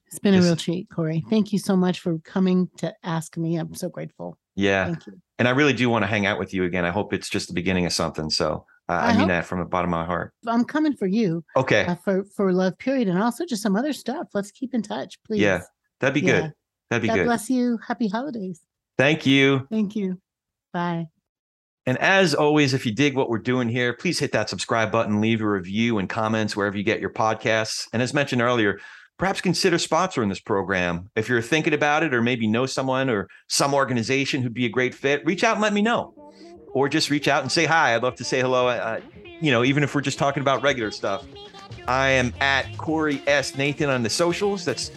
It's 0.08 0.20
been 0.20 0.34
a 0.36 0.42
real 0.42 0.56
treat, 0.56 0.90
Corey. 0.90 1.24
Thank 1.30 1.52
you 1.52 1.60
so 1.60 1.76
much 1.76 2.00
for 2.00 2.18
coming 2.20 2.70
to 2.78 2.94
ask 3.04 3.36
me. 3.38 3.58
I'm 3.58 3.74
so 3.76 3.90
grateful. 3.90 4.38
Yeah. 4.56 4.86
Thank 4.86 5.08
you. 5.08 5.14
And 5.38 5.48
I 5.48 5.52
really 5.52 5.74
do 5.74 5.90
want 5.90 6.04
to 6.04 6.08
hang 6.08 6.26
out 6.26 6.40
with 6.40 6.54
you 6.54 6.64
again. 6.64 6.86
I 6.86 6.92
hope 6.92 7.12
it's 7.12 7.28
just 7.30 7.48
the 7.50 7.54
beginning 7.54 7.86
of 7.86 7.92
something. 7.92 8.30
So, 8.30 8.66
uh, 8.88 8.94
I, 8.94 8.96
I 9.08 9.10
mean 9.12 9.20
hope- 9.20 9.28
that 9.30 9.46
from 9.46 9.60
the 9.60 9.66
bottom 9.66 9.94
of 9.94 10.00
my 10.00 10.06
heart. 10.06 10.34
I'm 10.48 10.64
coming 10.64 10.96
for 10.96 11.08
you 11.08 11.44
Okay. 11.58 11.86
uh, 11.86 11.96
for 11.96 12.24
for 12.24 12.54
love 12.54 12.78
period 12.78 13.10
and 13.10 13.22
also 13.22 13.46
just 13.46 13.62
some 13.62 13.76
other 13.76 13.92
stuff. 13.92 14.28
Let's 14.34 14.52
keep 14.52 14.74
in 14.74 14.82
touch, 14.82 15.22
please. 15.24 15.42
Yeah, 15.42 15.62
That'd 16.00 16.14
be 16.14 16.22
Yeah. 16.22 16.42
good. 16.42 16.54
That'd 16.90 17.02
be 17.02 17.08
God 17.10 17.16
good. 17.16 17.20
God 17.22 17.26
bless 17.26 17.50
you. 17.50 17.80
Happy 17.86 18.08
holidays. 18.08 18.62
Thank 18.98 19.26
you. 19.26 19.68
Thank 19.70 19.96
you. 19.98 20.22
Bye. 20.72 21.08
And 21.86 21.98
as 22.00 22.34
always, 22.34 22.74
if 22.74 22.86
you 22.86 22.94
dig 22.94 23.16
what 23.16 23.30
we're 23.30 23.38
doing 23.38 23.70
here, 23.70 23.94
please 23.94 24.18
hit 24.20 24.32
that 24.32 24.50
subscribe 24.50 24.92
button, 24.92 25.22
leave 25.22 25.42
a 25.42 25.48
review 25.48 26.00
and 26.00 26.10
comments 26.10 26.56
wherever 26.56 26.76
you 26.76 26.84
get 26.84 27.00
your 27.00 27.12
podcasts. 27.12 27.88
And 27.94 28.02
as 28.02 28.14
mentioned 28.14 28.42
earlier, 28.42 28.80
perhaps 29.18 29.40
consider 29.40 29.78
sponsoring 29.78 30.30
this 30.30 30.40
program. 30.40 31.10
If 31.16 31.30
you're 31.30 31.42
thinking 31.42 31.74
about 31.74 32.04
it, 32.04 32.14
or 32.14 32.22
maybe 32.22 32.48
know 32.48 32.66
someone 32.66 33.10
or 33.10 33.30
some 33.48 33.74
organization 33.74 34.42
who'd 34.42 34.54
be 34.54 34.66
a 34.66 34.70
great 34.70 34.96
fit, 34.96 35.24
reach 35.26 35.44
out 35.44 35.54
and 35.54 35.62
let 35.62 35.74
me 35.74 35.82
know. 35.82 36.14
Or 36.74 36.90
just 36.90 37.10
reach 37.10 37.28
out 37.28 37.44
and 37.44 37.52
say 37.52 37.66
hi. 37.66 37.96
I'd 37.96 38.04
love 38.04 38.16
to 38.16 38.24
say 38.24 38.42
hello. 38.42 38.68
Uh, 38.68 39.00
you 39.40 39.52
know, 39.52 39.64
even 39.64 39.84
if 39.84 39.94
we're 39.94 40.02
just 40.02 40.20
talking 40.20 40.42
about 40.42 40.64
regular 40.64 40.92
stuff. 40.92 41.26
I 41.88 42.10
am 42.10 42.34
at 42.42 42.78
Corey 42.78 43.22
S. 43.28 43.58
Nathan 43.58 43.90
on 43.90 44.04
the 44.04 44.10
socials. 44.10 44.66
That's 44.66 44.92